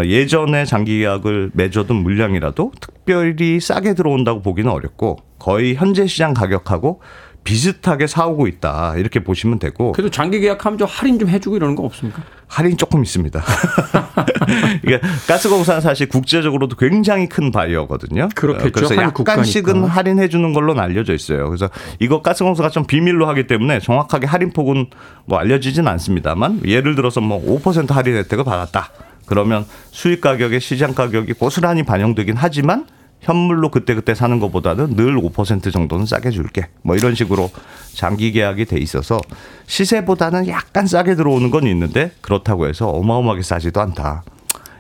예전에 0.06 0.66
장기 0.66 1.00
계약을 1.00 1.52
맺어둔 1.54 1.98
물량이라도 1.98 2.72
특별히 2.80 3.60
싸게 3.60 3.94
들어온다고 3.94 4.42
보기는 4.42 4.72
어렵고 4.72 5.18
거의 5.40 5.76
현재 5.76 6.08
시장 6.08 6.34
가격하고 6.34 7.02
비슷하게 7.44 8.06
사오고 8.06 8.48
있다 8.48 8.96
이렇게 8.98 9.24
보시면 9.24 9.58
되고 9.58 9.92
그래도 9.94 10.12
장기 10.12 10.40
계약하면 10.40 10.78
좀 10.78 10.88
할인 10.90 11.18
좀 11.18 11.28
해주고 11.28 11.56
이러는 11.56 11.76
거 11.76 11.84
없습니까? 11.84 12.22
할인 12.48 12.78
조금 12.78 13.02
있습니다. 13.02 13.42
이게 14.86 15.00
가스공사는 15.28 15.82
사실 15.82 16.08
국제적으로도 16.10 16.76
굉장히 16.76 17.28
큰 17.28 17.52
바이어거든요. 17.52 18.30
그렇겠죠. 18.36 18.68
어, 18.68 18.72
그래서 18.74 18.96
한 18.96 19.06
약간씩은. 19.06 19.86
할인해 19.86 20.28
주는 20.28 20.54
걸로 20.54 20.78
알려져 20.80 21.14
있어요. 21.14 21.48
그래서 21.48 21.70
이거 22.00 22.22
가스공사가 22.22 22.70
좀 22.70 22.86
비밀로 22.86 23.28
하기 23.30 23.48
때문에 23.48 23.80
정확하게 23.80 24.28
할인 24.28 24.52
폭은 24.52 24.88
뭐 25.26 25.40
알려지진 25.40 25.88
않습니다만 25.88 26.62
예를 26.66 26.96
들어서 26.96 27.22
뭐 27.22 27.42
5% 27.60 27.90
할인 27.92 28.18
혜택을 28.18 28.44
받았다. 28.44 28.92
그러면 29.32 29.66
수입 29.92 30.20
가격에 30.20 30.60
시장 30.60 30.94
가격이 30.94 31.32
고스란히 31.32 31.84
반영되긴 31.84 32.36
하지만 32.36 32.86
현물로 33.22 33.72
그때그때 33.72 34.14
사는 34.14 34.38
것보다는 34.42 34.98
늘 34.98 35.16
5% 35.16 35.72
정도는 35.72 36.06
싸게 36.06 36.32
줄게. 36.32 36.68
뭐 36.82 36.98
이런 36.98 37.16
식으로 37.16 37.50
장기 37.94 38.34
계약이 38.34 38.66
돼 38.66 38.78
있어서 38.78 39.22
시세보다는 39.68 40.50
약간 40.50 40.86
싸게 40.86 41.16
들어오는 41.16 41.50
건 41.50 41.64
있는데 41.68 42.12
그렇다고 42.20 42.68
해서 42.68 42.90
어마어마하게 42.90 43.42
싸지도 43.44 43.80
않다. 43.80 44.26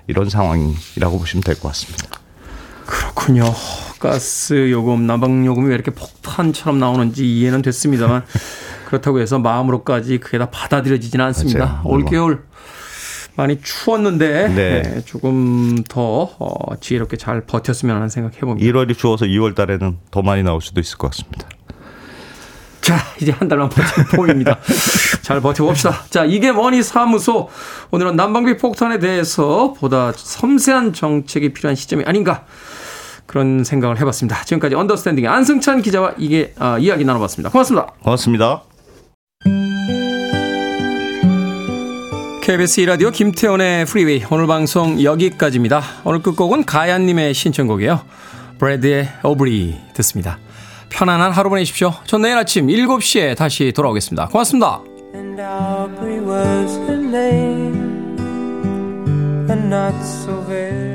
이런 0.08 0.30
상황이라고 0.30 1.18
보시면 1.18 1.44
될 1.44 1.56
것 1.56 1.70
같습니다. 1.70 2.20
그렇군요. 2.86 3.46
가스 4.02 4.70
요금, 4.70 5.08
난방 5.08 5.46
요금이 5.46 5.70
왜 5.70 5.76
이렇게 5.76 5.92
폭탄처럼 5.92 6.78
나오는지 6.78 7.26
이해는 7.40 7.62
됐습니다만 7.62 8.26
그렇다고 8.88 9.22
해서 9.22 9.40
마음으로까지 9.40 10.18
그게 10.18 10.38
다 10.38 10.50
받아들여지지는 10.50 11.24
않습니다. 11.28 11.66
맞아요. 11.66 11.82
올겨울 11.86 12.44
많이 13.42 13.60
추웠는데 13.60 14.48
네. 14.50 14.84
예, 14.98 15.02
조금 15.02 15.84
더 15.88 16.30
어, 16.38 16.76
지혜롭게 16.80 17.18
잘 17.18 17.42
버텼으면 17.42 17.96
하는 17.96 18.08
생각 18.08 18.36
해봅니다. 18.36 18.64
1월이 18.72 18.96
추워서 18.96 19.26
2월 19.26 19.56
달에는 19.56 19.98
더 20.12 20.22
많이 20.22 20.44
나올 20.44 20.62
수도 20.62 20.80
있을 20.80 20.98
것 21.00 21.10
같습니다. 21.10 21.48
자, 22.82 22.98
이제 23.20 23.32
한 23.32 23.48
달만 23.48 23.70
버텨 23.70 23.84
보입니다. 24.16 24.60
잘 25.24 25.42
버텨봅시다. 25.42 26.04
자, 26.12 26.26
이게 26.26 26.52
뭐니 26.52 26.84
사무소. 26.84 27.50
오늘은 27.90 28.16
난방비 28.16 28.58
폭탄에 28.58 29.00
대해서 29.00 29.74
보다 29.74 30.12
섬세한 30.16 30.94
정책이 30.94 31.54
필요한 31.54 31.76
시점이 31.76 32.04
아닌가. 32.06 32.46
그런 33.26 33.64
생각을 33.64 34.00
해봤습니다. 34.02 34.44
지금까지 34.44 34.76
Understanding의 34.76 35.30
안승찬 35.30 35.82
기자와 35.82 36.14
이게 36.18 36.54
아, 36.60 36.78
이야기 36.78 37.06
나눠봤습니다. 37.06 37.50
고맙습니다. 37.50 37.88
고맙습니다. 38.04 38.71
KBS 42.42 42.82
2라디오 42.82 43.14
김태훈의 43.14 43.86
Freeway 43.86 44.24
오늘 44.32 44.48
방송 44.48 45.02
여기까지입니다. 45.02 45.84
오늘 46.04 46.24
끝곡은 46.24 46.66
가야님의 46.66 47.36
신청곡이에요. 47.36 48.02
Bread의 48.58 49.10
Aubrey 49.24 49.78
듣습니다. 49.94 50.40
편안한 50.90 51.32
하루 51.32 51.50
보내십시오. 51.50 51.94
전 52.06 52.24
내일 52.24 52.38
아침 52.38 52.66
7시에 52.66 53.38
다시 53.38 53.72
돌아오겠습니다. 53.72 54.30
고맙습니다. 54.30 54.82
And 55.14 55.40
Aubrey 55.40 56.20
was 56.20 56.78
her 56.80 57.00
name, 57.00 58.18
and 59.48 59.68
not 59.68 59.96
so 60.04 60.44
very 60.48 60.91